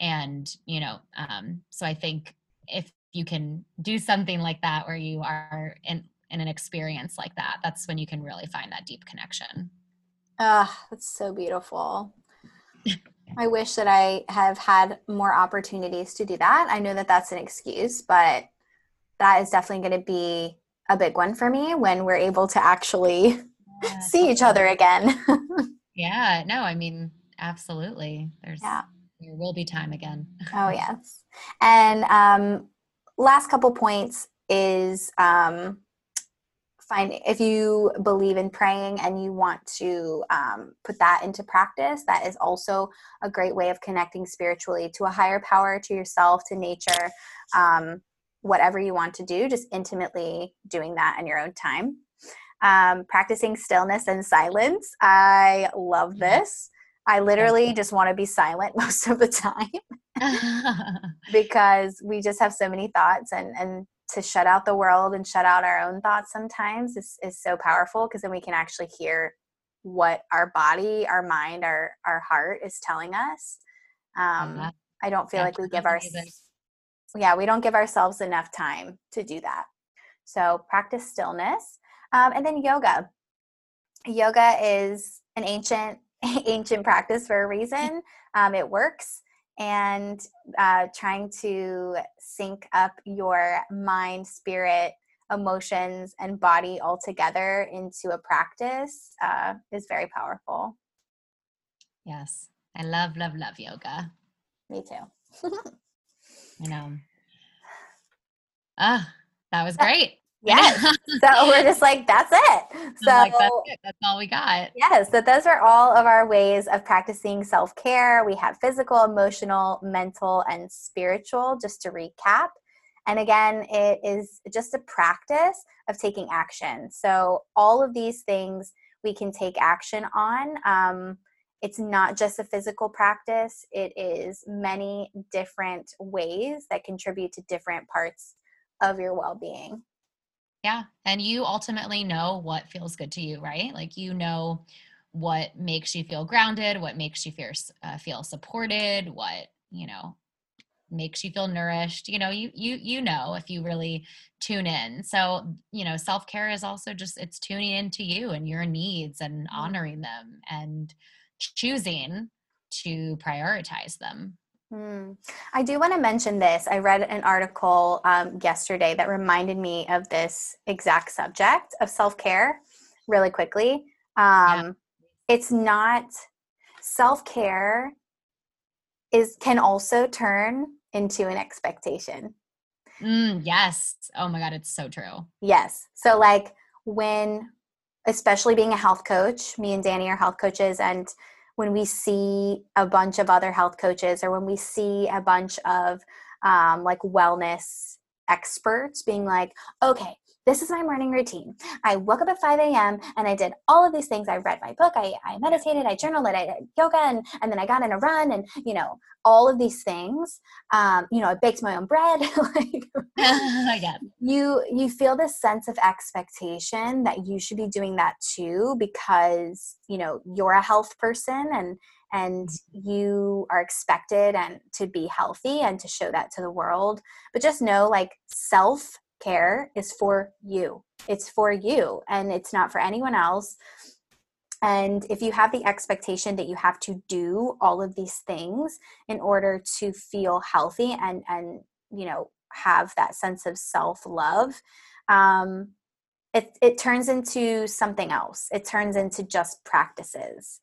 and 0.00 0.56
you 0.66 0.80
know 0.80 0.98
um, 1.16 1.60
so 1.70 1.86
i 1.86 1.94
think 1.94 2.34
if 2.66 2.90
you 3.14 3.24
can 3.24 3.64
do 3.80 3.98
something 3.98 4.40
like 4.40 4.60
that 4.60 4.86
where 4.86 4.96
you 4.96 5.22
are 5.22 5.76
in 5.84 6.04
in 6.30 6.40
an 6.40 6.48
experience 6.48 7.16
like 7.16 7.34
that 7.36 7.58
that's 7.62 7.88
when 7.88 7.96
you 7.96 8.06
can 8.06 8.22
really 8.22 8.46
find 8.46 8.70
that 8.70 8.84
deep 8.86 9.04
connection 9.06 9.70
ah 10.38 10.84
that's 10.90 11.08
so 11.08 11.32
beautiful 11.32 12.12
i 13.38 13.46
wish 13.46 13.74
that 13.74 13.86
i 13.86 14.24
have 14.28 14.58
had 14.58 14.98
more 15.08 15.34
opportunities 15.34 16.12
to 16.12 16.24
do 16.24 16.36
that 16.36 16.68
i 16.70 16.78
know 16.78 16.92
that 16.92 17.08
that's 17.08 17.32
an 17.32 17.38
excuse 17.38 18.02
but 18.02 18.44
that 19.18 19.40
is 19.40 19.50
definitely 19.50 19.88
going 19.88 20.00
to 20.00 20.04
be 20.04 20.58
a 20.88 20.96
big 20.96 21.16
one 21.16 21.34
for 21.34 21.50
me 21.50 21.74
when 21.74 22.04
we're 22.04 22.16
able 22.16 22.46
to 22.48 22.64
actually 22.64 23.40
yeah, 23.82 23.98
see 24.00 24.30
each 24.30 24.42
other 24.42 24.66
again. 24.66 25.18
yeah, 25.94 26.42
no, 26.46 26.60
I 26.60 26.74
mean, 26.74 27.10
absolutely. 27.38 28.30
There's 28.42 28.60
yeah. 28.62 28.82
there 29.20 29.34
will 29.34 29.52
be 29.52 29.64
time 29.64 29.92
again. 29.92 30.26
oh 30.54 30.70
yes. 30.70 31.24
And 31.60 32.04
um 32.04 32.68
last 33.16 33.48
couple 33.48 33.70
points 33.70 34.28
is 34.48 35.10
um 35.18 35.78
find 36.80 37.14
if 37.26 37.40
you 37.40 37.90
believe 38.02 38.36
in 38.36 38.50
praying 38.50 39.00
and 39.00 39.22
you 39.22 39.32
want 39.32 39.58
to 39.64 40.22
um, 40.28 40.74
put 40.84 40.98
that 40.98 41.22
into 41.24 41.42
practice 41.42 42.02
that 42.06 42.26
is 42.26 42.36
also 42.42 42.90
a 43.22 43.30
great 43.30 43.56
way 43.56 43.70
of 43.70 43.80
connecting 43.80 44.26
spiritually 44.26 44.90
to 44.94 45.04
a 45.04 45.10
higher 45.10 45.40
power 45.40 45.80
to 45.82 45.94
yourself 45.94 46.42
to 46.46 46.54
nature 46.54 47.10
um, 47.56 48.02
whatever 48.44 48.78
you 48.78 48.92
want 48.92 49.14
to 49.14 49.24
do, 49.24 49.48
just 49.48 49.66
intimately 49.72 50.52
doing 50.68 50.94
that 50.96 51.16
in 51.18 51.26
your 51.26 51.38
own 51.38 51.52
time. 51.54 51.96
Um, 52.60 53.04
practicing 53.08 53.56
stillness 53.56 54.06
and 54.06 54.24
silence. 54.24 54.88
I 55.00 55.70
love 55.74 56.18
this. 56.18 56.70
I 57.06 57.20
literally 57.20 57.72
just 57.74 57.92
want 57.92 58.08
to 58.08 58.14
be 58.14 58.26
silent 58.26 58.74
most 58.76 59.06
of 59.06 59.18
the 59.18 59.28
time 59.28 59.70
because 61.32 62.00
we 62.04 62.20
just 62.20 62.40
have 62.40 62.52
so 62.52 62.68
many 62.68 62.90
thoughts 62.94 63.32
and, 63.32 63.54
and 63.58 63.86
to 64.12 64.22
shut 64.22 64.46
out 64.46 64.64
the 64.64 64.76
world 64.76 65.14
and 65.14 65.26
shut 65.26 65.44
out 65.44 65.64
our 65.64 65.80
own 65.80 66.00
thoughts 66.00 66.32
sometimes 66.32 66.96
is, 66.96 67.18
is 67.22 67.40
so 67.40 67.56
powerful 67.56 68.06
because 68.06 68.22
then 68.22 68.30
we 68.30 68.40
can 68.40 68.54
actually 68.54 68.88
hear 68.98 69.34
what 69.82 70.22
our 70.32 70.50
body, 70.54 71.06
our 71.06 71.22
mind, 71.22 71.64
our, 71.64 71.92
our 72.06 72.20
heart 72.20 72.60
is 72.64 72.78
telling 72.82 73.14
us. 73.14 73.58
Um, 74.16 74.72
I 75.02 75.10
don't 75.10 75.30
feel 75.30 75.40
like 75.40 75.58
we 75.58 75.68
give 75.68 75.84
our 75.84 76.00
yeah, 77.16 77.36
we 77.36 77.46
don't 77.46 77.60
give 77.60 77.74
ourselves 77.74 78.20
enough 78.20 78.50
time 78.50 78.98
to 79.12 79.22
do 79.22 79.40
that. 79.40 79.64
So 80.24 80.64
practice 80.68 81.08
stillness. 81.08 81.78
Um, 82.12 82.32
and 82.34 82.44
then 82.44 82.62
yoga. 82.62 83.10
Yoga 84.06 84.56
is 84.60 85.20
an 85.36 85.44
ancient, 85.44 85.98
ancient 86.46 86.84
practice 86.84 87.26
for 87.26 87.42
a 87.42 87.46
reason. 87.46 88.02
Um, 88.34 88.54
it 88.54 88.68
works. 88.68 89.22
And 89.58 90.20
uh, 90.58 90.88
trying 90.94 91.30
to 91.42 91.96
sync 92.18 92.68
up 92.72 92.92
your 93.04 93.60
mind, 93.70 94.26
spirit, 94.26 94.92
emotions, 95.32 96.14
and 96.18 96.40
body 96.40 96.80
all 96.80 96.98
together 97.02 97.68
into 97.72 98.12
a 98.12 98.18
practice 98.18 99.12
uh, 99.22 99.54
is 99.70 99.86
very 99.88 100.08
powerful. 100.08 100.76
Yes. 102.04 102.48
I 102.76 102.82
love, 102.82 103.16
love, 103.16 103.36
love 103.36 103.58
yoga. 103.58 104.10
Me 104.68 104.82
too. 104.82 105.48
I 106.64 106.66
know. 106.66 106.92
Ah, 108.76 109.14
that 109.52 109.62
was 109.62 109.76
great. 109.76 110.18
Yes. 110.44 110.80
so 111.20 111.46
we're 111.46 111.62
just 111.62 111.80
like, 111.80 112.06
that's 112.06 112.30
it. 112.32 112.62
So 113.02 113.10
like, 113.10 113.32
that's, 113.38 113.54
it. 113.66 113.80
that's 113.82 113.98
all 114.04 114.18
we 114.18 114.26
got. 114.26 114.70
Yes. 114.76 115.10
So 115.10 115.20
those 115.20 115.46
are 115.46 115.60
all 115.60 115.96
of 115.96 116.06
our 116.06 116.28
ways 116.28 116.66
of 116.66 116.84
practicing 116.84 117.42
self 117.42 117.74
care. 117.76 118.24
We 118.24 118.36
have 118.36 118.58
physical, 118.60 119.02
emotional, 119.04 119.80
mental, 119.82 120.44
and 120.48 120.70
spiritual, 120.70 121.58
just 121.60 121.80
to 121.82 121.90
recap. 121.90 122.48
And 123.06 123.18
again, 123.18 123.66
it 123.70 124.00
is 124.02 124.40
just 124.52 124.74
a 124.74 124.78
practice 124.80 125.64
of 125.88 125.98
taking 125.98 126.28
action. 126.30 126.90
So 126.90 127.42
all 127.56 127.82
of 127.82 127.94
these 127.94 128.22
things 128.22 128.72
we 129.02 129.14
can 129.14 129.30
take 129.30 129.60
action 129.60 130.06
on. 130.14 130.54
Um, 130.64 131.18
it's 131.62 131.78
not 131.78 132.18
just 132.18 132.38
a 132.38 132.44
physical 132.44 132.90
practice, 132.90 133.64
it 133.72 133.92
is 133.96 134.44
many 134.46 135.10
different 135.32 135.92
ways 135.98 136.66
that 136.70 136.84
contribute 136.84 137.32
to 137.32 137.42
different 137.48 137.88
parts 137.88 138.34
of 138.82 138.98
your 138.98 139.14
well-being 139.14 139.82
yeah 140.64 140.84
and 141.04 141.22
you 141.22 141.44
ultimately 141.44 142.02
know 142.02 142.40
what 142.42 142.68
feels 142.68 142.96
good 142.96 143.12
to 143.12 143.20
you 143.20 143.40
right 143.40 143.72
like 143.74 143.96
you 143.96 144.12
know 144.12 144.64
what 145.12 145.56
makes 145.56 145.94
you 145.94 146.02
feel 146.02 146.24
grounded 146.24 146.80
what 146.80 146.96
makes 146.96 147.24
you 147.24 147.30
feel 147.30 147.52
uh, 147.84 147.98
feel 147.98 148.24
supported 148.24 149.08
what 149.08 149.48
you 149.70 149.86
know 149.86 150.16
makes 150.90 151.22
you 151.22 151.30
feel 151.30 151.48
nourished 151.48 152.08
you 152.08 152.18
know 152.18 152.30
you 152.30 152.50
you 152.54 152.76
you 152.80 153.00
know 153.00 153.34
if 153.34 153.48
you 153.48 153.62
really 153.62 154.04
tune 154.40 154.66
in 154.66 155.02
so 155.02 155.54
you 155.72 155.84
know 155.84 155.96
self-care 155.96 156.50
is 156.50 156.64
also 156.64 156.92
just 156.92 157.18
it's 157.18 157.38
tuning 157.38 157.72
into 157.72 158.02
you 158.02 158.30
and 158.30 158.48
your 158.48 158.64
needs 158.64 159.20
and 159.20 159.46
mm-hmm. 159.46 159.56
honoring 159.56 160.00
them 160.00 160.40
and 160.50 160.94
choosing 161.38 162.30
to 162.82 163.16
prioritize 163.16 163.98
them. 163.98 164.36
Hmm. 164.72 165.12
I 165.52 165.62
do 165.62 165.78
want 165.78 165.92
to 165.92 166.00
mention 166.00 166.38
this. 166.38 166.66
I 166.66 166.78
read 166.78 167.02
an 167.02 167.22
article 167.22 168.00
um, 168.04 168.38
yesterday 168.42 168.94
that 168.94 169.08
reminded 169.08 169.56
me 169.58 169.86
of 169.88 170.08
this 170.08 170.56
exact 170.66 171.10
subject 171.10 171.74
of 171.80 171.90
self 171.90 172.16
care 172.16 172.60
really 173.06 173.30
quickly. 173.30 173.84
Um, 174.16 174.24
yeah. 174.26 174.72
It's 175.28 175.50
not 175.52 176.06
self 176.80 177.24
care 177.24 177.92
is 179.12 179.36
can 179.40 179.58
also 179.58 180.06
turn 180.06 180.66
into 180.92 181.28
an 181.28 181.36
expectation. 181.36 182.34
Mm, 183.00 183.42
yes. 183.44 183.96
Oh 184.16 184.28
my 184.28 184.38
God, 184.38 184.52
it's 184.52 184.74
so 184.74 184.88
true. 184.88 185.26
Yes. 185.40 185.86
So, 185.94 186.18
like, 186.18 186.54
when, 186.84 187.50
especially 188.06 188.54
being 188.54 188.72
a 188.72 188.76
health 188.76 189.04
coach, 189.04 189.58
me 189.58 189.72
and 189.72 189.84
Dani 189.84 190.08
are 190.08 190.16
health 190.16 190.36
coaches, 190.40 190.80
and 190.80 191.08
when 191.56 191.72
we 191.72 191.84
see 191.84 192.64
a 192.76 192.86
bunch 192.86 193.18
of 193.18 193.30
other 193.30 193.52
health 193.52 193.76
coaches 193.78 194.24
or 194.24 194.30
when 194.30 194.46
we 194.46 194.56
see 194.56 195.08
a 195.08 195.20
bunch 195.20 195.58
of 195.64 196.00
um, 196.42 196.82
like 196.82 197.00
wellness 197.00 197.96
experts 198.28 199.02
being 199.02 199.24
like, 199.24 199.52
okay, 199.82 200.16
this 200.46 200.60
is 200.60 200.70
my 200.70 200.82
morning 200.82 201.10
routine. 201.10 201.54
I 201.84 201.96
woke 201.96 202.20
up 202.20 202.28
at 202.28 202.40
5 202.40 202.58
a.m. 202.58 203.00
and 203.16 203.26
I 203.26 203.34
did 203.34 203.52
all 203.66 203.86
of 203.86 203.92
these 203.92 204.08
things. 204.08 204.28
I 204.28 204.36
read 204.36 204.58
my 204.60 204.74
book, 204.78 204.92
I, 204.94 205.14
I 205.24 205.38
meditated, 205.38 205.86
I 205.86 205.96
journaled, 205.96 206.26
I 206.26 206.46
did 206.46 206.68
yoga, 206.76 206.98
and, 206.98 207.26
and 207.40 207.50
then 207.50 207.58
I 207.58 207.66
got 207.66 207.82
in 207.82 207.92
a 207.92 207.98
run 207.98 208.32
and, 208.32 208.46
you 208.64 208.74
know, 208.74 208.98
all 209.24 209.48
of 209.48 209.58
these 209.58 209.82
things. 209.82 210.40
Um, 210.72 211.06
you 211.10 211.20
know, 211.20 211.28
I 211.28 211.34
baked 211.34 211.62
my 211.62 211.76
own 211.76 211.86
bread. 211.86 212.20
like, 212.54 212.88
yeah. 213.16 213.96
you, 214.20 214.62
you 214.70 214.90
feel 214.90 215.16
this 215.16 215.40
sense 215.40 215.66
of 215.66 215.78
expectation 215.82 217.04
that 217.04 217.26
you 217.26 217.40
should 217.40 217.56
be 217.56 217.68
doing 217.68 217.96
that 217.96 218.14
too 218.20 218.76
because, 218.78 219.76
you 219.88 219.96
know, 219.96 220.20
you're 220.34 220.52
a 220.52 220.62
health 220.62 220.98
person 220.98 221.48
and, 221.52 221.78
and 222.12 222.48
mm-hmm. 222.48 222.90
you 222.90 223.46
are 223.50 223.62
expected 223.62 224.34
and 224.34 224.60
to 224.74 224.86
be 224.86 225.06
healthy 225.06 225.60
and 225.60 225.80
to 225.80 225.88
show 225.88 226.10
that 226.10 226.30
to 226.30 226.40
the 226.40 226.50
world 226.50 227.00
but 227.32 227.42
just 227.42 227.60
know 227.60 227.88
like 227.88 228.12
self 228.26 228.98
care 229.24 229.70
is 229.74 229.92
for 229.92 230.32
you. 230.42 230.84
It's 231.08 231.28
for 231.28 231.50
you 231.50 232.02
and 232.08 232.30
it's 232.30 232.52
not 232.52 232.70
for 232.70 232.80
anyone 232.80 233.14
else. 233.14 233.56
And 234.62 235.04
if 235.10 235.20
you 235.20 235.32
have 235.32 235.52
the 235.52 235.64
expectation 235.66 236.36
that 236.36 236.48
you 236.48 236.56
have 236.56 236.80
to 236.80 237.02
do 237.08 237.56
all 237.60 237.82
of 237.82 237.94
these 237.96 238.22
things 238.26 238.78
in 239.08 239.20
order 239.20 239.62
to 239.78 239.92
feel 239.92 240.40
healthy 240.40 240.96
and 240.98 241.22
and 241.28 241.60
you 241.90 242.06
know 242.06 242.30
have 242.52 242.94
that 242.96 243.14
sense 243.14 243.44
of 243.44 243.58
self 243.58 244.06
love, 244.06 244.62
um, 245.08 245.72
it 246.32 246.56
it 246.62 246.78
turns 246.78 247.10
into 247.10 247.66
something 247.66 248.10
else. 248.10 248.48
It 248.52 248.64
turns 248.64 248.96
into 248.96 249.22
just 249.22 249.62
practices, 249.64 250.60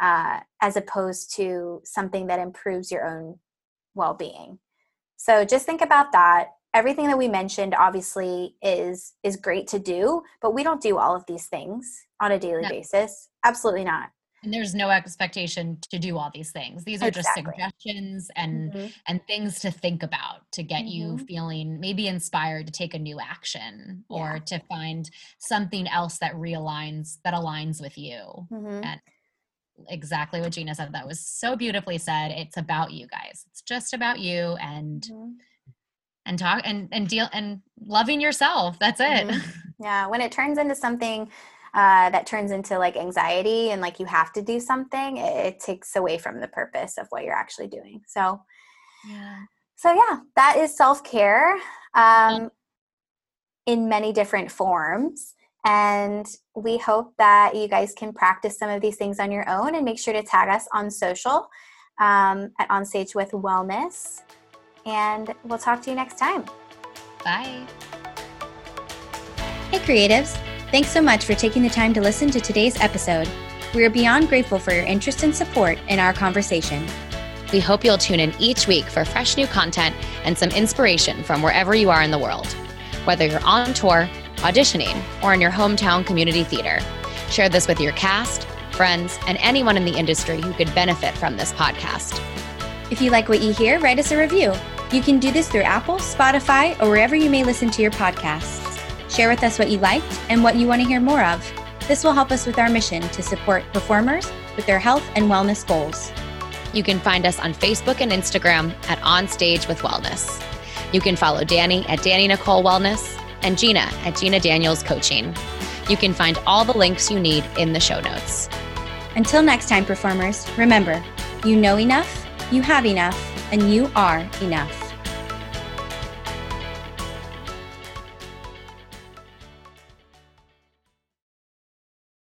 uh, 0.00 0.40
as 0.60 0.76
opposed 0.76 1.32
to 1.36 1.82
something 1.84 2.26
that 2.26 2.40
improves 2.40 2.90
your 2.90 3.06
own 3.06 3.38
well 3.94 4.14
being. 4.14 4.58
So 5.16 5.44
just 5.44 5.66
think 5.66 5.82
about 5.82 6.10
that 6.12 6.55
everything 6.76 7.06
that 7.06 7.16
we 7.16 7.26
mentioned 7.26 7.74
obviously 7.74 8.54
is 8.60 9.14
is 9.22 9.36
great 9.36 9.66
to 9.66 9.78
do 9.78 10.22
but 10.42 10.52
we 10.52 10.62
don't 10.62 10.82
do 10.82 10.98
all 10.98 11.16
of 11.16 11.24
these 11.26 11.46
things 11.46 12.04
on 12.20 12.32
a 12.32 12.38
daily 12.38 12.62
no. 12.62 12.68
basis 12.68 13.30
absolutely 13.44 13.82
not 13.82 14.10
and 14.42 14.52
there's 14.52 14.74
no 14.74 14.90
expectation 14.90 15.78
to 15.90 15.98
do 15.98 16.18
all 16.18 16.30
these 16.34 16.52
things 16.52 16.84
these 16.84 17.02
are 17.02 17.08
exactly. 17.08 17.42
just 17.42 17.56
suggestions 17.56 18.30
and 18.36 18.72
mm-hmm. 18.72 18.86
and 19.08 19.26
things 19.26 19.58
to 19.58 19.70
think 19.70 20.02
about 20.02 20.40
to 20.52 20.62
get 20.62 20.82
mm-hmm. 20.82 21.18
you 21.18 21.18
feeling 21.26 21.80
maybe 21.80 22.08
inspired 22.08 22.66
to 22.66 22.72
take 22.72 22.92
a 22.92 22.98
new 22.98 23.18
action 23.18 24.04
yeah. 24.10 24.16
or 24.16 24.38
to 24.38 24.60
find 24.68 25.10
something 25.38 25.88
else 25.88 26.18
that 26.18 26.34
realigns 26.34 27.16
that 27.24 27.32
aligns 27.32 27.80
with 27.80 27.96
you 27.96 28.20
mm-hmm. 28.52 28.84
and 28.84 29.00
exactly 29.88 30.42
what 30.42 30.52
jeanna 30.52 30.74
said 30.74 30.92
that 30.92 31.06
was 31.06 31.20
so 31.20 31.56
beautifully 31.56 31.96
said 31.96 32.28
it's 32.28 32.58
about 32.58 32.92
you 32.92 33.06
guys 33.06 33.46
it's 33.50 33.62
just 33.62 33.94
about 33.94 34.18
you 34.18 34.56
and 34.60 35.02
mm-hmm 35.02 35.30
and 36.26 36.38
talk 36.38 36.62
and 36.64 36.88
and 36.92 37.08
deal 37.08 37.28
and 37.32 37.60
loving 37.86 38.20
yourself 38.20 38.78
that's 38.78 39.00
it. 39.00 39.28
Mm-hmm. 39.28 39.60
yeah 39.80 40.06
when 40.06 40.20
it 40.20 40.32
turns 40.32 40.58
into 40.58 40.74
something 40.74 41.30
uh, 41.76 42.08
that 42.08 42.26
turns 42.26 42.52
into 42.52 42.78
like 42.78 42.96
anxiety 42.96 43.70
and 43.70 43.82
like 43.82 44.00
you 44.00 44.06
have 44.06 44.32
to 44.32 44.40
do 44.40 44.58
something 44.58 45.18
it, 45.18 45.46
it 45.46 45.60
takes 45.60 45.94
away 45.94 46.16
from 46.16 46.40
the 46.40 46.48
purpose 46.48 46.96
of 46.96 47.06
what 47.10 47.22
you're 47.22 47.34
actually 47.34 47.66
doing. 47.66 48.00
So 48.06 48.40
yeah. 49.06 49.40
so 49.76 49.92
yeah 49.92 50.20
that 50.36 50.56
is 50.56 50.74
self-care 50.74 51.58
um, 51.94 52.50
in 53.66 53.90
many 53.90 54.12
different 54.12 54.50
forms 54.50 55.34
and 55.66 56.26
we 56.54 56.78
hope 56.78 57.12
that 57.18 57.54
you 57.54 57.68
guys 57.68 57.92
can 57.92 58.12
practice 58.14 58.58
some 58.58 58.70
of 58.70 58.80
these 58.80 58.96
things 58.96 59.20
on 59.20 59.30
your 59.30 59.46
own 59.46 59.74
and 59.74 59.84
make 59.84 59.98
sure 59.98 60.14
to 60.14 60.22
tag 60.22 60.48
us 60.48 60.66
on 60.72 60.90
social 60.90 61.48
um, 62.00 62.52
at 62.58 62.68
onstage 62.70 63.14
with 63.14 63.32
wellness 63.32 64.22
and 64.86 65.34
we'll 65.44 65.58
talk 65.58 65.82
to 65.82 65.90
you 65.90 65.96
next 65.96 66.18
time 66.18 66.44
bye 67.24 67.66
hey 69.70 69.78
creatives 69.80 70.38
thanks 70.70 70.88
so 70.88 71.02
much 71.02 71.24
for 71.24 71.34
taking 71.34 71.62
the 71.62 71.68
time 71.68 71.92
to 71.92 72.00
listen 72.00 72.30
to 72.30 72.40
today's 72.40 72.80
episode 72.80 73.28
we 73.74 73.84
are 73.84 73.90
beyond 73.90 74.28
grateful 74.28 74.58
for 74.58 74.72
your 74.72 74.84
interest 74.84 75.22
and 75.22 75.34
support 75.34 75.78
in 75.88 75.98
our 75.98 76.12
conversation 76.12 76.86
we 77.52 77.60
hope 77.60 77.84
you'll 77.84 77.98
tune 77.98 78.20
in 78.20 78.34
each 78.40 78.66
week 78.66 78.84
for 78.86 79.04
fresh 79.04 79.36
new 79.36 79.46
content 79.46 79.94
and 80.24 80.36
some 80.36 80.50
inspiration 80.50 81.22
from 81.22 81.42
wherever 81.42 81.74
you 81.74 81.90
are 81.90 82.02
in 82.02 82.10
the 82.10 82.18
world. 82.18 82.46
Whether 83.04 83.26
you're 83.26 83.44
on 83.44 83.72
tour, 83.72 84.08
auditioning, 84.38 85.00
or 85.22 85.32
in 85.32 85.40
your 85.40 85.50
hometown 85.50 86.04
community 86.04 86.42
theater, 86.42 86.80
share 87.30 87.48
this 87.48 87.68
with 87.68 87.80
your 87.80 87.92
cast, 87.92 88.44
friends, 88.72 89.18
and 89.28 89.38
anyone 89.40 89.76
in 89.76 89.84
the 89.84 89.96
industry 89.96 90.40
who 90.40 90.52
could 90.54 90.74
benefit 90.74 91.16
from 91.16 91.36
this 91.36 91.52
podcast. 91.52 92.20
If 92.90 93.00
you 93.00 93.10
like 93.10 93.28
what 93.28 93.40
you 93.40 93.52
hear, 93.52 93.78
write 93.78 93.98
us 93.98 94.10
a 94.10 94.18
review. 94.18 94.52
You 94.92 95.02
can 95.02 95.18
do 95.18 95.32
this 95.32 95.48
through 95.48 95.62
Apple, 95.62 95.96
Spotify, 95.96 96.80
or 96.80 96.88
wherever 96.88 97.16
you 97.16 97.28
may 97.28 97.42
listen 97.42 97.70
to 97.70 97.82
your 97.82 97.90
podcasts. 97.90 98.62
Share 99.10 99.28
with 99.28 99.42
us 99.42 99.58
what 99.58 99.68
you 99.68 99.78
liked 99.78 100.20
and 100.28 100.44
what 100.44 100.54
you 100.54 100.68
want 100.68 100.80
to 100.80 100.86
hear 100.86 101.00
more 101.00 101.24
of. 101.24 101.44
This 101.88 102.04
will 102.04 102.12
help 102.12 102.30
us 102.30 102.46
with 102.46 102.58
our 102.58 102.68
mission 102.68 103.02
to 103.02 103.22
support 103.22 103.64
performers 103.72 104.30
with 104.54 104.64
their 104.66 104.78
health 104.78 105.04
and 105.16 105.26
wellness 105.26 105.66
goals. 105.66 106.12
You 106.72 106.84
can 106.84 107.00
find 107.00 107.26
us 107.26 107.40
on 107.40 107.52
Facebook 107.52 108.00
and 108.00 108.12
Instagram 108.12 108.74
at 108.88 109.02
On 109.02 109.26
Stage 109.26 109.66
with 109.66 109.80
Wellness. 109.80 110.42
You 110.92 111.00
can 111.00 111.16
follow 111.16 111.42
Dani 111.42 111.88
at 111.88 112.00
Dani 112.00 112.28
Nicole 112.28 112.62
Wellness 112.62 113.20
and 113.42 113.58
Jeanna 113.58 113.90
at 114.04 114.16
Jeanna 114.16 114.40
Daniels 114.40 114.84
Coaching. 114.84 115.34
You 115.88 115.96
can 115.96 116.12
find 116.12 116.38
all 116.46 116.64
the 116.64 116.76
links 116.76 117.10
you 117.10 117.18
need 117.18 117.44
in 117.58 117.72
the 117.72 117.80
show 117.80 118.00
notes. 118.00 118.48
Until 119.16 119.42
next 119.42 119.68
time, 119.68 119.84
performers, 119.84 120.46
remember 120.56 121.02
you 121.44 121.56
know 121.56 121.78
enough, 121.78 122.26
you 122.52 122.62
have 122.62 122.86
enough, 122.86 123.35
and 123.52 123.72
you 123.72 123.90
are 123.94 124.28
enough. 124.40 124.85